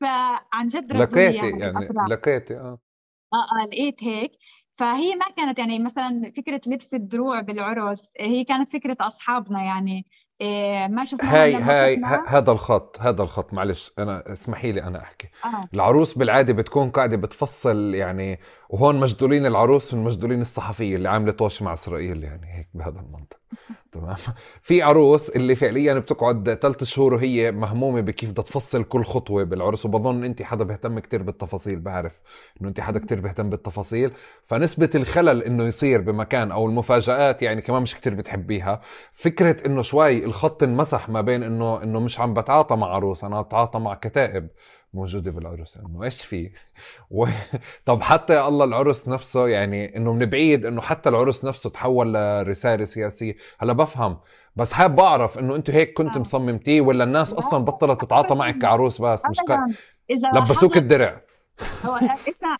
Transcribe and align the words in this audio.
فعن 0.00 0.66
جد 0.66 0.92
لقيتي 0.92 1.48
يعني 1.48 1.88
لقيتي 2.08 2.56
آه. 2.56 2.78
آه 3.34 3.62
آه 3.62 3.66
لقيت 3.66 4.04
هيك. 4.04 4.32
فهي 4.78 5.14
ما 5.14 5.24
كانت 5.36 5.58
يعني 5.58 5.78
مثلا 5.78 6.32
فكرة 6.36 6.60
لبس 6.66 6.94
الدروع 6.94 7.40
بالعرس 7.40 8.10
هي 8.20 8.44
كانت 8.44 8.68
فكرة 8.68 8.96
أصحابنا 9.00 9.62
يعني. 9.62 10.06
ما 10.88 11.04
شفنا 11.04 11.42
هاي 11.42 11.54
هاي 11.54 12.02
هذا 12.26 12.52
الخط 12.52 12.96
هذا 13.00 13.22
الخط 13.22 13.52
معلش 13.52 13.92
أنا 13.98 14.32
اسمحي 14.32 14.72
لي 14.72 14.82
أنا 14.82 15.02
أحكي. 15.02 15.28
آه. 15.44 15.68
العروس 15.74 16.18
بالعادة 16.18 16.52
بتكون 16.52 16.90
قاعدة 16.90 17.16
بتفصل 17.16 17.94
يعني 17.94 18.40
وهون 18.68 19.00
مجدولين 19.00 19.46
العروس 19.46 19.94
من 19.94 20.04
مجدولين 20.04 20.40
الصحفية 20.40 20.96
اللي 20.96 21.08
عاملة 21.08 21.32
توش 21.32 21.62
مع 21.62 21.72
إسرائيل 21.72 22.24
يعني 22.24 22.58
هيك 22.58 22.68
بهذا 22.74 23.00
المنطق. 23.00 23.38
تمام. 23.92 24.16
في 24.60 24.82
عروس 24.82 25.30
اللي 25.30 25.54
فعليا 25.54 25.94
بتقعد 25.94 26.54
ثلاث 26.62 26.84
شهور 26.84 27.14
وهي 27.14 27.52
مهمومة 27.52 28.00
بكيف 28.00 28.30
بدها 28.30 28.44
تفصل 28.44 28.84
كل 28.84 29.04
خطوة 29.04 29.44
بالعرس 29.44 29.86
وبظن 29.86 30.24
انت 30.24 30.42
حدا 30.42 30.64
بيهتم 30.64 30.98
كتير 30.98 31.22
بالتفاصيل 31.22 31.80
بعرف 31.80 32.20
إنه 32.60 32.68
انت 32.68 32.80
حدا 32.80 32.98
كتير 32.98 33.20
بيهتم 33.20 33.50
بالتفاصيل. 33.50 34.12
فنسبة 34.44 34.90
الخلل 34.94 35.42
إنه 35.42 35.64
يصير 35.64 36.00
بمكان 36.00 36.52
أو 36.52 36.66
المفاجآت 36.66 37.42
يعني 37.42 37.62
كمان 37.62 37.82
مش 37.82 37.94
كتير 37.94 38.14
بتحبيها. 38.14 38.80
فكرة 39.12 39.66
إنه 39.66 39.82
شوي 39.82 40.24
الخط 40.24 40.62
انمسح 40.62 41.08
ما 41.08 41.20
بين 41.20 41.42
إنه 41.42 41.82
إنه 41.82 42.00
مش 42.00 42.20
عم 42.20 42.34
بتعاطى 42.34 42.76
مع 42.76 42.86
عروس 42.86 43.24
أنا 43.24 43.40
بتعاطى 43.40 43.78
مع 43.78 43.94
كتائب. 43.94 44.48
موجودة 44.96 45.30
بالعرس 45.30 45.76
إنه 45.76 46.04
إيش 46.04 46.24
في؟ 46.24 46.50
و... 47.10 47.26
طب 47.86 48.02
حتى 48.02 48.32
يا 48.32 48.48
الله 48.48 48.64
العرس 48.64 49.08
نفسه 49.08 49.48
يعني 49.48 49.96
إنه 49.96 50.12
من 50.12 50.26
بعيد 50.26 50.66
إنه 50.66 50.80
حتى 50.80 51.08
العرس 51.08 51.44
نفسه 51.44 51.70
تحول 51.70 52.14
لرسالة 52.14 52.84
سياسية. 52.84 53.36
هلأ 53.58 53.72
بفهم 53.72 54.18
بس 54.56 54.72
حابب 54.72 55.00
اعرف 55.00 55.38
إنه 55.38 55.56
أنتم 55.56 55.72
هيك 55.72 55.92
كنت 55.92 56.18
مصممتيه 56.18 56.80
ولا 56.80 57.04
الناس 57.04 57.34
أصلا 57.34 57.64
بطلت 57.64 58.00
تتعاطى 58.00 58.34
معك 58.34 58.58
كعروس 58.58 59.00
بس؟ 59.00 59.22
مش 59.30 59.38
ك... 59.40 59.58
لبسوك 60.34 60.76
الدرع. 60.76 61.20
هو 61.84 61.96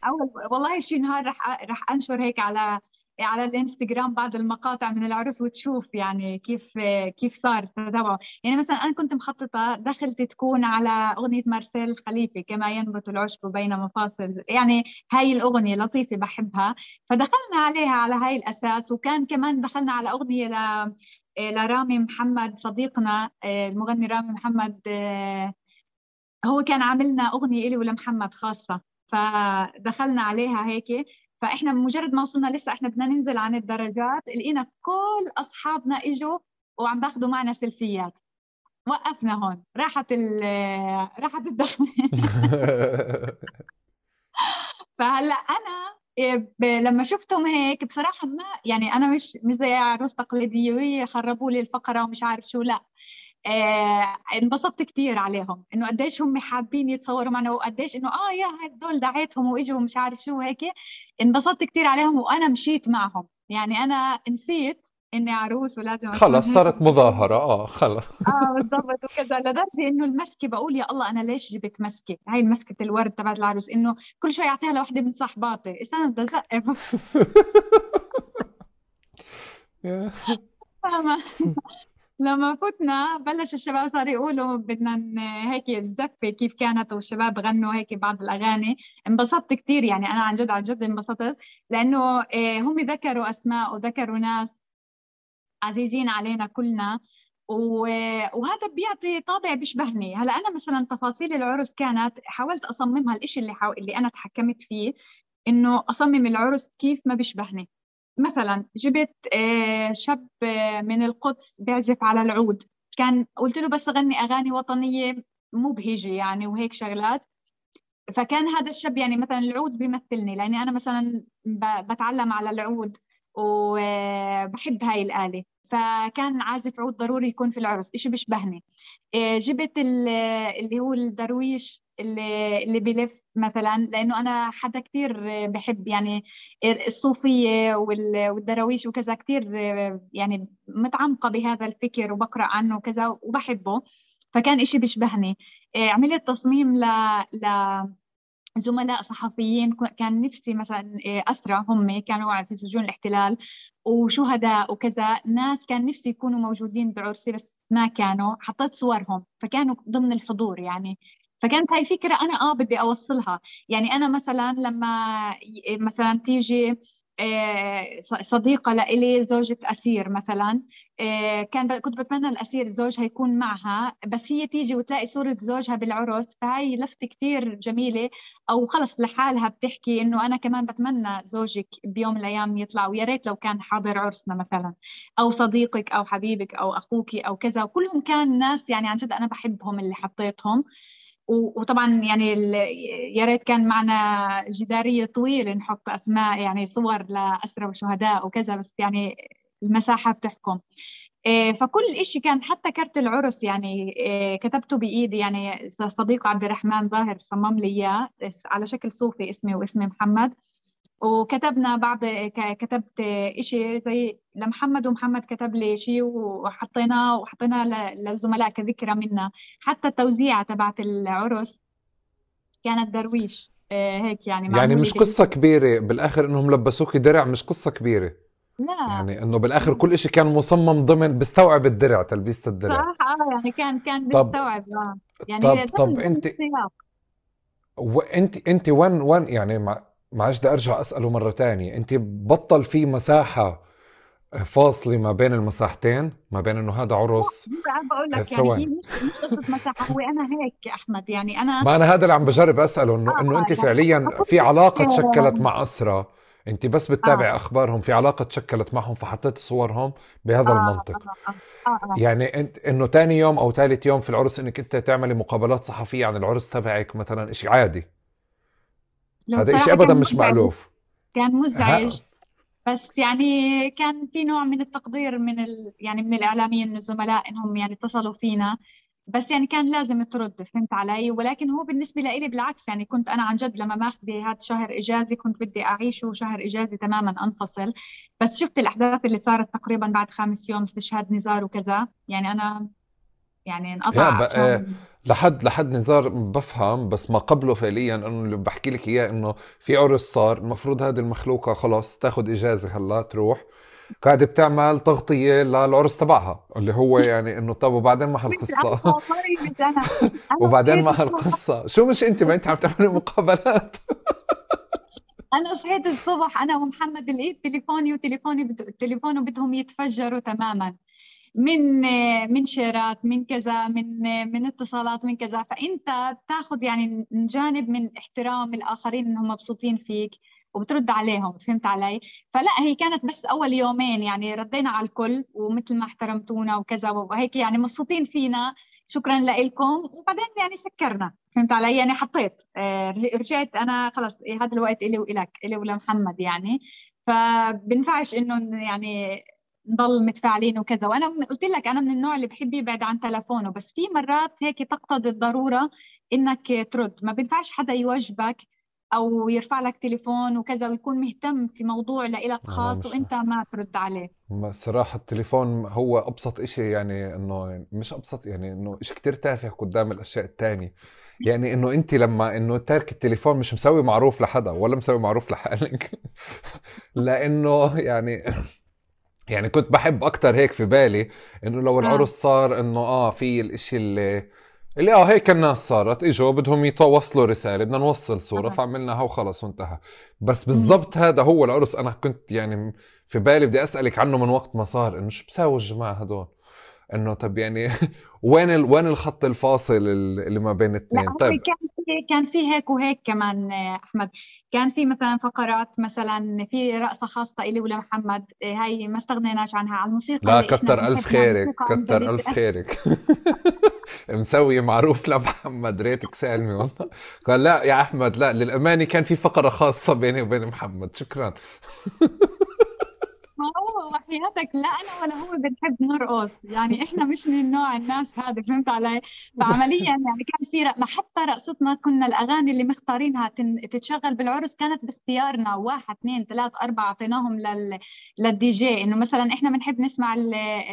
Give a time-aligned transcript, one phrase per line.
[0.05, 2.81] اول والله شي نهار رح رح أنشر هيك على
[3.21, 6.79] على الانستغرام بعض المقاطع من العرس وتشوف يعني كيف
[7.17, 12.71] كيف صار تتابعه يعني مثلا أنا كنت مخططة دخلت تكون على أغنية مارسيل خليفه كما
[12.71, 14.43] ينبت العشب بين مفاصل.
[14.49, 16.75] يعني هاي الأغنية لطيفة بحبها.
[17.11, 20.95] فدخلنا عليها على هاي الأساس وكان كمان دخلنا على أغنية ل
[21.55, 24.81] لرامي محمد صديقنا المغني رامي محمد
[26.47, 28.81] هو كان عاملنا أغنية إلي ولمحمد خاصة.
[29.09, 31.07] فدخلنا عليها هيك.
[31.43, 36.39] فإحنا مجرد ما وصلنا لسه إحنا بدنا ننزل عن الدرجات لقينا كل أصحابنا إجوا
[36.79, 38.19] وعم باخذوا معنا سيلفيات.
[38.89, 39.65] وقفنا هون.
[39.77, 40.41] راحت ال
[41.25, 41.89] راحت الدخلة.
[44.99, 51.05] فهلأ أنا إيه، لما شفتهم هيك بصراحة ما يعني أنا مش مش زي عروس تقليديه
[51.05, 52.81] خربوا لي الفقرة ومش عارف شو لأ.
[53.47, 59.01] آه انبسطت كثير عليهم إنه قديش هم حابين يتصوروا معنا وقديش إنه آه يا هدول
[59.01, 60.61] دعيتهم وإجوا ومش عارف شو هيك.
[61.23, 63.25] انبسطت كثير عليهم وأنا مشيت معهم.
[63.49, 67.37] يعني أنا نسيت إني عروس ولازم خلص صارت مظاهرة.
[67.37, 68.07] آه خلص.
[68.29, 69.39] آه بالضبط وكذا.
[69.39, 73.71] لدرجة إنه المسكة بقول يا الله أنا ليش جبت مسكة؟ هاي المسكة الورد تبعت العروس
[73.71, 76.97] إنه كل شوي أعطيها لوحدة من صاحباتي استنى بدي ازقف
[80.83, 81.19] فاهمة؟
[82.19, 85.03] لما فتنا بلش الشباب صار يقولوا بدنا
[85.53, 88.77] هيك الزفة كيف كانت والشباب غنوا هيك بعض الأغاني.
[89.09, 91.37] انبسطت كثير يعني أنا عن جد عن جد انبسطت.
[91.71, 94.55] لأنه آه، هم ذكروا أسماء وذكروا ناس
[95.63, 97.01] عزيزين علينا كلنا.
[97.49, 100.17] وهذا بيعطي طابع بيشبهني.
[100.17, 104.95] هلا أنا مثلا تفاصيل العرس كانت حاولت أصممها الإشي اللي اللي أنا تحكمت فيه
[105.49, 107.69] إنه أصمم العرس كيف ما بيشبهني.
[108.19, 112.63] مثلا جبت آه، شاب آه، من القدس بيعزف على العود.
[112.97, 117.27] كان قلت له بس اغني أغاني وطنية مبهجه يعني وهيك شغلات.
[118.15, 121.25] فكان هذا الشاب يعني مثلا العود بيمثلني لأني أنا مثلا
[121.91, 122.97] بتعلم على العود
[123.35, 125.45] وبحب هاي الآلة.
[125.71, 128.65] فكان عازف عود ضروري يكون في العرس إشي بيشبهني.
[129.15, 131.86] آه، جبت اللي هو الدرويش.
[132.01, 135.13] اللي اللي بلف مثلا لأنه أنا حدا كثير
[135.47, 136.25] بحب يعني
[136.87, 139.55] الصوفية والدراويش وكذا كثير
[140.13, 143.83] يعني متعمقة بهذا الفكر وبقرأ عنه وكذا وبحبه.
[144.35, 145.39] فكان إشي بيشبهني.
[145.77, 146.85] آه، عملت تصميم ل
[147.33, 147.47] ل
[148.59, 149.77] زملاء صحفيين.
[149.99, 153.37] كان نفسي مثلا آه، أسرى هم كانوا في سجون الاحتلال
[153.85, 155.21] وشهداء وكذا.
[155.27, 158.37] ناس كان نفسي يكونوا موجودين بعرسي بس ما كانوا.
[158.41, 159.25] حطيت صورهم.
[159.39, 160.99] فكانوا ضمن الحضور يعني.
[161.47, 163.41] فكانت هاي فكرة أنا آه بدي أوصلها.
[163.69, 165.35] يعني أنا مثلا لما
[165.81, 166.77] مثلا تيجي
[167.21, 170.63] آه، صديقة لإلي زوجة أسير مثلا
[171.01, 176.37] آه، كان كنت بتمنى الأسير زوجها يكون معها بس هي تيجي وتلاقي صورة زوجها بالعرس
[176.41, 178.11] فهي لفتة كثير جميلة.
[178.51, 183.27] أو خلص لحالها بتحكي إنه أنا كمان بتمنى زوجك بيوم من الأيام يطلع ويا ريت
[183.27, 184.75] لو كان حاضر عرسنا مثلا.
[185.19, 187.63] أو صديقك أو حبيبك أو أخوك أو كذا.
[187.63, 190.65] وكلهم كان ناس يعني عن جد أنا بحبهم اللي حطيتهم.
[191.29, 192.33] وطبعا يعني
[193.17, 199.17] يا ريت كان معنا جدارية طويلة نحط أسماء يعني صور لاسرى وشهداء وكذا بس يعني
[199.63, 200.59] المساحة بتحكم.
[201.27, 206.89] إيه، فكل شيء كان حتى كرت العرس يعني إيه، كتبته بإيدي يعني صديق عبد الرحمن
[206.89, 208.09] ظاهر صمم لي إياه
[208.47, 210.35] على شكل صوفي اسمي واسمي محمد.
[211.03, 211.99] وكتبنا بعض
[212.59, 213.03] كتبت
[213.41, 219.31] شيء زي لمحمد ومحمد كتب لي شيء وحطيناه وحطيناه للزملاء كذكرى منا.
[219.61, 221.63] حتى التوزيعة تبعت العرس
[222.65, 223.53] كانت درويش.
[223.73, 228.13] آه، هيك يعني يعني مش قصة كبيرة بالآخر إنهم لبسوك درع مش قصة كبيرة.
[228.59, 228.87] لا.
[228.89, 232.75] يعني إنه بالآخر كل شيء كان مصمم ضمن بيستوعب الدرع تلبيسه الدرع.
[232.75, 234.95] صح آه يعني كان كان بيستوعب آه.
[235.29, 236.27] يعني طب طب أنت
[237.77, 239.83] وانت أنت وين وين يعني مع
[240.13, 241.77] معلش بدي ارجع اساله مرة تانية.
[241.77, 243.67] انت بطل في مساحة
[244.45, 249.03] فاصلة ما بين المساحتين؟ ما بين انه هذا عرس؟ عم بقول لك يعني هي مش
[249.03, 252.61] مش قصة مساحة هو أنا هيك أحمد يعني أنا ما أنا هذا اللي عم بجرب
[252.61, 256.09] أسأله إنه آه إنه أنت يعني فعليا في علاقة تشكلت مع أسرة؟
[256.49, 257.37] أنت بس بتتابع آه.
[257.37, 259.93] أخبارهم في علاقة تشكلت معهم فحطيت صورهم
[260.25, 260.97] بهذا آه المنطق.
[260.97, 261.71] آه آه.
[261.71, 261.95] آه.
[261.97, 266.07] يعني أنت إنه ثاني يوم أو ثالث يوم في العرس إنك أنت تعملي مقابلات صحفية
[266.07, 267.96] عن العرس تبعك مثلا شيء عادي.
[269.35, 270.69] هذا شيء ابدا مش مألوف
[271.15, 272.01] كان مزعج.
[272.67, 275.73] بس يعني كان في نوع من التقدير من ال...
[275.81, 278.59] يعني من الإعلاميين من الزملاء إنهم يعني اتصلوا فينا.
[279.09, 283.23] بس يعني كان لازم ترد فهمت علي؟ ولكن هو بالنسبة لي بالعكس يعني كنت أنا
[283.23, 287.73] عن جد لما ماخذه هذا شهر اجازه كنت بدي اعيشه شهر اجازه تماما أنفصل.
[288.21, 291.89] بس شفت الأحداث اللي صارت تقريبا بعد خامس يوم استشهاد نزار وكذا.
[292.09, 292.69] يعني أنا
[293.47, 294.27] يعني انقطع
[295.07, 299.77] لحد لحد نزار بفهم بس ما قبله فعليا إنه اللي بحكي لك إياه إنه في
[299.77, 303.45] عرس صار المفروض هذه المخلوقة خلاص تاخذ إجازة هلأ تروح.
[304.03, 308.81] قاعدة بتعمل تغطية للعرس تبعها اللي هو يعني إنه طب وبعدين ما هالقصة؟
[310.41, 311.67] وبعدين ما هالقصة.
[311.67, 313.77] شو مش أنت ما أنت عم تعملي مقابلات؟
[315.35, 318.73] أنا صحيت الصبح أنا ومحمد لقيت تليفوني وتليفوني بد...
[318.81, 320.75] تليفونه بدهم يتفجروا تماما.
[321.37, 321.81] من
[322.33, 324.01] من شيرات من كذا من
[324.33, 325.43] من اتصالات من كذا.
[325.43, 330.11] فأنت بتاخذ يعني جانب من احترام الآخرين إنهم مبسوطين فيك
[330.55, 332.01] وبترد عليهم فهمت علي؟
[332.35, 337.37] فلا هي كانت بس أول يومين يعني ردينا على الكل ومثل ما احترمتونا وكذا وهيك
[337.37, 338.55] يعني مبسوطين فينا.
[338.89, 344.53] شكرا لكم وبعدين يعني سكرنا فهمت علي؟ يعني حطيت آه، رجعت أنا خلص إيه، هذا
[344.53, 346.61] الوقت إلي وإلك إلي ولمحمد يعني.
[347.07, 349.25] فبنفعش إنه يعني
[349.69, 350.87] نضل متفاعلين وكذا.
[350.87, 354.59] وأنا قلت لك أنا من النوع اللي بحب يبعد عن تلفونه بس في مرات هيك
[354.59, 355.71] تقتضي الضرورة
[356.13, 356.95] إنك ترد.
[357.03, 358.37] ما بينفعش حدا يواجبك
[358.95, 364.11] أو يرفع لك تليفون وكذا ويكون مهتم في موضوع لإلك خاص وأنت ما ترد عليه.
[364.31, 369.93] الصراحة التليفون هو أبسط إشي يعني إنه مش أبسط يعني إنه إشي كتير تافه قدام
[369.93, 370.75] الأشياء التانية.
[371.21, 375.91] يعني إنه أنت لما إنه تارك التليفون مش مسوي معروف لحدا ولا مسوي معروف لحالك.
[376.95, 378.23] لأنه يعني
[379.29, 381.09] يعني كنت بحب أكتر هيك في بالي
[381.47, 381.81] إنه لو.
[381.81, 384.29] العرس صار إنه آه في الإشي اللي
[384.79, 388.51] اللي آه هيك الناس صارت إجوا بدهم يوصلوا رسالة بدنا نوصل صورة آه.
[388.51, 389.79] فعملناها وخلص وانتهى
[390.21, 392.73] بس بالضبط هذا هو العرس أنا كنت يعني
[393.07, 396.27] في بالي بدي أسألك عنه من وقت ما صار إنه شو بساوي الجماعة هدول
[396.95, 397.69] إنه طب يعني
[398.23, 398.65] وين ال...
[398.65, 401.41] وين الخط الفاصل اللي ما بين لا الاثنين طيب.
[401.43, 401.57] كان
[401.87, 404.11] في كان في هيك وهيك كمان أحمد.
[404.53, 409.89] كان في مثلا فقرات مثلا في رقصة خاصة إلي ولمحمد هاي ما استغنيناش عنها على
[409.89, 412.79] الموسيقى لا كتر بنحبها خيرك كتر ألف خيرك.
[414.11, 416.91] مسوي معروف لمحمد ريتك سالمي والله.
[417.27, 420.97] قال لا يا أحمد لا للأمانة كان في فقرة خاصة بيني وبين محمد.
[420.97, 421.35] شكرا.
[423.41, 426.45] هو وحياتك لا أنا ولا هو بنحب نرقص.
[426.45, 429.01] يعني إحنا مش من النوع الناس هذا فهمت علي؟
[429.41, 430.79] فعمليا يعني كان في رق...
[430.79, 433.61] ما حتى رقصتنا كنا الأغاني اللي مختارينها تن...
[433.71, 435.55] تتشغل بالعرس كانت باختيارنا.
[435.55, 437.79] واحد اثنين ثلاث أربعة أعطيناهم لل...
[438.19, 440.15] للدي جي إنه مثلا إحنا بنحب نسمع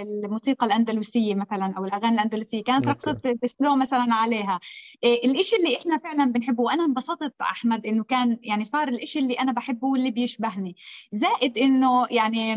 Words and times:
الموسيقى 0.01 0.65
الأندلسية 0.65 1.35
مثلا 1.35 1.73
أو 1.77 1.85
الأغاني 1.85 2.15
الأندلسية. 2.15 2.63
كانت 2.63 2.87
رقصة 2.87 3.21
بسلو 3.43 3.75
مثلا 3.75 4.13
عليها. 4.13 4.59
إيه 5.03 5.39
الشيء 5.39 5.59
اللي 5.59 5.77
إحنا 5.77 5.97
فعلا 5.97 6.31
بنحبه 6.31 6.63
وأنا 6.63 6.85
انبسطت 6.85 7.33
أحمد 7.41 7.85
إنه 7.85 8.03
كان 8.03 8.39
يعني 8.43 8.63
صار 8.63 8.87
الشيء 8.87 9.21
اللي 9.21 9.33
أنا 9.33 9.51
بحبه 9.51 9.87
واللي 9.87 10.11
بيشبهني. 10.11 10.75
زائد 11.11 11.57
إنه 11.57 12.07
يعني 12.11 12.52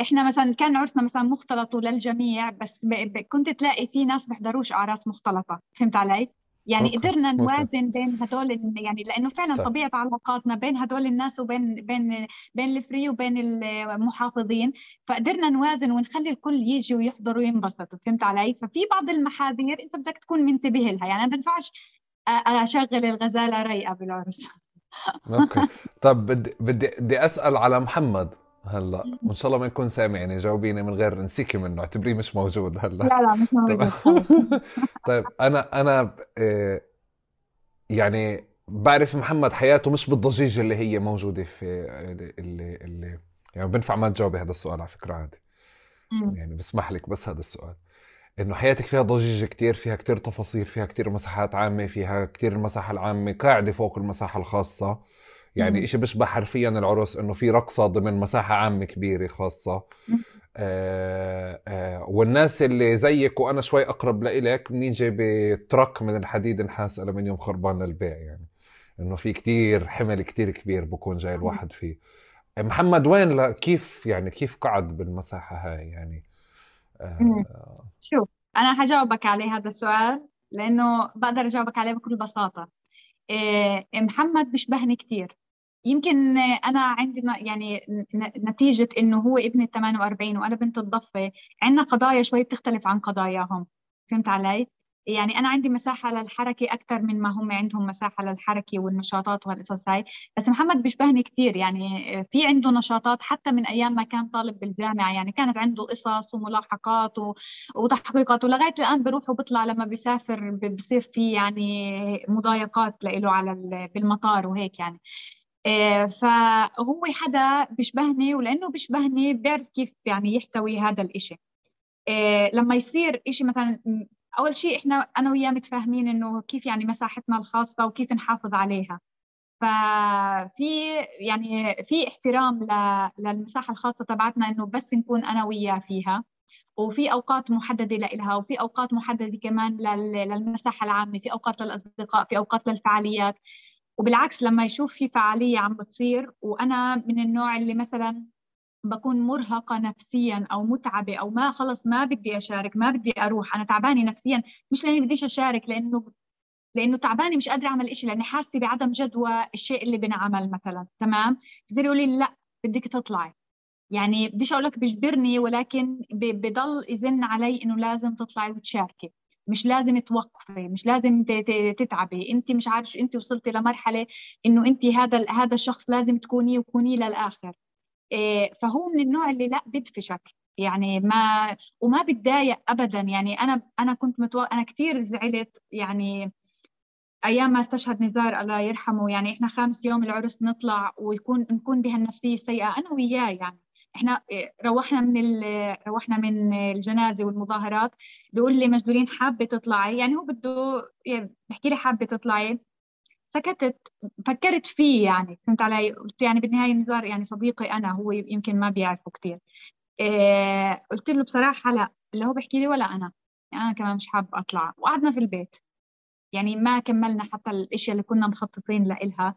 إحنا 0.00 0.26
مثلا 0.26 0.54
كان 0.54 0.76
عرسنا 0.76 1.02
مثلا 1.02 1.22
مختلط 1.22 1.76
للجميع 1.76 2.50
بس 2.50 2.84
ب... 2.84 2.88
ب... 2.88 3.18
كنت 3.18 3.50
تلاقي 3.50 3.86
في 3.86 4.04
ناس 4.04 4.26
بيحضروش 4.26 4.72
أعراس 4.72 5.06
مختلطة. 5.06 5.60
فهمت 5.72 5.96
علي؟ 5.96 6.28
يعني 6.66 6.84
Okay. 6.84 6.96
قدرنا 6.96 7.32
نوازن 7.32 7.90
بين 7.90 8.18
هدول 8.22 8.74
يعني 8.76 9.02
لأنه 9.02 9.28
فعلا 9.28 9.54
طيب. 9.54 9.66
طبيعة 9.66 9.90
علاقاتنا 9.94 10.54
بين 10.54 10.76
هدول 10.76 11.06
الناس 11.06 11.40
وبين 11.40 11.74
بين 11.74 12.26
بين 12.54 12.76
ال 12.76 12.82
free 12.82 13.08
وبين 13.08 13.38
المحافظين. 13.64 14.72
فقدرنا 15.06 15.50
نوازن 15.50 15.90
ونخلي 15.90 16.30
الكل 16.30 16.54
يجي 16.54 16.94
ويحضر 16.94 17.38
وينبسط. 17.38 17.88
فهمت 18.06 18.22
علي؟ 18.22 18.54
ففي 18.62 18.80
بعض 18.90 19.10
المحاذير 19.10 19.82
أنت 19.82 19.96
بدك 19.96 20.18
تكون 20.18 20.40
منتبه 20.40 20.80
لها. 20.80 21.06
يعني 21.06 21.22
ما 21.22 21.28
بينفعش 21.28 21.72
أشغل 22.28 23.04
الغزالة 23.04 23.62
رايقه 23.62 23.94
بالعرس. 23.94 24.48
Okay. 25.30 25.60
طب 26.00 26.26
بدي 26.26 26.90
بدي 27.00 27.24
أسأل 27.24 27.56
على 27.56 27.80
محمد. 27.80 28.28
هلا 28.64 29.04
وإن 29.22 29.34
شاء 29.34 29.46
الله 29.46 29.58
ما 29.58 29.66
يكون 29.66 29.88
سامع 29.88 30.18
يعني 30.18 30.36
جاوبيني 30.36 30.82
من 30.82 30.94
غير 30.94 31.22
نسيكي 31.22 31.58
منه 31.58 31.80
اعتبريه 31.80 32.14
مش 32.14 32.36
موجود 32.36 32.78
هلا. 32.78 33.04
لا 33.04 33.20
لا 33.22 33.34
مش 33.34 33.54
موجود 33.54 33.92
طيب 35.06 35.24
أنا 35.40 35.80
أنا 35.80 36.16
آه، 36.38 36.80
يعني 37.90 38.44
بعرف 38.68 39.16
محمد 39.16 39.52
حياته 39.52 39.90
مش 39.90 40.10
بالضجيج 40.10 40.58
اللي 40.58 40.76
هي 40.76 40.98
موجودة 40.98 41.44
في 41.44 41.64
اللي 42.38 42.76
اللي 42.76 43.18
يعني 43.54 43.68
بنفع 43.68 43.96
ما 43.96 44.08
تجاوبي 44.08 44.38
هذا 44.38 44.50
السؤال 44.50 44.80
على 44.80 44.88
فكرة 44.88 45.14
عادي. 45.14 45.42
يعني 46.34 46.54
بسمح 46.54 46.92
لك 46.92 47.08
بس 47.08 47.28
هذا 47.28 47.38
السؤال. 47.38 47.74
إنه 48.40 48.54
حياتك 48.54 48.84
فيها 48.84 49.02
ضجيج 49.02 49.44
كتير 49.44 49.74
فيها 49.74 49.96
كتير 49.96 50.16
تفاصيل 50.16 50.66
فيها 50.66 50.86
كتير 50.86 51.10
مساحات 51.10 51.54
عامة 51.54 51.86
فيها 51.86 52.24
كتير 52.24 52.52
المساحة 52.52 52.92
العامة 52.92 53.32
قاعدة 53.32 53.72
فوق 53.72 53.98
المساحة 53.98 54.40
الخاصة. 54.40 55.00
يعني 55.56 55.84
إشي 55.84 55.98
بيشبه 55.98 56.26
حرفيا 56.26 56.68
العرس 56.68 57.16
إنه 57.16 57.32
في 57.32 57.50
رقصة 57.50 57.86
ضمن 57.86 58.20
مساحة 58.20 58.54
عامة 58.54 58.84
كبيرة 58.84 59.26
خاصة. 59.26 59.84
آه 60.56 61.62
آه 61.68 62.04
والناس 62.08 62.62
اللي 62.62 62.96
زيك 62.96 63.40
وأنا 63.40 63.60
شوي 63.60 63.82
أقرب 63.82 64.22
لإلك 64.22 64.72
بنيجي 64.72 65.10
بترك 65.10 66.02
من 66.02 66.16
الحديد 66.16 66.62
نحاس 66.62 67.00
الومنيوم 67.00 67.36
خربان 67.36 67.82
للبيع 67.82 68.16
يعني. 68.16 68.46
إنه 69.00 69.16
في 69.16 69.32
كتير 69.32 69.88
حمل 69.88 70.22
كتير 70.22 70.50
كبير 70.50 70.84
بكون 70.84 71.16
جاي 71.16 71.34
الواحد 71.34 71.72
فيه. 71.72 71.98
محمد 72.58 73.06
وين 73.06 73.28
لا 73.36 73.52
كيف 73.52 74.06
يعني 74.06 74.30
كيف 74.30 74.56
قعد 74.56 74.96
بالمساحة 74.96 75.56
هاي 75.56 75.88
يعني؟ 75.88 76.24
آه 77.00 77.74
شوف 78.00 78.28
أنا 78.56 78.74
حجاوبك 78.74 79.26
عليه 79.26 79.56
هذا 79.56 79.68
السؤال 79.68 80.26
لأنه 80.52 81.10
بقدر 81.16 81.40
أجاوبك 81.40 81.78
عليه 81.78 81.92
بكل 81.92 82.16
بساطة. 82.16 82.68
إيه 83.30 83.86
محمد 83.94 84.50
بيشبهني 84.50 84.96
كثير 84.96 85.36
يمكن 85.84 86.38
أنا 86.38 86.80
عندي 86.80 87.22
يعني 87.40 87.86
نتيجة 88.38 88.88
إنه 88.98 89.18
هو 89.20 89.38
ابن 89.38 89.62
ال 89.62 89.70
48 89.70 90.36
وأنا 90.38 90.54
بنت 90.56 90.78
الضفة 90.78 91.32
عندنا 91.62 91.82
قضايا 91.82 92.22
شوي 92.22 92.42
بتختلف 92.42 92.86
عن 92.86 92.98
قضاياهم. 93.00 93.66
فهمت 94.10 94.28
علي؟ 94.28 94.66
يعني 95.06 95.38
أنا 95.38 95.48
عندي 95.48 95.68
مساحة 95.68 96.10
للحركة 96.12 96.66
أكثر 96.70 97.02
من 97.02 97.20
ما 97.20 97.28
هم 97.30 97.52
عندهم 97.52 97.86
مساحة 97.86 98.24
للحركة 98.24 98.78
والنشاطات 98.78 99.46
وهالقصص 99.46 99.88
هاي. 99.88 100.04
بس 100.36 100.48
محمد 100.48 100.82
بيشبهني 100.82 101.22
كثير 101.22 101.56
يعني 101.56 101.88
في 102.32 102.46
عنده 102.46 102.70
نشاطات 102.70 103.22
حتى 103.22 103.52
من 103.52 103.66
أيام 103.66 103.92
ما 103.94 104.02
كان 104.02 104.28
طالب 104.28 104.58
بالجامعة 104.60 105.12
يعني 105.14 105.32
كانت 105.32 105.58
عنده 105.58 105.82
قصص 105.84 106.34
وملاحقات 106.34 107.14
وتحقيقات. 107.76 108.44
ولغاية 108.44 108.74
الآن 108.78 109.02
بروح 109.02 109.30
وبطلع 109.30 109.64
لما 109.64 109.84
بيسافر 109.84 110.50
بصير 110.50 111.00
في 111.00 111.32
يعني 111.32 112.24
مضايقات 112.28 112.96
له 113.04 113.30
على 113.30 113.54
بالمطار 113.94 114.46
وهيك 114.46 114.78
يعني. 114.78 115.00
فهو 116.20 117.02
حدا 117.14 117.64
بيشبهني 117.64 118.34
ولأنه 118.34 118.68
بيشبهني 118.70 119.34
بيعرف 119.34 119.68
كيف 119.68 119.92
يعني 120.04 120.34
يحتوي 120.34 120.78
هذا 120.80 121.02
الإشي. 121.02 121.36
آه، 122.08 122.50
لما 122.54 122.74
يصير 122.74 123.22
إشي 123.28 123.44
مثلا 123.44 123.80
أول 124.38 124.54
شيء 124.54 124.78
إحنا 124.78 125.08
أنا 125.18 125.30
وياه 125.30 125.50
متفاهمين 125.50 126.08
إنه 126.08 126.40
كيف 126.42 126.66
يعني 126.66 126.84
مساحتنا 126.84 127.38
الخاصة 127.38 127.86
وكيف 127.86 128.12
نحافظ 128.12 128.54
عليها. 128.54 129.00
ففي 129.60 130.96
يعني 131.20 131.76
في 131.84 132.08
احترام 132.08 132.60
للمساحة 133.18 133.72
الخاصة 133.72 134.04
تبعتنا 134.04 134.48
إنه 134.48 134.66
بس 134.66 134.94
نكون 134.94 135.24
أنا 135.24 135.44
وياه 135.44 135.78
فيها. 135.78 136.24
وفي 136.76 137.12
أوقات 137.12 137.50
محددة 137.50 137.96
لها 137.96 138.34
وفي 138.36 138.54
أوقات 138.60 138.92
محددة 138.92 139.38
كمان 139.42 139.76
للمساحة 139.76 140.84
العامة 140.84 141.18
في 141.18 141.32
أوقات 141.32 141.62
للأصدقاء 141.62 142.24
في 142.24 142.36
أوقات 142.36 142.68
للفعاليات. 142.68 143.34
وبالعكس 143.98 144.42
لما 144.42 144.64
يشوف 144.64 144.92
في 144.92 145.08
فعالية 145.08 145.58
عم 145.58 145.74
بتصير 145.74 146.32
وأنا 146.42 146.96
من 146.96 147.18
النوع 147.18 147.56
اللي 147.56 147.74
مثلا 147.74 148.26
بكون 148.84 149.20
مرهقة 149.20 149.78
نفسيا 149.78 150.46
أو 150.52 150.64
متعبة 150.64 151.16
أو 151.16 151.30
ما 151.30 151.50
خلص 151.50 151.86
ما 151.86 152.04
بدي 152.04 152.36
أشارك 152.36 152.76
ما 152.76 152.90
بدي 152.90 153.12
أروح 153.18 153.56
أنا 153.56 153.64
تعبانة 153.64 154.04
نفسيا 154.04 154.42
مش 154.70 154.84
لأني 154.84 155.00
بديش 155.00 155.24
أشارك 155.24 155.68
لأنه 155.68 156.04
لأنه 156.74 156.96
تعبانة 156.96 157.36
مش 157.36 157.48
قادرة 157.48 157.68
أعمل 157.68 157.90
إشي 157.90 158.06
لأني 158.06 158.24
حاسة 158.24 158.58
بعدم 158.58 158.90
جدوى 158.90 159.30
الشيء 159.54 159.82
اللي 159.82 159.98
بنعمل 159.98 160.50
مثلا 160.50 160.86
تمام؟ 161.00 161.38
بصير 161.70 161.84
يقول 161.84 161.96
لي 161.96 162.18
لا 162.18 162.36
بدك 162.64 162.84
تطلعي. 162.88 163.34
يعني 163.90 164.28
بديش 164.28 164.52
أقول 164.52 164.64
لك 164.64 164.78
بجبرني 164.78 165.38
ولكن 165.38 166.00
بضل 166.12 166.84
يزن 166.88 167.24
علي 167.24 167.62
إنه 167.64 167.76
لازم 167.76 168.14
تطلعي 168.14 168.50
وتشاركي. 168.50 169.12
مش 169.46 169.66
لازم 169.66 169.98
توقفي 169.98 170.68
مش 170.68 170.86
لازم 170.86 171.24
تتعبي. 171.78 172.32
انت 172.32 172.52
مش 172.52 172.68
عارف 172.68 172.96
انت 172.96 173.16
وصلتي 173.16 173.50
لمرحلة 173.50 174.06
انه 174.46 174.66
انت 174.66 174.86
هذا 174.86 175.30
هذا 175.30 175.54
الشخص 175.54 175.90
لازم 175.90 176.18
تكوني 176.18 176.58
وكوني 176.58 176.96
للآخر. 176.96 177.52
إيه، 178.12 178.52
فهو 178.62 178.88
من 178.88 179.00
النوع 179.00 179.30
اللي 179.30 179.48
لا 179.48 179.62
بدفشك 179.66 180.20
يعني 180.58 181.00
ما 181.00 181.56
وما 181.80 182.02
بتضايق 182.02 182.58
ابدا. 182.68 183.00
يعني 183.00 183.40
أنا 183.40 183.62
أنا 183.78 183.94
كنت 183.94 184.20
متو... 184.20 184.42
أنا 184.42 184.62
كثير 184.62 185.02
زعلت. 185.02 185.62
يعني 185.72 186.32
أيام 187.24 187.50
ما 187.52 187.60
استشهد 187.60 188.02
نزار 188.02 188.40
الله 188.40 188.60
يرحمه 188.60 189.10
يعني 189.10 189.32
إحنا 189.32 189.48
خامس 189.48 189.84
يوم 189.84 190.04
العرس 190.04 190.42
نطلع 190.42 190.92
ويكون 190.98 191.40
نكون 191.50 191.82
بهالنفسية 191.82 192.34
السيئة 192.34 192.78
أنا 192.78 192.92
وياه 192.92 193.30
يعني. 193.30 193.58
إحنا 193.96 194.22
روحنا 194.64 195.00
من 195.00 195.42
روحنا 195.88 196.18
من 196.18 196.54
الجنازة 196.54 197.24
والمظاهرات. 197.24 197.94
بيقول 198.32 198.56
لي 198.58 198.68
مجبورين 198.68 199.08
حابة 199.08 199.44
تطلعي. 199.44 199.98
يعني 199.98 200.16
هو 200.16 200.24
بده 200.24 200.82
يعني 201.06 201.34
بحكي 201.50 201.68
لي 201.68 201.76
حابة 201.76 202.06
تطلعي. 202.06 202.60
سكتت 203.30 203.92
فكرت 204.26 204.66
فيه 204.66 205.04
يعني 205.04 205.40
فهمت 205.46 205.62
علي؟ 205.62 205.92
قلت 205.92 206.22
يعني 206.22 206.40
بالنهاية 206.40 206.72
نزار 206.72 207.04
يعني 207.04 207.24
صديقي 207.24 207.64
أنا 207.72 207.92
هو 207.92 208.12
يمكن 208.12 208.60
ما 208.60 208.70
بيعرفه 208.70 209.10
كثير 209.10 209.38
إيه 210.00 210.82
قلت 210.90 211.10
له 211.10 211.24
بصراحة 211.24 211.72
لا 211.72 211.88
اللي 212.14 212.26
هو 212.26 212.32
بحكي 212.32 212.60
لي 212.60 212.68
ولا 212.68 212.84
أنا. 212.84 213.12
يعني 213.52 213.64
أنا 213.64 213.72
كمان 213.72 213.96
مش 213.96 214.06
حابة 214.08 214.28
أطلع. 214.34 214.74
وقعدنا 214.78 215.10
في 215.12 215.20
البيت. 215.20 215.56
يعني 216.32 216.56
ما 216.56 216.78
كملنا 216.80 217.24
حتى 217.32 217.50
الأشياء 217.50 217.92
اللي 217.94 218.02
كنا 218.02 218.26
مخططين 218.28 218.84
لإلها. 218.84 219.36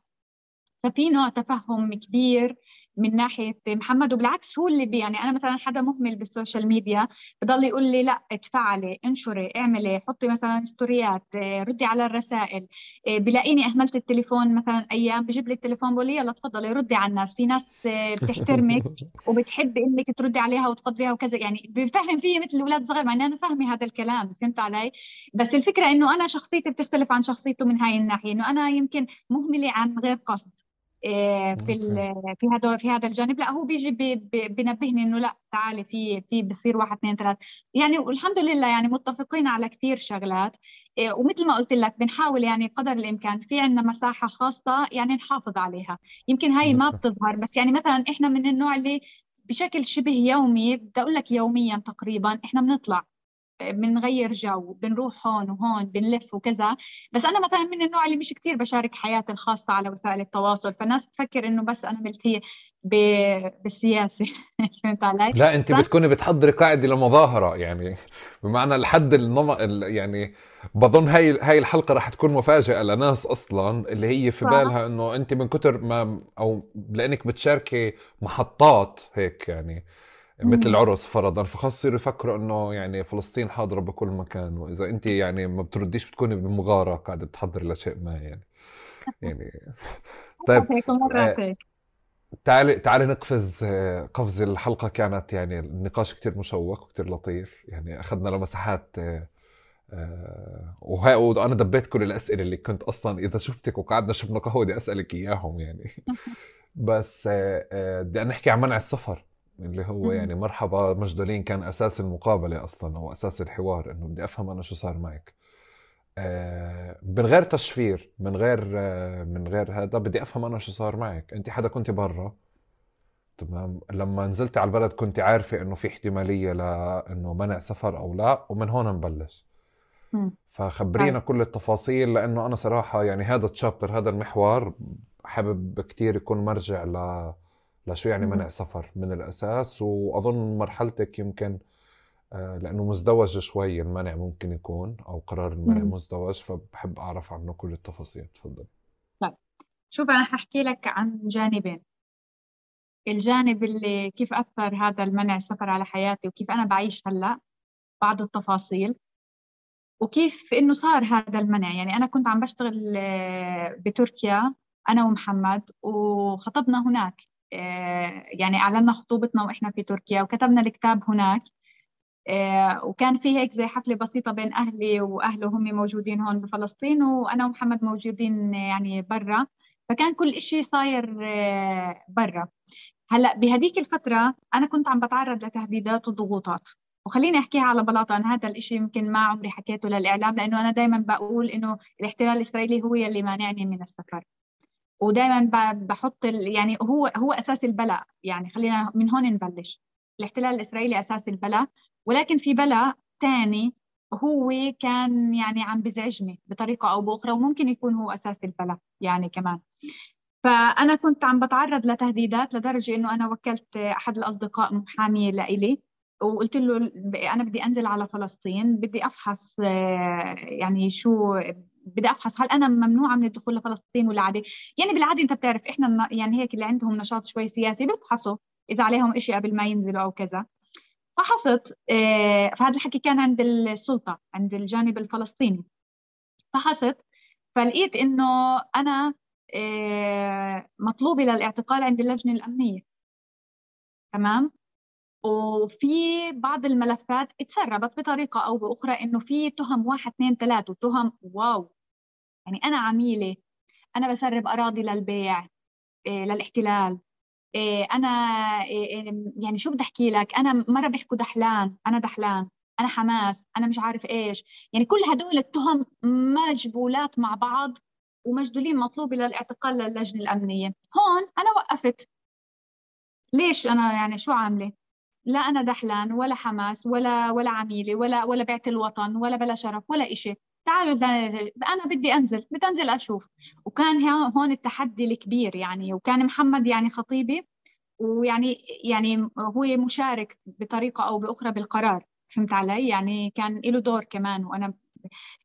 ففي 0.84 1.10
نوع 1.10 1.30
تفهم 1.30 1.94
كبير 1.94 2.56
من 2.98 3.16
ناحية 3.16 3.58
محمد 3.68 4.14
وبالعكس 4.14 4.60
هو 4.60 4.68
اللي 4.68 4.86
بي 4.86 4.98
يعني 4.98 5.20
أنا 5.20 5.32
مثلا 5.32 5.58
حدا 5.58 5.82
مهمل 5.82 6.16
بالسوشيال 6.16 6.68
ميديا 6.68 7.08
بضل 7.42 7.64
يقول 7.64 7.84
لي 7.92 8.04
لا 8.04 8.22
تفعلي 8.42 9.00
انشري 9.06 9.52
اعملي 9.56 10.02
حطي 10.08 10.28
مثلا 10.28 10.62
stories 10.64 11.36
ردي 11.36 11.86
على 11.86 12.06
الرسائل 12.06 12.68
بلاقيني 13.08 13.66
أهملت 13.66 13.96
التليفون 13.96 14.56
مثلا 14.56 14.88
أيام 14.92 15.26
بجيب 15.26 15.48
لي 15.48 15.54
التليفون 15.54 15.96
بقول 15.96 16.08
لي 16.08 16.16
يلا 16.16 16.32
تفضلي 16.32 16.74
ردي 16.74 16.96
على 16.96 17.10
الناس 17.10 17.34
في 17.36 17.46
ناس 17.46 17.74
بتحترمك 18.22 18.84
وبتحب 19.28 19.78
إنك 19.78 20.06
تردي 20.18 20.40
عليها 20.40 20.68
وتقدريها 20.68 21.12
وكذا 21.12 21.38
يعني 21.38 21.70
بفهم 21.70 22.18
فيي 22.18 22.40
مثل 22.40 22.58
الاولاد 22.58 22.82
الصغار 22.82 23.04
مع 23.04 23.14
إني 23.14 23.26
أنا 23.26 23.36
فاهمة 23.36 23.74
هذا 23.74 23.86
الكلام 23.86 24.34
فهمت 24.42 24.60
علي؟ 24.60 24.92
بس 25.34 25.56
الفكرة 25.56 25.86
إنه 25.86 26.16
أنا 26.16 26.28
شخصيتي 26.28 26.70
بتختلف 26.70 27.12
عن 27.12 27.22
شخصيته 27.22 27.66
من 27.66 27.82
هاي 27.82 27.98
الناحية 27.98 28.32
إنه 28.32 28.50
أنا 28.50 28.70
يمكن 28.70 29.08
مهملة 29.30 29.72
عن 29.72 30.00
غير 30.00 30.16
قصد. 30.16 30.52
آه، 30.52 30.65
في 31.56 31.76
في 32.40 32.48
هذا 32.54 32.78
في 32.78 32.90
هذا 32.90 33.08
الجانب. 33.08 33.40
لا 33.40 33.52
هو 33.52 33.66
بيجي 33.66 33.92
بينبهني 34.50 35.04
إنه 35.04 35.20
لا 35.20 35.38
تعالي 35.52 35.84
في 35.84 36.22
في 36.30 36.44
بصير 36.44 36.78
واحد 36.78 36.98
اثنين 36.98 37.16
ثلاث. 37.16 37.38
يعني 37.74 38.00
والحمد 38.00 38.40
لله 38.40 38.68
يعني 38.68 38.88
متفقين 38.88 39.48
على 39.48 39.70
كثير 39.70 39.98
شغلات. 39.98 40.58
آه، 41.00 41.16
ومثل 41.16 41.48
ما 41.48 41.56
قلت 41.58 41.74
لك 41.74 41.96
بنحاول 42.00 42.44
يعني 42.44 42.68
قدر 42.68 42.92
الإمكان 42.92 43.40
في 43.40 43.60
عندنا 43.60 43.82
مساحة 43.82 44.28
خاصة 44.28 44.88
يعني 44.92 45.16
نحافظ 45.16 45.58
عليها. 45.58 46.00
يمكن 46.28 46.52
هاي 46.52 46.74
ما 46.74 46.90
بتظهر 46.90 47.36
بس 47.36 47.58
يعني 47.58 47.72
مثلا 47.72 48.04
إحنا 48.10 48.30
من 48.30 48.46
النوع 48.46 48.76
اللي 48.76 49.02
بشكل 49.46 49.86
شبه 49.86 50.12
يومي 50.12 50.78
بدي 50.78 51.02
أقول 51.02 51.14
لك 51.14 51.32
يوميا 51.32 51.78
تقريبا 51.78 52.40
إحنا 52.46 52.62
بنطلع. 52.62 53.06
بنغير 53.62 54.32
جو 54.32 54.74
بنروح 54.74 55.28
هون 55.28 55.52
وهون 55.52 55.86
بنلف 55.86 56.34
وكذا 56.34 56.78
بس 57.12 57.26
أنا 57.26 57.46
مثلا 57.46 57.64
من 57.64 57.82
النوع 57.82 58.06
اللي 58.06 58.18
مش 58.18 58.34
كثير 58.34 58.56
بشارك 58.56 58.96
حياتي 58.96 59.32
الخاصة 59.32 59.74
على 59.74 59.90
وسائل 59.90 60.22
التواصل 60.22 60.74
فالناس 60.74 61.06
بتفكر 61.06 61.48
إنه 61.48 61.64
بس 61.64 61.86
أنا 61.86 62.02
ملتهيه 62.02 62.42
بالسياسة 62.84 64.26
فهمت 64.84 65.04
علي؟ 65.04 65.32
لا 65.36 65.56
أنت. 65.56 65.72
بتكوني 65.72 66.08
بتحضري 66.08 66.52
قاعدة 66.52 66.88
لمظاهرة 66.88 67.56
يعني 67.56 67.96
بمعنى 68.44 68.78
لحد 68.78 69.14
النمط 69.14 69.58
يعني 69.84 70.34
بظن 70.76 71.08
هاي 71.08 71.40
هاي 71.42 71.60
الحلقة 71.60 71.94
راح 71.94 72.10
تكون 72.10 72.34
مفاجأة 72.34 72.84
لناس 72.84 73.26
أصلا 73.26 73.90
اللي 73.90 74.08
هي 74.08 74.32
في 74.32 74.46
بالها 74.46 74.86
إنه 74.86 75.16
أنت 75.16 75.34
من 75.34 75.48
كتر 75.48 75.78
ما 75.78 76.22
أو 76.40 76.70
لأنك 76.90 77.28
بتشاركي 77.28 77.94
محطات 78.22 79.02
هيك 79.14 79.50
يعني 79.50 79.86
مثل 80.44 80.70
العرس 80.70 81.06
فرضا 81.06 81.44
فخلص 81.44 81.76
يصيروا 81.76 81.96
يفكروا 81.96 82.38
إنه 82.38 82.74
يعني 82.74 83.04
فلسطين 83.04 83.50
حاضرة 83.50 83.80
بكل 83.80 84.08
مكان 84.08 84.58
وإذا 84.58 84.86
أنت 84.86 85.06
يعني 85.06 85.48
ما 85.48 85.62
بترديش 85.62 86.10
بتكوني 86.10 86.36
بمغارة 86.36 86.96
قاعدة 86.96 87.26
تحضري 87.26 87.68
لشيء 87.68 87.98
ما 88.00 88.14
يعني. 88.14 88.48
يعني 89.22 89.52
طيب 90.48 90.72
آه، 91.16 91.54
تعالي 92.44 92.80
تعالي 92.80 93.06
نقفز 93.06 93.64
آه، 93.64 94.06
قفز 94.14 94.42
الحلقة. 94.42 94.88
كانت 94.88 95.34
يعني 95.34 95.60
النقاش 95.60 96.14
كتير 96.14 96.38
مشوق 96.38 96.84
وكتير 96.84 97.10
لطيف. 97.10 97.66
يعني 97.68 98.00
أخذنا 98.00 98.30
لمساحات 98.30 98.96
آه، 99.94 100.78
وهي 100.82 101.16
وأنا 101.16 101.56
دبيت 101.56 101.88
كل 101.88 102.04
الأسئلة 102.04 102.42
اللي 102.42 102.58
كنت 102.58 102.84
أصلا 102.84 103.20
إذا 103.20 103.38
شفتك 103.38 103.78
وقعدنا 103.78 104.14
شربنا 104.14 104.40
قهوة 104.40 104.66
بدي 104.66 104.78
أسألك 104.78 105.14
إياهم 105.14 105.60
يعني. 105.60 105.92
بس 106.76 107.30
بدي 108.02 108.24
نحكي 108.24 108.50
عن 108.50 108.62
منع 108.62 108.78
السفر. 108.78 109.26
اللي 109.60 109.86
هو 109.86 110.12
يعني 110.12 110.36
مرحبا 110.36 110.94
مجدولين 110.94 111.44
كان 111.44 111.64
أساس 111.64 112.00
المقابلة 112.00 112.64
أصلا 112.64 112.98
أو 112.98 113.12
أساس 113.12 113.42
الحوار 113.42 113.92
إنه 113.92 114.08
بدي 114.08 114.24
أفهم 114.24 114.50
أنا 114.50 114.62
شو 114.62 114.76
صار 114.76 114.98
معك. 114.98 115.34
آه 116.18 117.00
من 117.04 117.26
غير 117.26 117.44
تشفير 117.44 118.12
من 118.20 118.36
غير 118.36 118.72
آه 118.76 119.24
من 119.24 119.48
غير 119.48 119.72
هذا 119.84 119.98
بدي 119.98 120.22
أفهم 120.22 120.46
أنا 120.46 120.58
شو 120.58 120.72
صار 120.72 120.96
معك. 120.96 121.34
أنت 121.34 121.50
حدا 121.50 121.68
كنت 121.68 121.92
برا 121.92 122.36
تمام؟ 123.38 123.80
لما 123.92 124.28
نزلت 124.28 124.58
على 124.58 124.68
البلد 124.68 124.94
كنت 124.94 125.20
عارفة 125.20 125.62
إنه 125.62 125.76
في 125.76 125.88
احتمالية 125.88 126.54
لأنه 126.54 127.34
منع 127.34 127.60
سفر 127.60 127.98
أو 127.98 128.14
لا 128.14 128.46
ومن 128.50 128.70
هون 128.70 128.88
نبلش. 128.88 129.46
فخبرينا 130.50 131.20
كل 131.20 131.42
التفاصيل 131.42 132.14
لأنه 132.14 132.46
أنا 132.46 132.56
صراحة 132.56 133.04
يعني 133.04 133.24
هذا 133.24 133.46
التشابتر 133.46 133.98
هذا 133.98 134.10
المحور 134.10 134.74
حابب 135.24 135.82
كتير 135.82 136.16
يكون 136.16 136.46
مرجع 136.46 136.84
ل 136.84 137.34
لشو 137.88 138.10
يعني 138.10 138.26
منع 138.26 138.48
سفر 138.48 138.92
من 138.96 139.12
الأساس 139.12 139.82
وأظن 139.82 140.58
مرحلتك 140.58 141.20
يمكن 141.20 141.60
آه، 142.34 142.58
لأنه 142.58 142.86
مزدوج 142.86 143.40
شوي 143.40 143.82
المنع 143.82 144.16
ممكن 144.16 144.52
يكون 144.52 144.98
أو 145.08 145.20
قرار 145.20 145.54
المنع 145.54 145.84
مم. 145.84 145.92
مزدوج 145.94 146.42
فبحب 146.42 147.00
أعرف 147.00 147.34
عنه 147.34 147.54
كل 147.54 147.74
التفاصيل. 147.74 148.28
تفضل. 148.28 148.66
طيب. 149.20 149.34
شوف 149.90 150.10
أنا 150.10 150.24
ححكي 150.24 150.64
لك 150.64 150.88
عن 150.88 151.20
جانبين. 151.28 151.82
الجانب 153.08 153.64
اللي 153.64 154.12
كيف 154.12 154.34
أثر 154.34 154.76
هذا 154.76 155.04
المنع 155.04 155.36
السفر 155.36 155.70
على 155.70 155.86
حياتي 155.86 156.28
وكيف 156.28 156.52
أنا 156.52 156.66
بعيش 156.66 157.02
هلأ 157.08 157.40
بعض 158.02 158.22
التفاصيل. 158.22 158.96
وكيف 160.02 160.54
إنه 160.54 160.74
صار 160.74 161.04
هذا 161.04 161.40
المنع. 161.40 161.74
يعني 161.74 161.94
أنا 161.94 162.06
كنت 162.06 162.28
عم 162.28 162.40
بشتغل 162.40 162.94
آه، 162.98 163.76
بتركيا 163.80 164.54
أنا 164.90 165.06
ومحمد 165.06 165.72
وخطبنا 165.82 166.88
هناك. 166.88 167.22
يعني 168.40 168.58
أعلنا 168.58 168.92
خطوبتنا 168.92 169.44
وإحنا 169.44 169.72
في 169.72 169.84
تركيا 169.84 170.22
وكتبنا 170.22 170.62
الكتاب 170.62 171.04
هناك. 171.08 171.42
آه، 172.28 172.86
وكان 172.86 173.18
في 173.18 173.38
هيك 173.38 173.54
زي 173.54 173.66
حفلة 173.68 173.96
بسيطة 173.96 174.32
بين 174.32 174.54
أهلي 174.54 175.02
وأهله 175.02 175.48
هم 175.48 175.64
موجودين 175.76 176.22
هون 176.22 176.40
بفلسطين 176.40 177.04
وأنا 177.04 177.46
ومحمد 177.46 177.84
موجودين 177.84 178.54
يعني 178.54 179.02
برا. 179.02 179.48
فكان 179.90 180.14
كل 180.14 180.30
إشي 180.34 180.64
صاير 180.64 181.20
آه، 181.24 182.04
برا. 182.10 182.48
هلأ 183.10 183.38
بهديك 183.38 183.78
الفترة 183.80 184.36
أنا 184.56 184.66
كنت 184.68 184.88
عم 184.88 185.00
بتعرض 185.00 185.46
لتهديدات 185.46 186.08
وضغوطات. 186.08 186.70
وخليني 187.06 187.40
أحكيها 187.40 187.62
على 187.64 187.84
بلاطة 187.84 188.18
أنا 188.18 188.34
هذا 188.34 188.50
الشيء 188.50 188.78
يمكن 188.78 189.12
ما 189.12 189.20
عمري 189.20 189.50
حكيته 189.50 189.90
للإعلام 189.90 190.36
لأنه 190.36 190.62
أنا 190.62 190.72
دائما 190.72 190.98
بقول 191.08 191.50
إنه 191.50 191.78
الاحتلال 192.00 192.38
الإسرائيلي 192.38 192.82
هو 192.84 192.96
يلي 192.96 193.24
مانعني 193.24 193.66
من 193.66 193.82
السفر. 193.82 194.24
ودائما 195.02 195.74
بحط 195.74 196.26
يعني 196.26 196.78
هو 196.82 197.12
هو 197.18 197.34
أساس 197.34 197.66
البلاء. 197.66 198.04
يعني 198.24 198.50
خلينا 198.50 198.92
من 198.96 199.10
هون 199.10 199.24
نبلش. 199.24 199.82
الاحتلال 200.20 200.56
الإسرائيلي 200.56 201.00
أساس 201.00 201.28
البلاء. 201.28 201.68
ولكن 202.06 202.38
في 202.38 202.54
بلاء 202.54 202.96
ثاني 203.22 203.76
هو 204.14 204.52
كان 204.80 205.36
يعني 205.36 205.64
عم 205.64 205.82
بزعجني 205.82 206.42
بطريقة 206.48 206.92
أو 206.92 207.02
بأخرى 207.02 207.32
وممكن 207.32 207.70
يكون 207.70 207.94
هو 207.94 208.12
أساس 208.12 208.44
البلاء 208.44 208.78
يعني 209.02 209.30
كمان. 209.30 209.60
فأنا 210.44 210.96
كنت 210.96 211.26
عم 211.26 211.40
بتعرض 211.40 211.86
لتهديدات 211.88 212.54
لدرجة 212.54 212.96
إنه 212.96 213.14
أنا 213.14 213.28
وكلت 213.30 213.78
أحد 213.78 214.18
الأصدقاء 214.18 214.74
محامي 214.74 215.32
لإلي 215.32 215.82
وقلت 216.22 216.58
له 216.58 216.92
أنا 217.34 217.44
بدي 217.44 217.64
أنزل 217.64 217.86
على 217.86 218.08
فلسطين 218.08 218.76
بدي 218.76 219.06
أفحص 219.06 219.60
آه، 219.60 220.36
يعني 220.38 220.90
شو 220.90 221.36
بدي 221.86 222.12
أفحص 222.12 222.42
هل 222.42 222.48
أنا 222.48 222.68
ممنوعة 222.68 223.16
من 223.16 223.26
الدخول 223.26 223.56
لفلسطين 223.56 224.08
ولا 224.08 224.22
عادي؟ 224.22 224.44
يعني 224.78 224.94
بالعادة 224.94 225.22
أنت 225.22 225.34
بتعرف 225.34 225.68
إحنا 225.68 226.08
يعني 226.12 226.42
هيك 226.42 226.54
اللي 226.54 226.66
عندهم 226.66 226.96
نشاط 226.96 227.26
شوي 227.26 227.48
سياسي 227.48 227.86
بيفحصوا 227.86 228.38
إذا 228.70 228.84
عليهم 228.84 229.20
شيء 229.20 229.36
قبل 229.36 229.56
ما 229.56 229.66
ينزلوا 229.68 230.02
أو 230.02 230.12
كذا. 230.12 230.46
فحصت 231.18 231.78
آه، 231.90 232.50
فهذا 232.58 232.76
الحكي 232.76 233.00
كان 233.00 233.20
عند 233.20 233.42
السلطة 233.42 234.20
عند 234.34 234.54
الجانب 234.54 234.98
الفلسطيني. 234.98 235.64
فحصت 236.54 237.06
فلقيت 237.56 237.96
إنه 237.96 238.58
أنا 238.76 239.14
آه، 239.56 240.68
مطلوبة 240.80 241.24
للاعتقال 241.24 241.84
عند 241.84 242.00
اللجنة 242.00 242.34
الأمنية. 242.34 242.82
تمام؟ 244.14 244.52
وفي 245.26 245.88
بعض 246.32 246.66
الملفات 246.66 247.30
اتسربت 247.42 248.00
بطريقة 248.00 248.40
أو 248.46 248.58
بأخرى 248.58 248.92
إنه 248.94 249.20
في 249.20 249.50
تهم 249.52 249.88
واحد 249.88 250.12
اثنين 250.12 250.36
ثلاثة 250.36 250.72
وتهم 250.72 251.12
واو. 251.22 251.75
يعني 252.46 252.60
أنا 252.64 252.78
عميلة 252.78 253.36
أنا 253.96 254.12
بسرب 254.12 254.48
أراضي 254.48 254.84
للبيع 254.84 255.48
إيه 256.08 256.26
للاحتلال 256.26 257.00
إيه 257.56 257.84
أنا 257.94 258.08
إيه 258.64 259.14
يعني 259.38 259.58
شو 259.58 259.72
بدي 259.72 259.84
أحكي 259.84 260.10
لك؟ 260.10 260.36
أنا 260.36 260.66
مرة 260.68 260.88
بيحكوا 260.88 261.18
دحلان 261.18 261.76
أنا 261.88 262.00
دحلان 262.00 262.50
أنا 262.80 262.88
حماس 262.88 263.44
أنا 263.58 263.68
مش 263.68 263.80
عارف 263.80 264.06
إيش. 264.06 264.44
يعني 264.74 264.86
كل 264.86 264.98
هدول 265.12 265.38
التهم 265.38 265.86
مجبولات 266.04 267.20
مع 267.20 267.36
بعض 267.36 267.78
ومجدولين 268.26 268.78
مطلوبة 268.78 269.16
للاعتقال 269.16 269.78
للجنة 269.78 270.22
الأمنية. 270.22 270.68
هون 270.68 271.30
أنا 271.38 271.52
وقفت. 271.56 272.10
ليش 273.34 273.68
أنا 273.68 273.94
يعني 273.94 274.18
شو 274.18 274.32
عاملة؟ 274.32 274.72
لا 275.26 275.40
أنا 275.40 275.62
دحلان 275.62 276.12
ولا 276.14 276.36
حماس 276.36 276.86
ولا 276.86 277.32
ولا 277.32 277.50
عميلة 277.52 277.96
ولا 277.96 278.24
ولا 278.24 278.44
بعت 278.44 278.68
الوطن 278.68 279.16
ولا 279.16 279.36
بلا 279.38 279.56
شرف 279.56 279.90
ولا 279.90 280.12
إشي. 280.12 280.36
تعالوا 280.66 280.98
أنا 281.74 281.86
بدي 281.86 282.14
أنزل 282.14 282.46
بدي 282.52 282.68
أنزل 282.68 282.90
أشوف. 282.90 283.28
وكان 283.66 284.10
هون 284.10 284.52
التحدي 284.52 285.06
الكبير 285.06 285.56
يعني 285.56 285.94
وكان 285.94 286.26
محمد 286.26 286.68
يعني 286.68 286.90
خطيبي 286.90 287.48
ويعني 288.00 288.58
يعني 288.84 289.30
هو 289.40 289.62
مشارك 289.62 290.38
بطريقة 290.46 291.04
أو 291.04 291.20
بأخرى 291.20 291.52
بالقرار. 291.52 292.06
فهمت 292.28 292.54
علي؟ 292.54 292.88
يعني 292.88 293.32
كان 293.36 293.62
له 293.66 293.80
دور 293.80 294.04
كمان 294.04 294.46
وأنا 294.46 294.74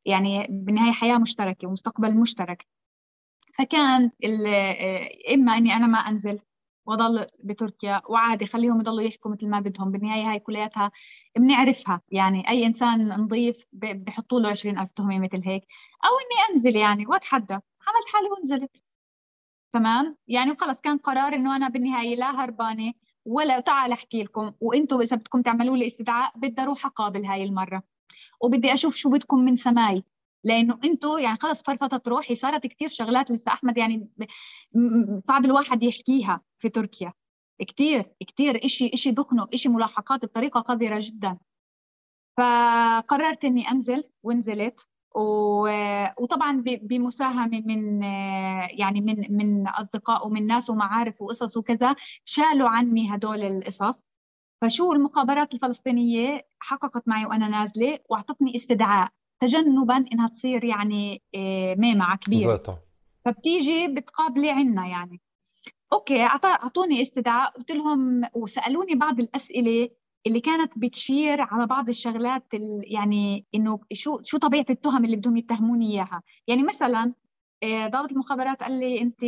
يعني 0.05 0.47
بالنهاية 0.49 0.91
حياة 0.91 1.17
مشتركة 1.17 1.67
ومستقبل 1.67 2.17
مشترك. 2.17 2.67
فكان 3.57 4.11
إما 5.33 5.57
إني 5.57 5.73
أنا 5.73 5.87
ما 5.87 5.97
أنزل 5.97 6.39
واضل 6.85 7.27
بتركيا 7.43 8.01
وعادي 8.09 8.45
خليهم 8.45 8.79
يضلوا 8.79 9.01
يحكوا 9.01 9.31
مثل 9.31 9.49
ما 9.49 9.59
بدهم. 9.59 9.91
بالنهاية 9.91 10.31
هاي 10.31 10.39
كلياتها 10.39 10.91
بنعرفها. 11.37 12.01
يعني 12.11 12.49
أي 12.49 12.65
إنسان 12.65 13.09
نظيف 13.09 13.65
بحطوا 13.73 14.39
له 14.39 14.49
20000 14.49 14.91
تهمة 14.91 15.19
مثل 15.19 15.41
هيك. 15.45 15.63
أو 16.05 16.09
إني 16.09 16.53
أنزل 16.53 16.75
يعني 16.75 17.07
واتحدى. 17.07 17.53
عملت 17.53 18.07
حالي 18.13 18.27
ونزلت. 18.39 18.83
تمام؟ 19.73 20.17
يعني 20.27 20.51
وخلص 20.51 20.81
كان 20.81 20.97
قرار 20.97 21.35
إنه 21.35 21.55
أنا 21.55 21.69
بالنهاية 21.69 22.15
لا 22.15 22.43
هربانة 22.43 22.93
ولا 23.25 23.59
تعال 23.59 23.91
أحكي 23.91 24.23
لكم. 24.23 24.51
وأنتم 24.61 25.01
إذا 25.01 25.17
بدكم 25.17 25.41
تعملوا 25.41 25.77
لي 25.77 25.87
استدعاء 25.87 26.31
بدي 26.35 26.61
أروح 26.61 26.85
أقابل 26.85 27.25
هاي 27.25 27.43
المرة. 27.43 27.83
وبدي 28.41 28.73
أشوف 28.73 28.95
شو 28.95 29.09
بدكم 29.09 29.39
من 29.39 29.55
سماي. 29.55 30.03
لأنه 30.43 30.79
أنتم 30.83 31.17
يعني 31.17 31.37
خلص 31.41 31.63
فرفطت 31.63 32.07
روحي. 32.07 32.35
صارت 32.35 32.67
كثير 32.67 32.87
شغلات 32.87 33.31
لسه 33.31 33.53
أحمد 33.53 33.77
يعني 33.77 34.09
صعب 35.27 35.45
الواحد 35.45 35.83
يحكيها. 35.83 36.41
في 36.61 36.69
تركيا. 36.69 37.13
كثير 37.67 38.05
كثير 38.27 38.67
شيء 38.67 38.95
شيء 38.95 39.13
بخنق 39.13 39.55
شيء 39.55 39.71
ملاحقات 39.71 40.25
بطريقة 40.25 40.59
قذرة 40.59 40.97
جدا. 41.01 41.37
فقررت 42.37 43.45
إني 43.45 43.71
أنزل 43.71 44.03
ونزلت 44.23 44.87
وطبعا 46.19 46.63
بمساهمة 46.65 47.61
من 47.65 48.03
يعني 48.79 49.01
من 49.01 49.37
من 49.37 49.67
أصدقاء 49.67 50.27
ومن 50.27 50.47
ناس 50.47 50.69
ومعارف 50.69 51.21
وقصص 51.21 51.57
وكذا 51.57 51.95
شالوا 52.25 52.69
عني 52.69 53.15
هدول 53.15 53.41
القصص. 53.41 54.03
فشو 54.61 54.93
المخابرات 54.93 55.53
الفلسطينية 55.53 56.47
حققت 56.59 57.07
معي 57.07 57.25
وأنا 57.25 57.47
نازلة؟ 57.47 57.99
وأعطتني 58.09 58.55
استدعاء. 58.55 59.09
تجنبا 59.39 59.97
إنها 59.97 60.27
تصير 60.27 60.63
يعني 60.63 61.21
آه، 61.35 61.75
ميمعة 61.75 62.17
كبيرة. 62.17 62.51
زيطة. 62.51 62.79
فبتيجي 63.25 63.87
بتقابلي 63.87 64.51
عنا 64.51 64.87
يعني. 64.87 65.21
أوكي 65.93 66.23
أعطوني 66.23 67.01
استدعاء. 67.01 67.51
قلت 67.51 67.71
لهم 67.71 68.21
وسألوني 68.33 68.95
بعض 68.95 69.19
الأسئلة 69.19 69.89
اللي 70.27 70.39
كانت 70.39 70.73
بتشير 70.77 71.41
على 71.41 71.65
بعض 71.67 71.89
الشغلات 71.89 72.47
يعني 72.83 73.45
إنه 73.55 73.79
شو 73.93 74.19
شو 74.23 74.37
طبيعة 74.37 74.65
التهم 74.69 75.05
اللي 75.05 75.15
بدهم 75.15 75.37
يتهموني 75.37 75.91
إياها. 75.93 76.21
يعني 76.47 76.63
مثلا 76.63 77.13
آه، 77.63 77.87
ضابط 77.87 78.11
المخابرات 78.11 78.63
قال 78.63 78.79
لي 78.79 79.01
أنت 79.01 79.19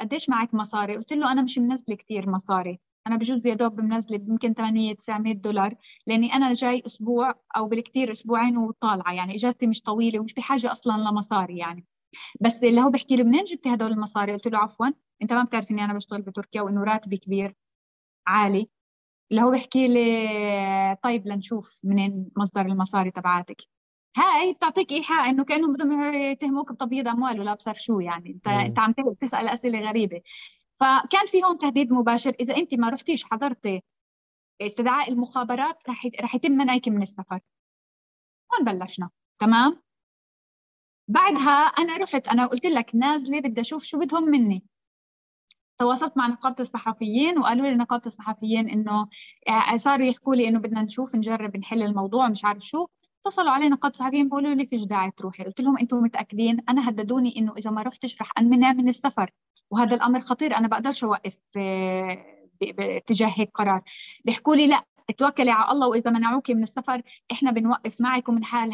قديش 0.00 0.28
معك 0.28 0.54
مصاري؟ 0.54 0.96
قلت 0.96 1.12
له 1.12 1.32
أنا 1.32 1.42
مش 1.42 1.58
منزلة 1.58 1.96
كثير 1.96 2.30
مصاري. 2.30 2.80
أنا 3.06 3.16
بجوز 3.16 3.46
يا 3.46 3.54
دوب 3.54 3.80
منزلة 3.80 4.16
يمكن 4.28 4.54
800 4.54 4.94
900 4.94 5.32
دولار 5.34 5.74
لأني 6.06 6.32
أنا 6.34 6.52
جاي 6.52 6.82
أسبوع 6.86 7.34
أو 7.56 7.68
بالكثير 7.68 8.12
أسبوعين 8.12 8.56
وطالعة. 8.58 9.12
يعني 9.12 9.34
إجازتي 9.34 9.66
مش 9.66 9.82
طويلة 9.82 10.20
ومش 10.20 10.34
بحاجة 10.34 10.72
أصلا 10.72 10.92
لمصاري 11.10 11.58
يعني. 11.58 11.84
بس 12.40 12.64
اللي 12.64 12.80
هو 12.80 12.90
بحكي 12.90 13.16
لي 13.16 13.22
منين 13.24 13.44
جبتي 13.44 13.74
هدول 13.74 13.92
المصاري 13.92 14.32
قلت 14.32 14.46
له 14.48 14.58
عفوا 14.58 14.86
انت 15.22 15.32
ما 15.32 15.44
بتعرف 15.44 15.70
إني 15.70 15.84
أنا 15.84 15.94
بشتغل 15.94 16.22
بتركيا 16.22 16.62
وإنه 16.62 16.84
راتبي 16.84 17.16
كبير 17.16 17.54
عالي. 18.26 18.70
اللي 19.30 19.42
هو 19.42 19.50
بحكي 19.50 19.88
لي 19.88 20.96
طيب 21.02 21.26
لنشوف 21.28 21.80
منين 21.84 22.30
مصدر 22.36 22.60
المصاري 22.60 23.10
تبعاتك. 23.10 23.62
هاي 24.16 24.52
بتعطيك 24.52 24.92
إيحاء 24.92 25.30
إنه 25.30 25.44
كأنهم 25.44 25.72
بدهم 25.72 26.14
يتهموك 26.14 26.72
بتبييض 26.72 27.08
أموال 27.08 27.40
ولا 27.40 27.52
ابصر 27.52 27.74
شو 27.74 28.00
يعني. 28.00 28.30
انت 28.30 28.48
مم. 28.48 28.54
انت 28.54 28.78
عم 28.78 28.92
تسال 28.92 29.48
أسئلة 29.48 29.80
غريبة. 29.80 30.20
فكان 30.80 31.26
في 31.26 31.44
هون 31.44 31.58
تهديد 31.58 31.92
مباشر. 31.92 32.34
إذا 32.40 32.56
أنت 32.56 32.74
ما 32.74 32.90
رحتيش 32.90 33.24
حضرتي 33.24 33.82
استدعاء 34.60 35.12
المخابرات 35.12 35.88
رح 35.88 36.06
رح 36.20 36.34
يتم 36.34 36.52
منعك 36.52 36.88
من 36.88 37.02
السفر. 37.02 37.40
هون 38.54 38.64
بلشنا. 38.64 39.10
تمام؟ 39.38 39.82
بعدها 41.08 41.50
أنا 41.52 41.96
رحت 41.96 42.28
أنا 42.28 42.46
قلت 42.46 42.66
لك 42.66 42.94
نازلة 42.94 43.40
بدي 43.40 43.60
أشوف 43.60 43.84
شو 43.84 43.98
بدهم 43.98 44.24
مني. 44.24 44.64
تواصلت 45.78 46.16
مع 46.16 46.26
نقابة 46.28 46.56
الصحفيين 46.60 47.38
وقالوا 47.38 47.66
لي 47.68 47.74
نقابة 47.74 48.02
الصحفيين 48.06 48.68
إنه 48.68 49.08
آه، 49.48 49.76
صاروا 49.76 50.06
يحكوا 50.06 50.34
لي 50.34 50.48
إنه 50.48 50.58
بدنا 50.58 50.82
نشوف 50.82 51.14
نجرب 51.16 51.56
نحل 51.56 51.82
الموضوع 51.82 52.28
مش 52.28 52.44
عارف 52.44 52.62
شو. 52.62 52.86
اتصلوا 53.26 53.50
علي 53.50 53.68
نقابة 53.68 53.94
الصحفيين 53.94 54.24
بيقولوا 54.28 54.54
لي 54.54 54.66
فيش 54.66 54.84
داعي 54.84 55.10
تروحي. 55.16 55.44
قلت 55.44 55.60
لهم 55.60 55.78
أنتم 55.78 55.96
متأكدين؟ 55.96 56.60
أنا 56.68 56.88
هددوني 56.88 57.38
إنه 57.38 57.54
إذا 57.58 57.70
ما 57.70 57.82
رحتش 57.82 58.20
رح 58.22 58.30
امنع 58.38 58.72
من 58.72 58.88
السفر. 58.88 59.30
وهذا 59.70 59.94
الأمر 59.96 60.20
خطير 60.20 60.56
أنا 60.56 60.68
بقدرش 60.68 61.04
أوقف 61.04 61.38
آه، 61.56 62.24
باتجاه 62.60 63.32
هيك 63.36 63.50
قرار. 63.54 63.82
بيحكوا 64.24 64.56
لي 64.56 64.66
لا 64.66 64.84
توكلي 65.16 65.50
على 65.50 65.72
الله 65.72 65.88
وإذا 65.88 66.10
منعوكي 66.10 66.54
من 66.54 66.62
السفر 66.62 67.02
إحنا 67.32 67.50
بنوقف 67.50 68.00
معك 68.00 68.28
ومن 68.28 68.44
حال 68.44 68.72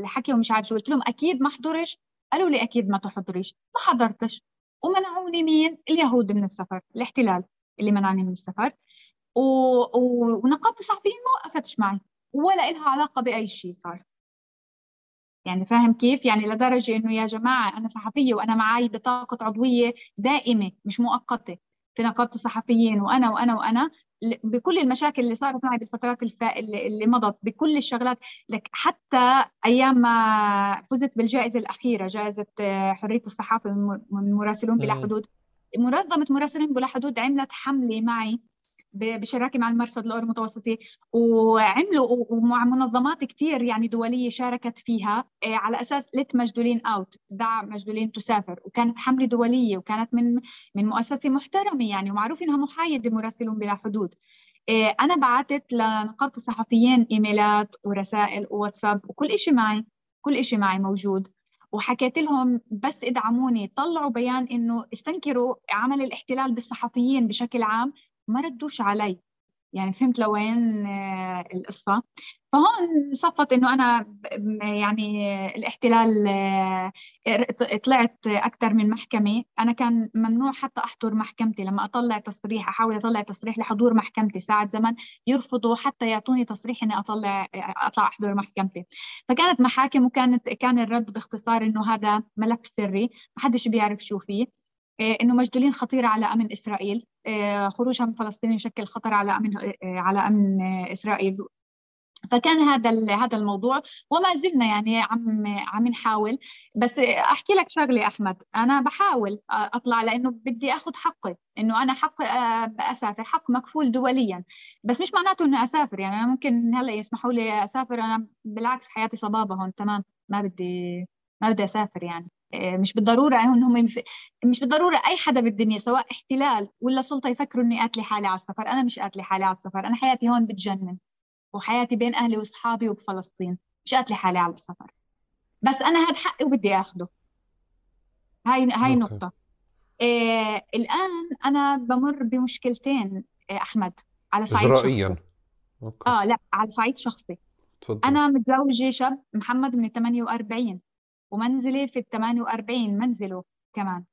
الحكي 0.00 0.32
ومش 0.32 0.50
عارف 0.50 0.66
شو. 0.66 0.74
قلت 0.74 0.88
لهم 0.88 1.00
أكيد 1.06 1.40
ما 1.42 1.48
احضرش 1.48 1.98
قالوا 2.32 2.50
لي 2.50 2.62
أكيد 2.62 2.88
ما 2.88 2.98
تحضريش. 2.98 3.54
ما 3.74 3.80
حضرتش. 3.80 4.42
ومنعوني 4.84 5.42
مين؟ 5.42 5.78
اليهود 5.90 6.32
من 6.32 6.44
السفر. 6.44 6.80
الاحتلال 6.96 7.44
اللي 7.80 7.92
منعني 7.92 8.22
من 8.22 8.32
السفر. 8.32 8.70
و... 9.36 9.40
و... 9.98 10.40
ونقابة 10.44 10.76
الصحفيين 10.80 11.14
ما 11.14 11.30
وقفتش 11.40 11.78
معي 11.78 12.00
ولا 12.32 12.68
إلها 12.70 12.88
علاقة 12.88 13.22
بأي 13.22 13.46
شيء 13.46 13.72
صار. 13.72 14.02
يعني 15.44 15.64
فاهم 15.64 15.92
كيف؟ 15.94 16.24
يعني 16.24 16.46
لدرجة 16.46 16.96
إنه 16.96 17.14
يا 17.14 17.26
جماعة 17.26 17.76
أنا 17.78 17.88
صحفية 17.88 18.34
وأنا 18.34 18.54
معي 18.54 18.88
بطاقة 18.88 19.38
عضوية 19.44 19.94
دائمة 20.18 20.72
مش 20.84 21.00
مؤقتة 21.00 21.56
في 21.94 22.02
نقابة 22.02 22.30
الصحفيين 22.34 23.00
وأنا 23.00 23.30
وأنا 23.30 23.54
وأنا 23.56 23.90
بكل 24.44 24.78
المشاكل 24.78 25.22
اللي 25.22 25.34
صارت 25.34 25.64
معي 25.64 25.78
بالفترات 25.78 26.22
الفا... 26.22 26.58
اللي 26.58 27.06
مضت 27.06 27.36
بكل 27.42 27.76
الشغلات. 27.76 28.18
لك 28.48 28.68
حتى 28.72 29.44
أيام 29.66 29.98
ما 29.98 30.82
فزت 30.90 31.12
بالجائزة 31.16 31.58
الأخيرة 31.58 32.06
جائزة 32.06 32.46
آه، 32.60 32.92
حرية 32.92 33.22
الصحافة 33.26 33.70
من 34.10 34.32
مراسلون 34.32 34.78
بلا 34.78 34.94
حدود. 34.94 35.26
منظمة 35.78 36.26
مراسلين 36.30 36.72
بلا 36.74 36.86
حدود 36.86 37.18
عملت 37.18 37.52
حملة 37.52 38.00
معي 38.00 38.40
بشراكة 38.92 39.58
مع 39.58 39.68
المرصد 39.68 40.04
الأورو 40.06 40.22
المتوسطي 40.22 40.78
وعملوا 41.12 42.26
ومع 42.30 42.64
منظمات 42.64 43.24
كثير 43.24 43.62
يعني 43.62 43.88
دولية 43.88 44.28
شاركت 44.28 44.78
فيها 44.78 45.24
آه، 45.44 45.54
على 45.54 45.80
أساس 45.80 46.06
let 46.14 46.36
مجدولين 46.36 46.86
out 46.86 47.16
دع 47.30 47.62
مجدولين 47.62 48.12
تسافر. 48.12 48.60
وكانت 48.64 48.98
حملة 48.98 49.26
دولية 49.26 49.76
وكانت 49.78 50.14
من 50.14 50.34
من 50.74 50.86
مؤسسة 50.86 51.30
محترمة 51.30 51.88
يعني 51.88 52.10
ومعروف 52.10 52.42
إنها 52.42 52.56
محايدة 52.56 53.10
مراسلون 53.10 53.58
بلا 53.58 53.74
حدود. 53.74 54.14
آه، 54.68 54.96
أنا 55.00 55.16
بعثت 55.16 55.72
لنقابة 55.72 56.32
الصحفيين 56.36 57.06
إيميلات 57.10 57.70
ورسائل 57.84 58.46
وواتساب 58.50 59.00
وكل 59.08 59.38
شيء 59.38 59.54
معي 59.54 59.86
كل 60.20 60.44
شيء 60.44 60.58
معي 60.58 60.78
موجود. 60.78 61.28
وحكيت 61.72 62.18
لهم 62.18 62.60
بس 62.70 63.04
إدعموني 63.04 63.72
طلعوا 63.76 64.10
بيان 64.10 64.44
إنه 64.44 64.84
استنكروا 64.92 65.54
عمل 65.72 66.00
الاحتلال 66.02 66.52
بالصحفيين 66.54 67.28
بشكل 67.28 67.62
عام. 67.62 67.92
ما 68.32 68.40
ردوش 68.40 68.80
علي. 68.80 69.18
يعني 69.72 69.92
فهمت 69.92 70.18
لوين 70.18 70.86
آه، 70.86 71.44
القصة. 71.54 72.02
فهون 72.52 73.12
صفت 73.12 73.52
إنه 73.52 73.74
أنا 73.74 74.06
يعني 74.62 75.46
الاحتلال 75.56 76.26
آه، 76.28 76.92
طلعت 77.84 78.18
أكثر 78.26 78.74
من 78.74 78.90
محكمة. 78.90 79.44
أنا 79.58 79.72
كان 79.72 80.10
ممنوع 80.14 80.52
حتى 80.52 80.80
أحضر 80.80 81.14
محكمتي. 81.14 81.64
لما 81.64 81.84
أطلع 81.84 82.18
تصريح 82.18 82.68
أحاول 82.68 82.96
أطلع 82.96 83.22
تصريح 83.22 83.58
لحضور 83.58 83.94
محكمتي. 83.94 84.40
ساعة 84.40 84.68
زمن 84.70 84.94
يرفضوا 85.26 85.76
حتى 85.76 86.08
يعطوني 86.10 86.44
تصريح 86.44 86.82
إني 86.82 86.98
أطلع 86.98 87.48
أطلع 87.54 88.06
أحضر 88.06 88.34
محكمتي. 88.34 88.84
فكانت 89.28 89.60
محاكم 89.60 90.04
وكانت 90.06 90.48
كان 90.48 90.78
الرد 90.78 91.12
باختصار 91.12 91.62
إنه 91.62 91.94
هذا 91.94 92.22
ملف 92.36 92.60
سري. 92.66 93.10
ما 93.36 93.42
حدش 93.42 93.68
بيعرف 93.68 94.00
شو 94.04 94.18
فيه. 94.18 94.46
آه، 95.00 95.16
إنه 95.22 95.34
مجدولين 95.34 95.72
خطيرة 95.72 96.06
على 96.06 96.26
أمن 96.26 96.52
إسرائيل. 96.52 96.96
آه، 96.96 97.11
خروجها 97.68 98.06
من 98.06 98.12
فلسطين 98.12 98.52
يشكل 98.52 98.84
خطر 98.86 99.14
على 99.14 99.36
أمن 99.36 99.56
آه، 99.58 99.74
على 99.82 100.18
أمن 100.18 100.62
إسرائيل. 100.92 101.36
فكان 102.30 102.58
هذا 102.58 102.90
هذا 103.16 103.38
الموضوع 103.38 103.82
وما 104.10 104.34
زلنا 104.34 104.66
يعني 104.66 105.02
عم 105.02 105.44
عم 105.46 105.88
نحاول. 105.88 106.38
بس 106.76 106.98
أحكي 106.98 107.52
لك 107.52 107.68
شغلة 107.68 108.06
أحمد. 108.06 108.42
أنا 108.56 108.80
بحاول 108.80 109.40
أطلع 109.50 110.02
لأنه 110.02 110.30
بدي 110.30 110.72
آخذ 110.72 110.92
حقي 110.94 111.36
إنه 111.58 111.82
أنا 111.82 111.92
حق 111.94 112.14
أسافر 112.80 113.24
حق 113.24 113.50
مكفول 113.50 113.92
دوليا. 113.92 114.44
بس 114.84 115.00
مش 115.00 115.14
معناته 115.14 115.44
إني 115.44 115.62
أسافر 115.62 116.00
يعني 116.00 116.14
أنا 116.16 116.26
ممكن 116.26 116.74
هلأ 116.74 116.92
يسمحوا 116.92 117.32
لي 117.32 117.64
أسافر. 117.64 117.94
أنا 118.00 118.26
بالعكس 118.44 118.88
حياتي 118.88 119.16
صبابة 119.16 119.54
هون 119.54 119.74
تمام. 119.74 120.04
ما 120.28 120.42
بدي 120.42 121.00
ما 121.42 121.50
بدي 121.50 121.64
أسافر 121.64 122.02
يعني. 122.02 122.30
آه، 122.30 122.41
مش 122.54 122.92
بالضرورة 122.92 123.36
إنهم 123.36 123.88
مش 124.44 124.60
بالضرورة 124.60 125.02
أي 125.06 125.16
حدا 125.16 125.40
بالدنيا 125.40 125.78
سواء 125.78 126.06
احتلال 126.10 126.68
ولا 126.80 127.00
سلطة 127.00 127.28
يفكروا 127.28 127.64
إني 127.64 127.80
قاتلة 127.80 128.02
حالي 128.02 128.26
على 128.26 128.34
السفر. 128.34 128.66
أنا 128.66 128.82
مش 128.82 128.98
قاتلة 128.98 129.22
حالي 129.22 129.44
على 129.44 129.56
السفر 129.56 129.78
أنا 129.78 129.94
حياتي 129.94 130.28
هون 130.28 130.46
بتجنن 130.46 130.98
وحياتي 131.52 131.96
بين 131.96 132.14
أهلي 132.14 132.36
وأصحابي 132.36 132.88
وبفلسطين 132.88 133.58
مش 133.84 133.94
قاتلة 133.94 134.16
حالي 134.16 134.38
على 134.38 134.52
السفر. 134.52 134.92
بس 135.62 135.82
أنا 135.82 135.98
هذا 135.98 136.14
حقي 136.14 136.44
وبدي 136.44 136.74
اخذه 136.74 137.08
هاي 138.46 138.72
هاي 138.72 138.96
نقطة. 138.96 139.32
إيه 140.00 140.66
الآن 140.74 141.10
أنا 141.44 141.76
بمر 141.76 142.22
بمشكلتين 142.22 143.24
إيه 143.50 143.56
أحمد 143.56 143.92
على 144.32 144.46
صعيد 144.46 144.70
إجرائيا. 144.70 145.16
شخصي 145.82 145.98
آه 146.06 146.24
لا 146.24 146.36
على 146.52 146.70
صعيد 146.70 146.98
شخصي. 146.98 147.38
تفضل. 147.80 148.00
أنا 148.04 148.28
متزوجة 148.28 148.90
شاب 148.90 149.22
محمد 149.34 149.76
من 149.76 149.88
48 149.88 150.80
ومنزلي 151.32 151.88
في 151.88 151.98
ال 151.98 152.08
48 152.08 152.98
منزله 152.98 153.44
كمان. 153.72 154.04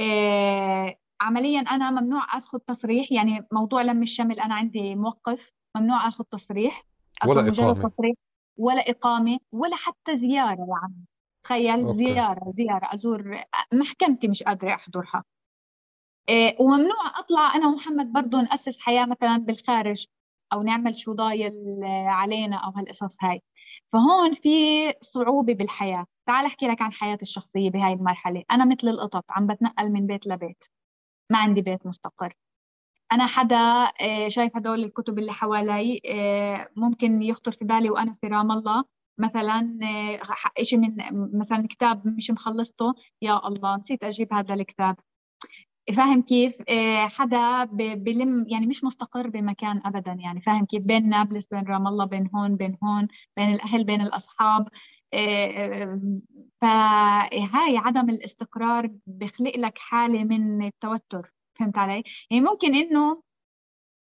آه 0.00 0.96
عمليا 1.20 1.60
أنا 1.60 1.90
ممنوع 1.90 2.36
أخذ 2.36 2.58
تصريح 2.58 3.12
يعني 3.12 3.46
موضوع 3.52 3.82
لم 3.82 4.02
الشمل 4.02 4.40
أنا 4.40 4.54
عندي 4.54 4.94
موقف 4.94 5.50
ممنوع 5.76 6.08
أخذ 6.08 6.24
تصريح 6.24 6.84
ولا 7.28 7.48
إقامة. 7.48 7.88
تصريح 7.88 8.14
ولا 8.58 8.90
إقامة 8.90 9.38
ولا 9.52 9.76
حتى 9.76 10.16
زيارة 10.16 10.66
يعني 10.68 11.04
تخيل 11.42 11.80
أوكي. 11.80 11.92
زيارة 11.92 12.50
زيارة 12.50 12.94
أزور 12.94 13.40
محكمتي 13.72 14.28
مش 14.28 14.42
قادرة 14.42 14.74
أحضرها. 14.74 15.24
إيه 16.28 16.56
وممنوع 16.60 17.18
أطلع 17.18 17.54
أنا 17.54 17.66
ومحمد 17.68 18.12
برضه 18.12 18.40
نأسس 18.40 18.78
حياة 18.80 19.06
مثلا 19.06 19.36
بالخارج 19.36 20.06
أو 20.52 20.62
نعمل 20.62 20.96
شو 20.96 21.12
ضايل 21.12 21.52
علينا 22.06 22.56
أو 22.56 22.70
هالقصص 22.70 23.16
هاي. 23.22 23.42
فهون 23.92 24.32
في 24.32 24.48
صعوبة 25.00 25.54
بالحياة. 25.54 26.06
تعال 26.26 26.46
أحكي 26.46 26.66
لك 26.66 26.82
عن 26.82 26.92
حياتي 26.92 27.22
الشخصية 27.22 27.70
بهاي 27.70 27.92
المرحلة. 27.92 28.42
أنا 28.50 28.64
مثل 28.64 28.88
القطط 28.88 29.24
عم 29.30 29.46
بتنقل 29.46 29.90
من 29.92 30.06
بيت 30.06 30.26
لبيت. 30.26 30.64
ما 31.30 31.38
عندي 31.38 31.62
بيت 31.62 31.86
مستقر. 31.86 32.34
أنا 33.12 33.26
حدا 33.26 33.56
آه، 34.00 34.28
شايف 34.28 34.56
هدول 34.56 34.84
الكتب 34.84 35.18
اللي 35.18 35.32
حوالي 35.32 36.00
آه، 36.06 36.68
ممكن 36.76 37.22
يخطر 37.22 37.52
في 37.52 37.64
بالي 37.64 37.90
وأنا 37.90 38.12
في 38.12 38.26
رام 38.26 38.52
الله. 38.52 38.84
مثلا 39.18 39.78
آه، 39.82 40.62
شيء 40.62 40.78
من 40.78 40.96
مثلا 41.38 41.66
كتاب 41.70 42.06
مش 42.06 42.30
مخلصته 42.30 42.94
يا 43.22 43.48
الله 43.48 43.76
نسيت 43.76 44.04
أجيب 44.04 44.32
هذا 44.34 44.54
الكتاب. 44.54 44.96
فاهم 45.92 46.22
كيف؟ 46.22 46.56
حدا 46.98 47.64
بلم 47.94 48.46
يعني 48.48 48.66
مش 48.66 48.84
مستقر 48.84 49.28
بمكان 49.28 49.80
ابدا 49.84 50.12
يعني 50.12 50.40
فاهم 50.40 50.64
كيف؟ 50.64 50.82
بين 50.82 51.08
نابلس 51.08 51.46
بين 51.46 51.64
رام 51.64 51.86
الله 51.86 52.04
بين 52.04 52.30
هون 52.34 52.56
بين 52.56 52.76
هون 52.84 53.08
بين 53.36 53.54
الأهل 53.54 53.84
بين 53.84 54.00
الأصحاب. 54.00 54.68
فهاي 56.60 57.76
عدم 57.76 58.10
الاستقرار 58.10 58.90
بخلق 59.06 59.56
لك 59.56 59.78
حالة 59.78 60.24
من 60.24 60.66
التوتر. 60.66 61.32
فهمت 61.54 61.78
علي؟ 61.78 62.02
يعني 62.30 62.44
ممكن 62.44 62.74
إنه 62.74 63.22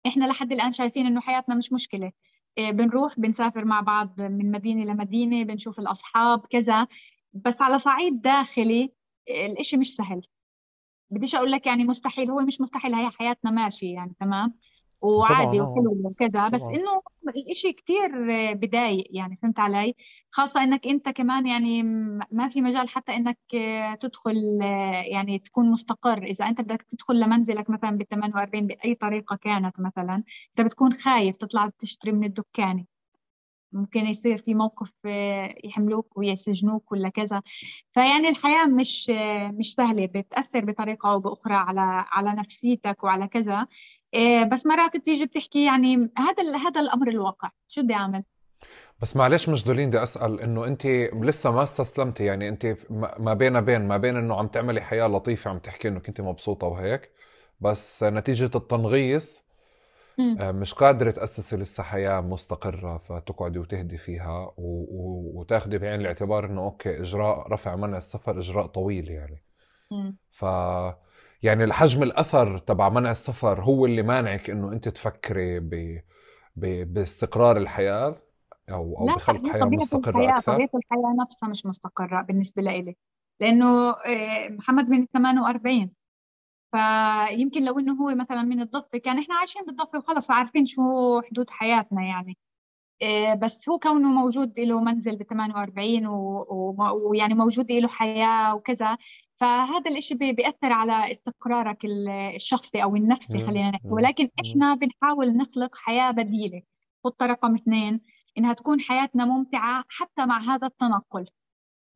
إحنا 0.07 0.25
لحد 0.25 0.51
الآن 0.51 0.71
شايفين 0.71 1.05
إنه 1.05 1.21
حياتنا 1.21 1.55
مش 1.55 1.73
مشكلة. 1.73 2.11
بنروح 2.57 3.19
بنسافر 3.19 3.65
مع 3.65 3.81
بعض 3.81 4.21
من 4.21 4.51
مدينة 4.51 4.93
لمدينة 4.93 5.43
بنشوف 5.43 5.79
الأصحاب 5.79 6.45
كذا. 6.45 6.87
بس 7.33 7.61
على 7.61 7.79
صعيد 7.79 8.21
داخلي 8.21 8.93
الإشي 9.29 9.77
مش 9.77 9.95
سهل. 9.95 10.21
بديش 11.09 11.35
أقول 11.35 11.51
لك 11.51 11.67
يعني 11.67 11.83
مستحيل 11.83 12.31
هو 12.31 12.39
مش 12.39 12.61
مستحيل 12.61 12.95
هي 12.95 13.09
حياتنا 13.09 13.51
ماشي 13.51 13.91
يعني 13.91 14.13
تمام؟ 14.19 14.53
وعادي 15.01 15.57
طبعا 15.57 15.69
وحلو 15.69 16.01
وكذا 16.03 16.47
بس 16.47 16.61
إنه 16.61 17.01
الإشي 17.27 17.73
كثير 17.73 18.11
بضايق 18.53 19.07
يعني 19.09 19.39
فهمت 19.41 19.59
علي؟ 19.59 19.95
خاصة 20.31 20.63
إنك 20.63 20.87
أنت 20.87 21.09
كمان 21.09 21.47
يعني 21.47 21.83
ما 22.31 22.49
في 22.49 22.61
مجال 22.61 22.89
حتى 22.89 23.15
إنك 23.15 23.37
تدخل 24.01 24.59
يعني 25.11 25.39
تكون 25.39 25.71
مستقر. 25.71 26.23
إذا 26.23 26.45
أنت 26.45 26.61
بدك 26.61 26.81
تدخل 26.81 27.19
لمنزلك 27.19 27.69
مثلا 27.69 27.89
بال 27.91 28.07
48 28.07 28.67
بأي 28.67 28.95
طريقة 28.95 29.35
كانت 29.35 29.79
مثلا 29.79 30.23
أنت 30.59 30.67
بتكون 30.67 30.93
خايف 30.93 31.35
تطلع 31.35 31.69
تشتري 31.79 32.11
من 32.11 32.23
الدكان. 32.23 32.85
ممكن 33.77 33.99
يصير 33.99 34.37
في 34.37 34.53
موقف 34.55 34.91
يحملوك 35.63 36.17
ويسجنوك 36.17 36.91
ولا 36.91 37.09
كذا. 37.09 37.41
فيعني 37.93 38.29
الحياة 38.29 38.65
مش 38.65 39.11
مش 39.59 39.73
سهلة 39.73 40.05
بتأثر 40.05 40.65
بطريقة 40.65 41.11
أو 41.11 41.19
بأخرى 41.19 41.53
على 41.55 42.05
على 42.11 42.29
نفسيتك 42.31 43.03
وعلى 43.03 43.27
كذا. 43.27 43.67
إيه، 44.13 44.43
بس 44.43 44.65
مرات 44.65 44.97
بتيجي 44.97 45.25
بتحكي 45.25 45.65
يعني 45.65 46.11
هذا 46.17 46.57
هذا 46.57 46.81
الأمر 46.81 47.07
الواقع. 47.07 47.49
شو 47.67 47.81
بدي 47.81 47.93
أعمل؟ 47.93 48.23
بس 49.01 49.15
معلش 49.15 49.49
مجدولين 49.49 49.89
بدي 49.89 50.03
أسأل 50.03 50.41
إنه 50.41 50.67
أنت 50.67 50.85
لسه 51.13 51.51
ما 51.51 51.63
استسلمتي 51.63 52.25
يعني 52.25 52.49
أنت 52.49 52.77
ما 53.19 53.33
بين 53.33 53.61
بين 53.61 53.87
ما 53.87 53.97
بين 53.97 54.17
إنه 54.17 54.35
عم 54.35 54.47
تعملي 54.47 54.81
حياة 54.81 55.07
لطيفة 55.07 55.51
عم 55.51 55.59
تحكي 55.59 55.87
إنه 55.87 55.99
كنت 55.99 56.21
مبسوطة 56.21 56.67
وهيك 56.67 57.11
بس 57.61 58.03
نتيجة 58.03 58.51
التنغيص 58.55 59.39
آه، 59.39 59.46
مش 60.51 60.73
قادرة 60.73 61.11
تأسسي 61.11 61.57
لسه 61.57 61.83
حياة 61.83 62.21
مستقرة 62.21 62.97
فتقعدي 62.97 63.59
وتهدي 63.59 63.97
فيها 63.97 64.53
وتاخدي 64.57 65.77
بعين 65.77 66.01
الاعتبار 66.01 66.45
إنه 66.45 66.61
أوكي 66.61 67.01
إجراء 67.01 67.51
رفع 67.51 67.75
منع 67.75 67.97
السفر 67.97 68.39
إجراء 68.39 68.65
طويل 68.65 69.11
يعني. 69.11 69.43
ف 70.31 70.45
يعني 71.43 71.63
الحجم 71.63 72.03
الأثر 72.03 72.57
تبع 72.57 72.89
منع 72.89 73.11
السفر 73.11 73.61
هو 73.61 73.85
اللي 73.85 74.01
مانعك 74.01 74.49
إنه 74.49 74.71
أنت 74.71 74.89
تفكري 74.89 75.59
ب... 75.59 76.01
ب... 76.55 76.93
باستقرار 76.93 77.57
الحياة 77.57 78.15
أو 78.71 78.99
أو 78.99 79.05
بخلق 79.05 79.47
حياة 79.47 79.63
مستقرة 79.63 80.19
الحياة 80.19 80.37
أكثر. 80.37 80.53
طبيعة 80.53 80.69
الحياة 80.75 81.15
نفسها 81.21 81.49
مش 81.49 81.65
مستقرة 81.65 82.21
بالنسبة 82.21 82.61
لإلي. 82.61 82.95
لأنه 83.39 83.89
آه، 83.89 84.49
محمد 84.49 84.89
من 84.89 85.05
48 85.13 85.91
فيمكن 86.71 87.65
لو 87.65 87.79
إنه 87.79 87.93
هو 87.93 88.15
مثلا 88.15 88.41
من 88.43 88.61
الضفه 88.61 88.97
كان 88.97 89.19
إحنا 89.19 89.35
عايشين 89.35 89.65
بالضفه 89.65 89.97
وخلص 89.99 90.31
عارفين 90.31 90.65
شو 90.65 90.81
حدود 91.21 91.49
حياتنا 91.49 92.03
يعني. 92.03 92.37
آه، 93.01 93.33
بس 93.33 93.69
هو 93.69 93.79
كونه 93.79 94.09
موجود 94.09 94.59
له 94.59 94.81
منزل 94.81 95.15
ب 95.17 95.23
48 95.23 96.07
ويعني 96.07 97.33
موجود 97.33 97.71
له 97.71 97.87
حياة 97.87 98.55
وكذا. 98.55 98.97
فهذا 99.37 99.91
الإشي 99.91 100.15
بيأثر 100.15 100.71
على 100.73 101.11
استقرارك 101.11 101.85
الشخصي 102.35 102.83
أو 102.83 102.95
النفسي 102.95 103.39
خلينا 103.39 103.69
نحكي. 103.71 103.87
ولكن 103.87 104.29
إحنا 104.45 104.75
بنحاول 104.75 105.37
نخلق 105.37 105.75
حياة 105.75 106.11
بديلة. 106.11 106.61
خطة 107.03 107.25
رقم 107.25 107.53
اثنين. 107.55 108.01
إنها 108.37 108.53
تكون 108.53 108.79
حياتنا 108.81 109.25
ممتعة 109.25 109.83
حتى 109.89 110.25
مع 110.25 110.39
هذا 110.41 110.67
التنقل 110.67 111.27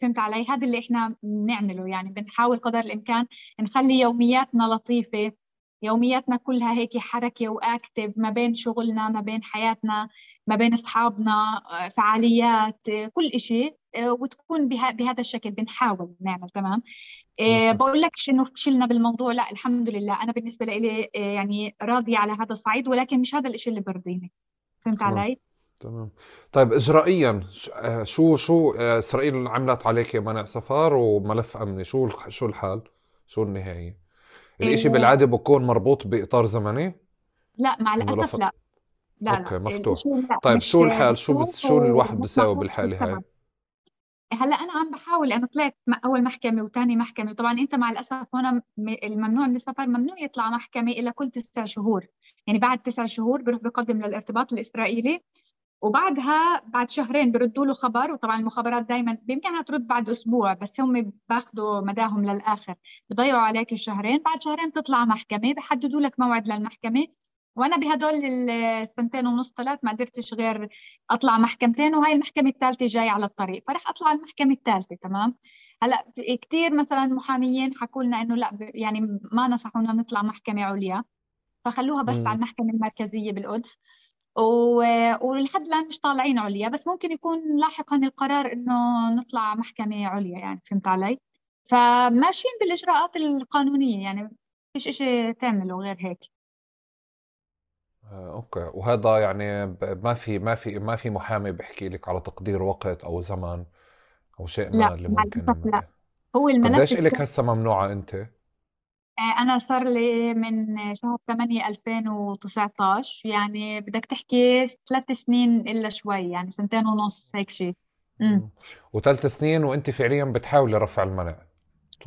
فهمت 0.01 0.19
علي؟ 0.19 0.45
هذا 0.49 0.65
اللي 0.67 0.79
إحنا 0.79 1.15
بنعمله 1.23 1.87
يعني 1.87 2.09
بنحاول 2.09 2.57
قدر 2.57 2.79
الإمكان 2.79 3.25
نخلي 3.59 3.99
يومياتنا 3.99 4.63
لطيفة 4.63 5.31
يومياتنا 5.83 6.35
كلها 6.35 6.73
هيك 6.73 6.97
حركة 6.97 7.49
وأكتف 7.49 8.13
ما 8.17 8.29
بين 8.29 8.55
شغلنا 8.55 9.09
ما 9.09 9.21
بين 9.21 9.43
حياتنا 9.43 10.09
ما 10.47 10.55
بين 10.55 10.73
أصحابنا 10.73 11.61
فعاليات 11.97 12.79
كل 13.13 13.27
إشي 13.27 13.71
وتكون 13.97 14.67
بهذا 14.67 15.19
الشكل 15.19 15.51
بنحاول 15.51 16.15
نعمل 16.21 16.49
تمام؟ 16.49 16.81
بقول 17.71 18.01
لك 18.01 18.11
انه 18.29 18.43
فشلنا 18.43 18.85
بالموضوع؟ 18.85 19.31
لا 19.33 19.51
الحمد 19.51 19.89
لله 19.89 20.23
أنا 20.23 20.31
بالنسبة 20.31 20.65
لي 20.65 21.09
يعني 21.15 21.75
راضية 21.81 22.17
على 22.17 22.31
هذا 22.31 22.51
الصعيد 22.51 22.87
ولكن 22.87 23.19
مش 23.19 23.35
هذا 23.35 23.49
الشيء 23.49 23.73
اللي 23.73 23.83
برضيني 23.83 24.31
فهمت 24.79 25.01
علي؟ 25.01 25.37
تمام. 25.81 26.09
طيب 26.51 26.73
اجرائيا 26.73 27.43
شو 28.03 28.35
شو 28.35 28.73
آه، 28.79 28.99
إسرائيل 28.99 29.47
عملت 29.47 29.87
عليك 29.87 30.15
منع 30.15 30.45
سفر 30.45 30.93
وملف 30.93 31.57
أمني؟ 31.57 31.83
شو 31.83 32.09
شو 32.27 32.45
الحال؟ 32.45 32.81
شو 33.27 33.43
النهاية؟ 33.43 33.97
الإشي 34.61 34.87
إيه. 34.87 34.93
بالعادة 34.93 35.25
بكون 35.25 35.65
مربوط 35.65 36.07
بإطار 36.07 36.45
زمني؟ 36.45 36.95
لا 37.57 37.77
مع 37.81 37.95
الأسف 37.95 38.35
لا. 38.35 38.51
لا 39.21 39.37
أوكي 39.37 39.59
مفتوح. 39.59 39.97
طيب 40.43 40.59
شو 40.59 40.83
الحال؟ 40.83 41.17
شو 41.17 41.45
شو 41.45 41.77
الواحد 41.77 42.19
بيساوي 42.19 42.55
بالحالة 42.55 43.03
هاي؟ 43.03 43.21
هلأ 44.33 44.55
أنا 44.55 44.71
عم 44.71 44.91
بحاول 44.91 45.33
أنا 45.33 45.47
طلعت 45.47 45.77
أول 46.05 46.23
محكمة 46.23 46.63
وثاني 46.63 46.95
محكمة. 46.95 47.33
طبعا 47.33 47.51
أنت 47.51 47.75
مع 47.75 47.91
الأسف 47.91 48.27
هنا 48.33 48.61
الممنوع 49.03 49.47
من 49.47 49.55
السفر 49.55 49.87
ممنوع 49.87 50.19
يطلع 50.19 50.49
محكمة 50.49 50.91
إلا 50.91 51.11
كل 51.11 51.29
تسع 51.29 51.65
شهور. 51.65 52.05
يعني 52.47 52.59
بعد 52.59 52.79
تسع 52.81 53.05
شهور 53.05 53.41
بروح 53.41 53.61
بقدم 53.61 53.97
للارتباط 53.97 54.53
الإسرائيلي. 54.53 55.23
وبعدها 55.81 56.61
بعد 56.67 56.89
شهرين 56.89 57.31
بردوا 57.31 57.65
له 57.65 57.73
خبر 57.73 58.11
وطبعا 58.11 58.39
المخابرات 58.39 58.85
دائما 58.85 59.17
بإمكانها 59.23 59.61
ترد 59.61 59.87
بعد 59.87 60.09
أسبوع 60.09 60.53
بس 60.53 60.81
هم 60.81 61.13
باخذوا 61.29 61.81
مداهم 61.81 62.25
للآخر. 62.25 62.75
بضيعوا 63.09 63.41
عليك 63.41 63.73
الشهرين 63.73 64.17
بعد 64.25 64.41
شهرين 64.41 64.71
تطلع 64.71 65.05
محكمة 65.05 65.53
بحددوا 65.53 66.01
لك 66.01 66.19
موعد 66.19 66.47
للمحكمة. 66.47 67.07
وأنا 67.55 67.77
بهدول 67.77 68.13
السنتين 68.49 69.27
ونص 69.27 69.53
ثلاث 69.53 69.79
ما 69.83 69.91
قدرتش 69.91 70.33
غير 70.33 70.69
أطلع 71.09 71.37
محكمتين 71.37 71.95
وهي 71.95 72.13
المحكمة 72.13 72.49
الثالثة 72.49 72.85
جاي 72.85 73.09
على 73.09 73.25
الطريق. 73.25 73.63
فرح 73.67 73.89
أطلع 73.89 74.11
المحكمة 74.11 74.53
الثالثة 74.53 74.95
تمام؟ 74.95 75.35
هلأ 75.83 76.05
كثير 76.41 76.73
مثلا 76.73 77.05
محاميين 77.07 77.77
حكوا 77.77 78.03
لنا 78.03 78.21
إنه 78.21 78.35
لأ 78.35 78.57
يعني 78.59 79.19
ما 79.31 79.47
نصحونا 79.47 79.93
نطلع 79.93 80.21
محكمة 80.21 80.63
عليا. 80.63 81.03
فخلوها 81.65 82.03
بس 82.03 82.17
م. 82.17 82.27
على 82.27 82.35
المحكمة 82.35 82.69
المركزية 82.73 83.31
بالقدس. 83.31 83.77
ولحد 85.21 85.61
الآن 85.61 85.87
مش 85.87 85.99
طالعين 85.99 86.39
عليا 86.39 86.69
بس 86.69 86.87
ممكن 86.87 87.11
يكون 87.11 87.57
لاحقا 87.59 87.95
القرار 87.97 88.51
إنه 88.53 88.73
نطلع 89.15 89.55
محكمة 89.55 90.07
عليا 90.07 90.39
يعني 90.39 90.61
فهمت 90.65 90.87
علي؟ 90.87 91.19
فماشيين 91.63 92.53
بالإجراءات 92.61 93.15
القانونية 93.15 94.03
يعني 94.03 94.29
فيش 94.73 94.89
شيء 94.97 95.31
تعمله 95.31 95.77
غير 95.77 95.95
هيك 95.99 96.19
آه، 98.11 98.33
أوكي 98.33 98.69
وهذا 98.73 99.19
يعني 99.19 99.65
ما 99.81 100.13
في 100.13 100.39
ما 100.39 100.55
في 100.55 100.79
ما 100.79 100.95
في 100.95 101.09
محامي 101.09 101.51
بيحكي 101.51 101.89
لك 101.89 102.07
على 102.09 102.19
تقدير 102.21 102.63
وقت 102.63 103.03
أو 103.03 103.21
زمن 103.21 103.65
أو 104.39 104.47
شيء 104.47 104.69
ما 104.69 104.77
لا 104.77 104.93
اللي 104.93 105.07
ممكن 105.07 105.41
لا 105.65 105.87
هو 106.35 106.49
الملف 106.49 106.77
قديش 106.77 106.93
لك 106.93 107.21
هسه 107.21 107.43
ممنوعة 107.43 107.91
أنت؟ 107.91 108.27
آه، 109.19 109.41
أنا 109.41 109.57
صار 109.57 109.83
لي 109.83 110.33
من 110.33 110.95
شهر 110.95 111.17
8 111.27 111.67
2019 111.67 113.29
يعني 113.29 113.81
بدك 113.81 114.05
تحكي 114.05 114.67
ثلاث 114.89 115.11
سنين 115.11 115.59
إلا 115.59 115.89
شوي 115.89 116.29
يعني 116.29 116.49
سنتين 116.49 116.87
ونص 116.87 117.31
هيك 117.35 117.49
شيء 117.49 117.75
وثلاث 118.93 119.25
سنين 119.25 119.63
وأنت 119.63 119.89
فعليا 119.89 120.25
بتحاولي 120.25 120.77
رفع 120.77 121.03
المنع 121.03 121.35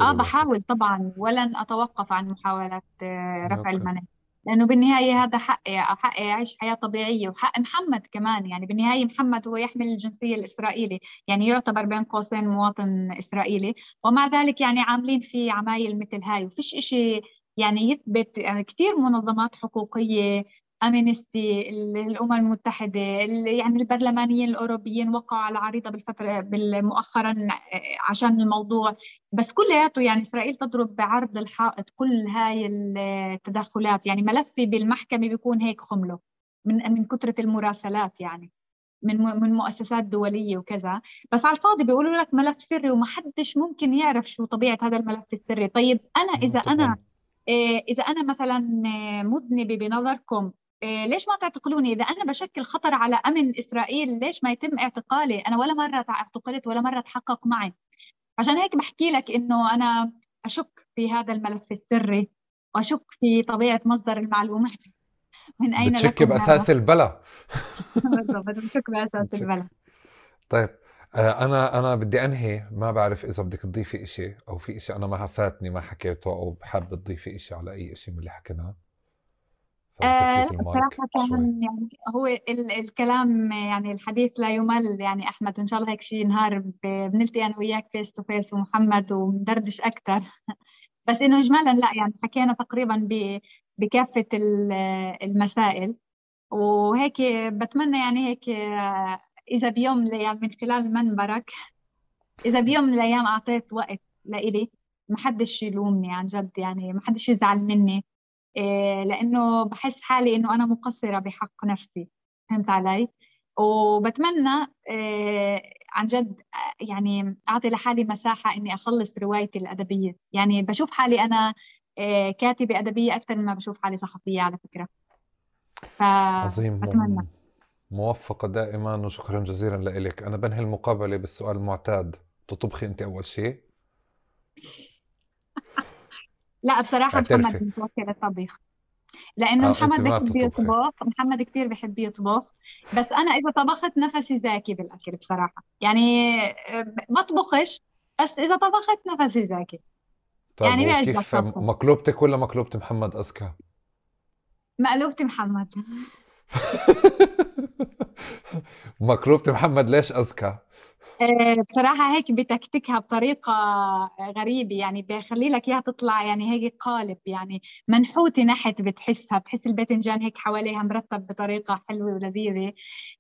آه 0.00 0.12
بحاول 0.12 0.62
طبعا 0.62 1.12
ولن 1.16 1.56
أتوقف 1.56 2.12
عن 2.12 2.28
محاولة 2.28 2.82
آه، 3.02 3.48
رفع 3.52 3.70
المنع 3.70 4.00
لأنه 4.46 4.66
بالنهاية 4.66 5.24
هذا 5.24 5.38
حقي 5.38 5.78
حقي 5.80 6.30
اعيش 6.32 6.56
حياة 6.58 6.74
طبيعية 6.74 7.28
وحق 7.28 7.58
محمد 7.58 8.06
كمان. 8.12 8.46
يعني 8.46 8.66
بالنهاية 8.66 9.04
محمد 9.04 9.48
هو 9.48 9.56
يحمل 9.56 9.86
الجنسية 9.86 10.34
الاسرائيلية 10.34 10.98
يعني 11.28 11.46
يعتبر 11.46 11.84
بين 11.84 12.04
قوسين 12.04 12.48
مواطن 12.48 13.12
إسرائيلي. 13.12 13.74
ومع 14.04 14.26
ذلك 14.28 14.60
يعني 14.60 14.80
عاملين 14.80 15.20
في 15.20 15.50
عمايل 15.50 15.98
مثل 15.98 16.22
هاي. 16.24 16.44
وفيش 16.44 16.74
إشي 16.74 17.20
يعني 17.56 17.90
يثبت 17.90 18.38
يعني 18.38 18.64
كثير 18.64 18.96
منظمات 18.96 19.54
حقوقية 19.56 20.44
امينستي 20.88 21.70
الأمم 22.06 22.32
المتحدة 22.32 23.00
يعني 23.00 23.76
البرلمانيين 23.82 24.48
الأوروبيين 24.48 25.14
وقعوا 25.14 25.42
على 25.42 25.58
عريضة 25.58 25.90
بالفترة 25.90 26.48
مؤخرا 26.80 27.30
آه، 27.30 27.82
عشان 28.08 28.40
الموضوع. 28.40 28.96
بس 29.32 29.52
كلياته 29.52 30.02
يعني 30.02 30.22
إسرائيل 30.22 30.54
تضرب 30.54 30.96
بعرض 30.96 31.38
الحائط 31.38 31.90
كل 31.96 32.26
هاي 32.28 32.66
التدخلات. 32.66 34.06
يعني 34.06 34.22
ملفي 34.22 34.66
بالمحكمة 34.66 35.28
بيكون 35.28 35.62
هيك 35.62 35.80
خمله 35.80 36.18
من 36.64 36.92
من 36.92 37.04
كثره 37.04 37.34
المراسلات 37.38 38.20
يعني 38.20 38.50
من 39.02 39.18
من 39.18 39.52
مؤسسات 39.52 40.04
دولية 40.04 40.58
وكذا. 40.58 41.00
بس 41.32 41.46
على 41.46 41.56
الفاضي 41.56 41.84
بيقولوا 41.84 42.16
لك 42.16 42.34
ملف 42.34 42.62
سري 42.62 42.90
وما 42.90 43.06
حدش 43.06 43.56
ممكن 43.56 43.94
يعرف 43.94 44.30
شو 44.30 44.44
طبيعة 44.44 44.78
هذا 44.82 44.96
الملف 44.96 45.24
السري. 45.32 45.68
طيب 45.68 46.00
أنا 46.16 46.32
إذا 46.42 46.58
أنا 46.58 46.96
آه، 47.48 47.82
إذا 47.88 48.02
أنا 48.02 48.22
مثلا 48.22 48.58
مذنبة 49.22 49.76
بنظركم 49.76 50.44
إيه، 50.44 50.63
ليش 50.84 51.28
ما 51.28 51.36
تعتقلوني؟ 51.40 51.92
إذا 51.92 52.04
أنا 52.04 52.24
بشكل 52.24 52.62
خطر 52.62 52.94
على 52.94 53.16
أمن 53.26 53.58
إسرائيل 53.58 54.20
ليش 54.20 54.44
ما 54.44 54.52
يتم 54.52 54.78
اعتقالي؟ 54.78 55.38
أنا 55.38 55.58
ولا 55.58 55.74
مرة 55.74 56.04
اعتقلت 56.10 56.66
ولا 56.66 56.80
مرة 56.80 57.00
تحقق 57.00 57.46
معي. 57.46 57.72
عشان 58.38 58.56
هيك 58.56 58.76
بحكي 58.76 59.10
لك 59.10 59.30
إنه 59.30 59.74
أنا 59.74 60.12
أشك 60.44 60.86
في 60.96 61.12
هذا 61.12 61.32
الملف 61.32 61.72
السري 61.72 62.30
وأشك 62.74 63.02
في 63.20 63.42
طبيعة 63.42 63.80
مصدر 63.86 64.16
المعلومات. 64.16 64.84
من 65.60 65.74
أين 65.74 65.92
بتشك 65.92 66.22
بأساس 66.22 66.70
البلا 66.70 67.20
بالضبط 68.16 68.56
بشك 68.56 68.90
بأساس 68.90 69.42
البلا 69.42 69.68
طيب 70.48 70.68
آه، 71.14 71.44
أنا 71.44 71.78
أنا 71.78 71.94
بدي 71.94 72.24
أنهي. 72.24 72.68
ما 72.70 72.90
بعرف 72.90 73.24
إذا 73.24 73.42
بدك 73.42 73.60
تضيفي 73.60 74.02
إشي 74.02 74.36
أو 74.48 74.58
في 74.58 74.76
إشي 74.76 74.92
أنا 74.92 75.06
ما 75.06 75.26
فاتني 75.26 75.70
ما 75.70 75.80
حكيته 75.80 76.30
أو 76.30 76.58
حابة 76.62 76.96
تضيفي 76.96 77.36
إشي 77.36 77.54
على 77.54 77.72
أي 77.72 77.92
إشي 77.92 78.10
من 78.10 78.18
اللي 78.18 78.30
حكيناه. 78.30 78.74
آه 80.02 80.44
بصراحة 80.44 81.08
كان 81.14 81.62
يعني 81.62 81.88
هو 82.14 82.26
ال 82.26 82.72
الكلام 82.72 83.52
يعني 83.52 83.92
الحديث 83.92 84.32
لا 84.38 84.54
يمل 84.54 85.00
يعني 85.00 85.28
أحمد 85.28 85.60
إن 85.60 85.66
شاء 85.66 85.80
الله 85.80 85.92
هيك 85.92 86.00
شيء 86.02 86.26
نهار 86.26 86.58
بنلتقي 86.84 87.46
أنا 87.46 87.58
وياك 87.58 87.88
face 87.92 88.12
to 88.12 88.22
face 88.22 88.52
ومحمد 88.52 89.12
وندردش 89.12 89.80
أكثر 89.80 90.20
بس 91.08 91.22
إنه 91.22 91.38
إجمالا 91.38 91.70
لا 91.70 91.90
يعني 91.96 92.14
حكينا 92.22 92.52
تقريبا 92.52 93.08
بكافة 93.78 94.26
المسائل. 95.22 95.96
وهيك 96.50 97.14
بتمنى 97.52 97.98
يعني 97.98 98.28
هيك 98.28 98.48
إذا 99.50 99.68
بيوم 99.68 99.98
من 99.98 100.06
الأيام 100.06 100.38
من 100.42 100.50
خلال 100.60 100.92
منبرك 100.92 101.50
إذا 102.46 102.60
بيوم 102.60 102.84
من 102.84 102.94
الأيام 102.94 103.26
أعطيت 103.26 103.72
وقت 103.72 104.00
لإلي 104.24 104.70
ما 105.08 105.16
حدش 105.18 105.62
يلومني 105.62 106.14
عن 106.14 106.26
جد 106.26 106.50
يعني 106.58 106.92
ما 106.92 107.00
حدش 107.00 107.28
يزعل 107.28 107.58
مني. 107.58 108.04
لأنه 109.04 109.64
بحس 109.64 110.02
حالي 110.02 110.36
إنه 110.36 110.54
أنا 110.54 110.66
مقصرة 110.66 111.18
بحق 111.18 111.64
نفسي. 111.64 112.08
فهمت 112.50 112.70
علي؟ 112.70 113.08
وبتمنى 113.58 114.66
إيه، 114.90 115.62
عن 115.92 116.06
جد 116.06 116.42
يعني 116.80 117.36
أعطي 117.48 117.68
لحالي 117.68 118.04
مساحة 118.04 118.56
إني 118.56 118.74
أخلص 118.74 119.14
روايتي 119.18 119.58
الأدبية. 119.58 120.16
يعني 120.32 120.62
بشوف 120.62 120.90
حالي 120.90 121.20
أنا 121.20 121.54
إيه، 121.98 122.30
كاتبة 122.30 122.78
أدبية 122.78 123.16
أكثر 123.16 123.36
مما 123.36 123.54
بشوف 123.54 123.78
حالي 123.82 123.96
صحفية 123.96 124.40
على 124.40 124.58
فكرة. 124.58 124.88
ف 125.98 126.02
عظيم. 126.02 126.80
بتمنى. 126.80 127.26
موفقة 127.90 128.48
دائما 128.48 128.96
وشكرا 128.96 129.40
جزيلا 129.40 129.76
لك 129.76 130.22
أنا 130.22 130.36
بنهي 130.36 130.60
المقابلة 130.60 131.16
بالسؤال 131.16 131.56
المعتاد. 131.56 132.16
تطبخي 132.48 132.86
أنت 132.86 133.02
أول 133.02 133.24
شيء؟ 133.24 133.60
لا 136.64 136.80
بصراحة 136.80 137.20
محمد 137.20 137.62
متوكل 137.62 138.08
الطبيخ. 138.08 138.58
لأنه 139.36 139.68
آه 139.68 139.70
محمد 139.70 140.00
بحب 140.00 140.36
يطبخ 140.36 140.90
محمد 141.02 141.42
كثير 141.42 141.66
بحب 141.68 141.98
يطبخ 141.98 142.54
بس 142.96 143.12
أنا 143.12 143.30
إذا 143.30 143.50
طبخت 143.56 143.98
نفسي 143.98 144.38
زاكي 144.38 144.74
بالأكل 144.74 145.16
بصراحة. 145.16 145.64
يعني 145.80 146.40
آه، 146.50 146.94
بطبخش 147.08 147.82
بس 148.22 148.38
إذا 148.38 148.56
طبخت 148.56 148.98
نفسي 149.06 149.46
زاكي. 149.46 149.80
طيب 150.56 150.68
يعني 150.68 151.04
كيف 151.04 151.34
مقلوبتك 151.34 152.22
ولا 152.22 152.36
مقلوبة 152.36 152.70
محمد؟ 152.74 153.16
أذكى؟ 153.16 153.52
مقلوبة 154.78 155.16
محمد. 155.20 155.68
مقلوبة 159.00 159.52
محمد 159.52 159.90
ليش 159.90 160.12
أذكى؟ 160.12 160.56
بصراحة 161.70 162.16
هيك 162.16 162.32
بتكتكها 162.32 162.98
بطريقة 162.98 163.52
غريبة 164.36 164.76
يعني 164.76 165.02
بخلي 165.02 165.48
لك 165.48 165.68
إياها 165.68 165.80
تطلع 165.80 166.22
يعني 166.22 166.52
هيك 166.52 166.76
قالب 166.80 167.18
يعني 167.26 167.62
منحوتة 167.88 168.42
نحت 168.42 168.82
بتحسها 168.82 169.38
بتحس 169.38 169.66
الباذنجان 169.66 170.22
هيك 170.22 170.38
حواليها 170.38 170.82
مرتب 170.82 171.26
بطريقة 171.26 171.82
حلوة 171.88 172.14
ولذيذة. 172.14 172.72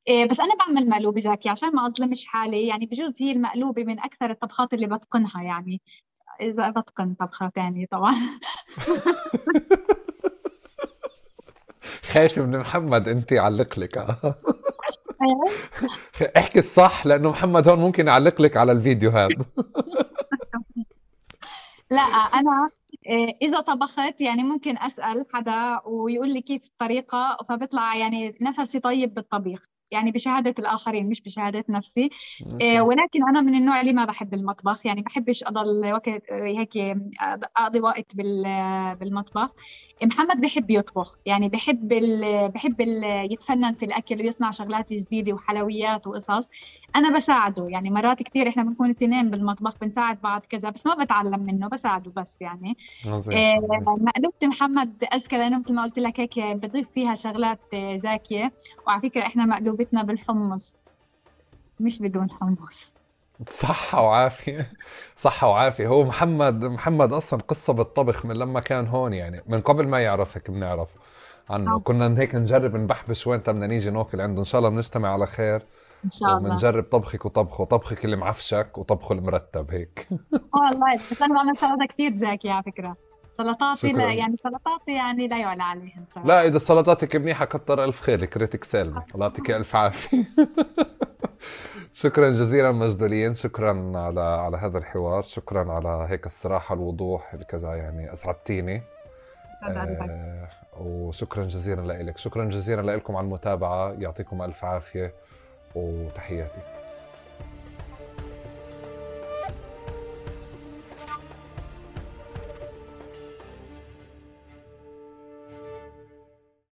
آه، 0.08 0.24
بس 0.24 0.40
أنا 0.40 0.54
بعمل 0.54 0.88
مقلوبة 0.88 1.20
زاكي 1.20 1.48
عشان 1.48 1.68
ما 1.74 1.86
أظلمش 1.86 2.26
حالي 2.26 2.66
يعني 2.66 2.86
بجوز 2.86 3.12
هي 3.20 3.32
المقلوبة 3.32 3.84
من 3.84 4.00
أكثر 4.00 4.30
الطبخات 4.30 4.74
اللي 4.74 4.86
بتقنها 4.86 5.42
يعني 5.42 5.80
إذا 6.40 6.70
بتقن 6.70 7.14
طبخة 7.14 7.52
ثانية 7.54 7.86
طبعا. 7.90 8.14
خايفة 12.12 12.42
من 12.42 12.58
محمد 12.58 13.08
أنت 13.08 13.32
يعلق 13.32 13.78
لك 13.78 13.98
احكي 16.36 16.58
الصح 16.58 17.06
لأنه 17.06 17.30
محمد 17.30 17.68
هون 17.68 17.78
ممكن 17.78 18.06
يعلق 18.06 18.42
لك 18.42 18.56
على 18.56 18.72
الفيديو 18.72 19.10
هذا 19.10 19.44
لا 21.90 22.00
أنا 22.00 22.70
إيه، 23.06 23.36
إذا 23.42 23.60
طبخت 23.60 24.20
يعني 24.20 24.42
ممكن 24.42 24.78
أسأل 24.78 25.26
حدا 25.34 25.80
ويقول 25.86 26.34
لي 26.34 26.40
كيف 26.40 26.64
الطريقة 26.64 27.38
فبطلع 27.48 27.96
يعني 27.96 28.38
نفسي 28.40 28.80
طيب 28.80 29.14
بالطبيخ 29.14 29.66
يعني 29.90 30.10
بشهادة 30.10 30.54
الآخرين 30.58 31.08
مش 31.08 31.22
بشهادة 31.22 31.64
نفسي. 31.68 32.10
إيه 32.60 32.80
ولكن 32.80 33.28
أنا 33.28 33.40
من 33.40 33.54
النوع 33.54 33.80
اللي 33.80 33.92
ما 33.92 34.04
بحب 34.04 34.34
المطبخ 34.34 34.86
يعني 34.86 35.02
بحبش 35.02 35.44
أضل 35.44 35.92
وقت 35.92 36.08
هيك 36.30 36.70
أقضي 37.56 37.80
وقت 37.80 38.16
بالمطبخ. 39.00 39.54
محمد 40.06 40.40
بحب 40.40 40.70
يطبخ 40.70 41.18
يعني 41.26 41.48
بحب 41.48 41.92
ال 41.92 42.48
بحب 42.48 42.80
ال 42.80 43.04
يتفنن 43.32 43.72
في 43.72 43.84
الأكل 43.84 44.20
ويصنع 44.20 44.50
شغلات 44.50 44.92
جديدة 44.92 45.32
وحلويات 45.32 46.06
وقصص. 46.06 46.50
أنا 46.96 47.16
بساعده 47.16 47.68
يعني 47.68 47.90
مرات 47.90 48.22
كثير 48.22 48.48
إحنا 48.48 48.62
بنكون 48.62 48.90
اثنين 48.90 49.30
بالمطبخ 49.30 49.78
بنساعد 49.80 50.20
بعض 50.20 50.42
كذا 50.50 50.70
بس 50.70 50.86
ما 50.86 51.04
بتعلم 51.04 51.40
منه 51.40 51.68
بساعده 51.68 52.12
بس 52.16 52.36
يعني. 52.40 52.76
إيه 53.32 53.60
مقلوبة 54.00 54.36
محمد 54.42 55.04
أذكى 55.14 55.36
لأنه 55.36 55.58
مثل 55.58 55.74
ما 55.74 55.82
قلت 55.82 55.98
لك 55.98 56.20
هيك 56.20 56.38
بضيف 56.38 56.88
فيها 56.90 57.14
شغلات 57.14 57.60
زاكية. 57.96 58.52
وعلى 58.86 59.00
فكرة 59.00 59.22
إحنا 59.22 59.46
مقلوبتنا 59.46 60.02
بالحمص 60.02 60.76
مش 61.80 62.02
بدون 62.02 62.30
حمص. 62.30 62.94
صحة 63.48 64.02
وعافية. 64.02 64.72
صحة 65.16 65.48
وعافية. 65.48 65.86
هو 65.86 66.04
محمد 66.04 66.64
محمد 66.64 67.12
أصلا 67.12 67.40
قصة 67.40 67.72
بالطبخ 67.72 68.26
من 68.26 68.36
لما 68.36 68.60
كان 68.60 68.86
هون 68.86 69.12
يعني 69.12 69.42
من 69.46 69.60
قبل 69.60 69.88
ما 69.88 70.00
يعرفك 70.00 70.50
بنعرف 70.50 70.88
عنه. 71.50 71.80
كنا 71.80 72.20
هيك 72.20 72.34
نجرب 72.34 72.76
نبحبش 72.76 73.26
وين 73.26 73.38
بدنا 73.38 73.66
نيجي 73.66 73.90
ناكل 73.90 74.20
عنده. 74.20 74.40
إن 74.40 74.44
شاء 74.44 74.58
الله 74.58 74.70
بنجتمع 74.70 75.12
على 75.12 75.26
خير 75.26 75.66
إن 76.04 76.10
شاء 76.10 76.38
الله. 76.38 76.48
بنجرب 76.48 76.84
طبخك 76.84 77.24
وطبخه. 77.24 77.62
وطبخك 77.62 78.04
اللي 78.04 78.16
معفشك 78.16 78.78
وطبخه 78.78 79.12
المرتب 79.12 79.70
هيك. 79.70 80.08
والله 80.32 80.94
بس 81.10 81.22
أنا 81.22 81.34
بعمل 81.34 81.56
سلطة 81.56 81.86
كثير 81.94 82.10
زاكي 82.10 82.50
على 82.50 82.62
فكرة. 82.62 82.96
سلطاتي 83.36 83.92
لا 83.92 84.12
يعني 84.12 84.36
سلطاتي 84.36 84.94
يعني 84.94 85.28
لا 85.28 85.38
يعلى 85.38 85.62
عليها 85.62 86.04
لا 86.24 86.46
إذا 86.46 86.58
سلطاتك 86.58 87.16
منيحة 87.16 87.44
كتر 87.44 87.84
ألف 87.84 88.00
خيرك 88.00 88.36
ريتك 88.36 88.64
سالمة. 88.64 89.04
الله 89.14 89.26
يعطيك 89.26 89.50
ألف 89.50 89.76
عافية. 89.76 90.24
شكرا 91.92 92.30
جزيلا 92.30 92.72
مجدولين 92.72 93.34
شكرا 93.34 93.92
على 93.98 94.20
على 94.20 94.56
هذا 94.56 94.78
الحوار. 94.78 95.22
شكرا 95.22 95.72
على 95.72 96.06
هيك 96.10 96.26
الصراحة 96.26 96.74
الوضوح 96.74 97.34
الكذا 97.34 97.74
يعني 97.74 98.12
اسعدتيني 98.12 98.82
آه 100.10 100.48
وشكرا 100.80 101.44
جزيلا 101.44 102.02
لك 102.02 102.18
شكرا 102.18 102.44
جزيلا 102.44 102.96
لكم 102.96 103.16
على 103.16 103.24
المتابعة. 103.24 103.92
يعطيكم 103.92 104.42
ألف 104.42 104.64
عافية 104.64 105.14
وتحياتي. 105.74 106.83